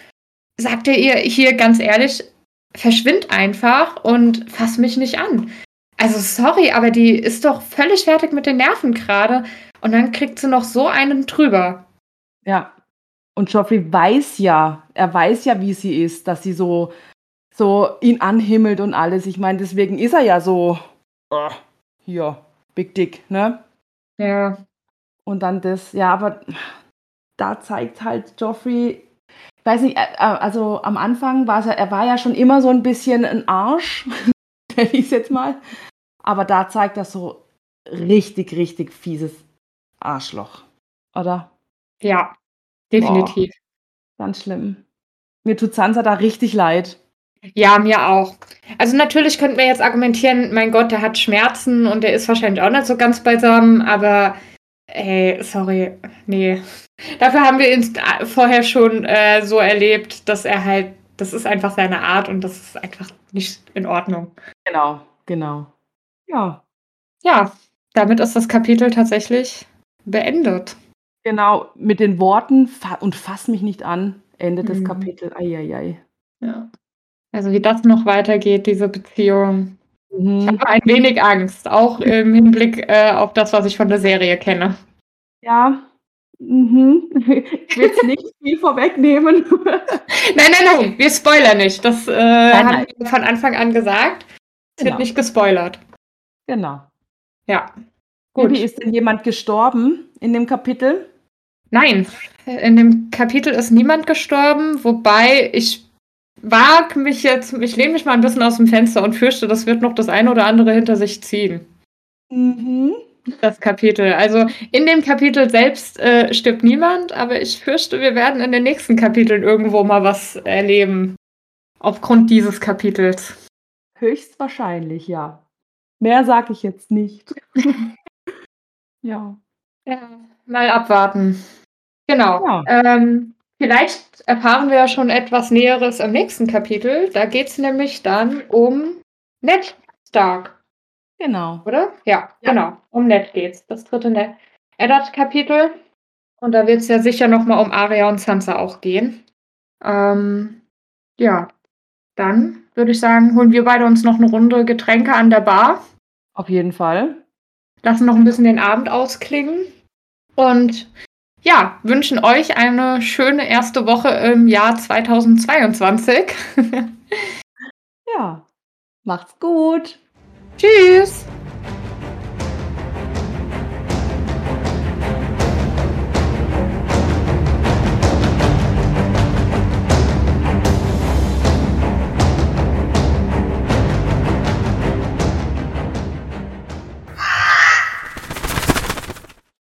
sagt 0.60 0.88
er 0.88 0.98
ihr 0.98 1.14
hier 1.16 1.54
ganz 1.54 1.80
ehrlich, 1.80 2.24
verschwind 2.74 3.30
einfach 3.30 4.04
und 4.04 4.50
fass 4.50 4.78
mich 4.78 4.96
nicht 4.96 5.18
an. 5.18 5.50
Also 5.98 6.18
sorry, 6.18 6.72
aber 6.72 6.90
die 6.90 7.18
ist 7.18 7.44
doch 7.44 7.62
völlig 7.62 8.04
fertig 8.04 8.32
mit 8.32 8.46
den 8.46 8.58
Nerven 8.58 8.92
gerade 8.92 9.44
Und 9.80 9.92
dann 9.92 10.12
kriegt 10.12 10.38
sie 10.38 10.48
noch 10.48 10.64
so 10.64 10.88
einen 10.88 11.26
drüber. 11.26 11.86
Ja. 12.44 12.72
Und 13.34 13.52
Joffrey 13.52 13.92
weiß 13.92 14.38
ja, 14.38 14.82
er 14.94 15.12
weiß 15.12 15.44
ja, 15.44 15.60
wie 15.60 15.74
sie 15.74 16.02
ist, 16.02 16.26
dass 16.26 16.42
sie 16.42 16.54
so, 16.54 16.92
so 17.54 17.96
ihn 18.00 18.20
anhimmelt 18.20 18.80
und 18.80 18.94
alles. 18.94 19.26
Ich 19.26 19.36
meine, 19.36 19.58
deswegen 19.58 19.98
ist 19.98 20.14
er 20.14 20.22
ja 20.22 20.40
so, 20.40 20.78
uh, 21.32 21.50
hier, 22.02 22.45
Big 22.76 22.94
Dick, 22.94 23.28
ne? 23.28 23.64
Ja. 24.18 24.58
Und 25.24 25.40
dann 25.40 25.60
das, 25.60 25.92
ja, 25.92 26.12
aber 26.12 26.40
da 27.36 27.58
zeigt 27.60 28.02
halt 28.02 28.40
Joffrey, 28.40 29.02
ich 29.58 29.66
weiß 29.66 29.82
nicht, 29.82 29.98
also 29.98 30.82
am 30.82 30.96
Anfang 30.96 31.48
war 31.48 31.66
er, 31.66 31.76
er 31.76 31.90
war 31.90 32.06
ja 32.06 32.16
schon 32.16 32.36
immer 32.36 32.62
so 32.62 32.68
ein 32.68 32.84
bisschen 32.84 33.24
ein 33.24 33.48
Arsch, 33.48 34.06
nenne 34.76 34.90
ich 34.92 35.06
es 35.06 35.10
jetzt 35.10 35.32
mal. 35.32 35.60
Aber 36.22 36.44
da 36.44 36.68
zeigt 36.68 36.96
er 36.96 37.04
so 37.04 37.48
richtig, 37.90 38.52
richtig 38.52 38.92
fieses 38.92 39.44
Arschloch, 39.98 40.62
oder? 41.16 41.50
Ja, 42.00 42.36
definitiv. 42.92 43.50
Boah, 44.16 44.26
ganz 44.26 44.42
schlimm. 44.42 44.84
Mir 45.44 45.56
tut 45.56 45.74
Sansa 45.74 46.02
da 46.02 46.14
richtig 46.14 46.52
leid. 46.52 47.00
Ja, 47.54 47.78
mir 47.78 48.08
auch. 48.08 48.36
Also 48.78 48.96
natürlich 48.96 49.38
könnten 49.38 49.56
wir 49.56 49.66
jetzt 49.66 49.80
argumentieren, 49.80 50.52
mein 50.52 50.72
Gott, 50.72 50.90
der 50.90 51.00
hat 51.00 51.18
Schmerzen 51.18 51.86
und 51.86 52.02
der 52.02 52.12
ist 52.12 52.28
wahrscheinlich 52.28 52.62
auch 52.62 52.70
nicht 52.70 52.86
so 52.86 52.96
ganz 52.96 53.22
beisammen, 53.22 53.82
aber 53.82 54.36
ey, 54.86 55.42
sorry, 55.42 55.92
nee. 56.26 56.60
Dafür 57.18 57.42
haben 57.42 57.58
wir 57.58 57.72
ihn 57.72 57.94
vorher 58.24 58.62
schon 58.62 59.04
äh, 59.04 59.44
so 59.44 59.58
erlebt, 59.58 60.28
dass 60.28 60.44
er 60.44 60.64
halt, 60.64 60.94
das 61.16 61.32
ist 61.32 61.46
einfach 61.46 61.74
seine 61.74 62.00
Art 62.00 62.28
und 62.28 62.40
das 62.40 62.56
ist 62.56 62.76
einfach 62.82 63.08
nicht 63.32 63.60
in 63.74 63.86
Ordnung. 63.86 64.32
Genau, 64.64 65.00
genau. 65.26 65.66
Ja. 66.26 66.64
Ja, 67.22 67.52
damit 67.92 68.20
ist 68.20 68.34
das 68.34 68.48
Kapitel 68.48 68.90
tatsächlich 68.90 69.66
beendet. 70.04 70.76
Genau, 71.24 71.70
mit 71.74 72.00
den 72.00 72.18
Worten 72.18 72.70
und 73.00 73.14
fass 73.14 73.48
mich 73.48 73.60
nicht 73.60 73.82
an, 73.82 74.22
endet 74.38 74.68
mhm. 74.68 74.72
das 74.72 74.84
Kapitel. 74.84 75.32
Eieiei. 75.34 76.00
Ja. 76.40 76.70
Also 77.36 77.52
wie 77.52 77.60
das 77.60 77.84
noch 77.84 78.06
weitergeht, 78.06 78.66
diese 78.66 78.88
Beziehung. 78.88 79.76
Mhm. 80.10 80.38
Ich 80.38 80.46
habe 80.46 80.66
ein 80.66 80.80
wenig 80.84 81.22
Angst, 81.22 81.68
auch 81.68 82.00
im 82.00 82.32
Hinblick 82.32 82.88
äh, 82.88 83.10
auf 83.10 83.34
das, 83.34 83.52
was 83.52 83.66
ich 83.66 83.76
von 83.76 83.90
der 83.90 83.98
Serie 83.98 84.38
kenne. 84.38 84.74
Ja. 85.42 85.82
Mhm. 86.38 87.10
Ich 87.68 87.76
will 87.76 87.88
jetzt 87.88 88.02
nicht 88.04 88.24
viel 88.42 88.58
vorwegnehmen. 88.58 89.44
nein, 90.34 90.50
nein, 90.50 90.64
nein, 90.64 90.98
wir 90.98 91.10
spoilern 91.10 91.58
nicht. 91.58 91.84
Das 91.84 92.08
äh, 92.08 92.12
nein, 92.12 92.66
haben 92.66 92.86
wir 92.96 93.06
von 93.06 93.22
Anfang 93.22 93.54
an 93.54 93.74
gesagt. 93.74 94.24
Es 94.78 94.84
genau. 94.84 94.92
wird 94.92 95.00
nicht 95.00 95.14
gespoilert. 95.14 95.78
Genau. 96.46 96.80
Ja. 97.46 97.66
Gut. 98.32 98.50
Wie 98.50 98.62
ist 98.62 98.82
denn 98.82 98.94
jemand 98.94 99.24
gestorben 99.24 100.08
in 100.20 100.32
dem 100.32 100.46
Kapitel? 100.46 101.10
Nein, 101.70 102.06
in 102.46 102.76
dem 102.76 103.10
Kapitel 103.10 103.52
ist 103.52 103.72
niemand 103.72 104.06
gestorben, 104.06 104.82
wobei 104.84 105.50
ich 105.52 105.85
wage 106.42 106.98
mich 106.98 107.22
jetzt, 107.22 107.52
ich 107.54 107.76
lehne 107.76 107.92
mich 107.92 108.04
mal 108.04 108.12
ein 108.12 108.20
bisschen 108.20 108.42
aus 108.42 108.56
dem 108.56 108.66
Fenster 108.66 109.02
und 109.02 109.14
fürchte, 109.14 109.48
das 109.48 109.66
wird 109.66 109.82
noch 109.82 109.94
das 109.94 110.08
eine 110.08 110.30
oder 110.30 110.46
andere 110.46 110.72
hinter 110.72 110.96
sich 110.96 111.22
ziehen. 111.22 111.60
Mhm. 112.30 112.94
Das 113.40 113.58
Kapitel. 113.58 114.12
Also 114.12 114.46
in 114.70 114.86
dem 114.86 115.02
Kapitel 115.02 115.50
selbst 115.50 115.98
äh, 115.98 116.32
stirbt 116.32 116.62
niemand, 116.62 117.12
aber 117.12 117.40
ich 117.40 117.62
fürchte, 117.62 118.00
wir 118.00 118.14
werden 118.14 118.40
in 118.40 118.52
den 118.52 118.62
nächsten 118.62 118.94
Kapiteln 118.94 119.42
irgendwo 119.42 119.82
mal 119.82 120.04
was 120.04 120.36
erleben. 120.36 121.16
Aufgrund 121.80 122.30
dieses 122.30 122.60
Kapitels. 122.60 123.48
Höchstwahrscheinlich, 123.98 125.08
ja. 125.08 125.42
Mehr 125.98 126.24
sage 126.24 126.52
ich 126.52 126.62
jetzt 126.62 126.90
nicht. 126.90 127.34
ja. 129.02 129.36
ja. 129.84 130.10
Mal 130.46 130.70
abwarten. 130.70 131.42
Genau. 132.06 132.44
Ja. 132.46 132.64
Ähm, 132.68 133.34
Vielleicht 133.58 134.20
erfahren 134.26 134.68
wir 134.68 134.76
ja 134.76 134.88
schon 134.88 135.08
etwas 135.08 135.50
Näheres 135.50 136.00
im 136.00 136.12
nächsten 136.12 136.46
Kapitel. 136.46 137.10
Da 137.10 137.24
geht 137.24 137.48
es 137.48 137.58
nämlich 137.58 138.02
dann 138.02 138.42
um 138.48 139.00
Ned 139.40 139.76
Stark. 140.06 140.62
Genau. 141.18 141.62
Oder? 141.64 141.92
Ja, 142.04 142.30
ja. 142.42 142.52
genau. 142.52 142.76
Um 142.90 143.06
Ned 143.06 143.32
geht's. 143.32 143.66
Das 143.66 143.84
dritte 143.84 144.10
Ned 144.10 144.34
Eddard-Kapitel. 144.78 145.70
Und 146.40 146.52
da 146.52 146.66
wird 146.66 146.80
es 146.80 146.88
ja 146.88 146.98
sicher 146.98 147.28
nochmal 147.28 147.64
um 147.64 147.72
Arya 147.72 148.08
und 148.08 148.20
Sansa 148.20 148.58
auch 148.58 148.82
gehen. 148.82 149.24
Ähm, 149.82 150.62
ja, 151.18 151.48
dann 152.14 152.64
würde 152.74 152.90
ich 152.90 153.00
sagen, 153.00 153.34
holen 153.36 153.52
wir 153.52 153.64
beide 153.64 153.86
uns 153.86 154.02
noch 154.02 154.16
eine 154.16 154.30
Runde 154.30 154.66
Getränke 154.66 155.14
an 155.14 155.30
der 155.30 155.40
Bar. 155.40 155.82
Auf 156.34 156.50
jeden 156.50 156.72
Fall. 156.72 157.16
Lassen 157.82 158.04
noch 158.04 158.16
ein 158.16 158.24
bisschen 158.24 158.44
den 158.44 158.58
Abend 158.58 158.90
ausklingen. 158.90 159.60
Und 160.34 160.90
ja, 161.46 161.78
wünschen 161.84 162.22
euch 162.24 162.56
eine 162.56 163.00
schöne 163.00 163.48
erste 163.48 163.86
Woche 163.86 164.08
im 164.08 164.48
Jahr 164.48 164.76
2022. 164.76 166.34
ja, 168.18 168.44
macht's 169.04 169.38
gut. 169.38 169.98
Tschüss. 170.58 171.24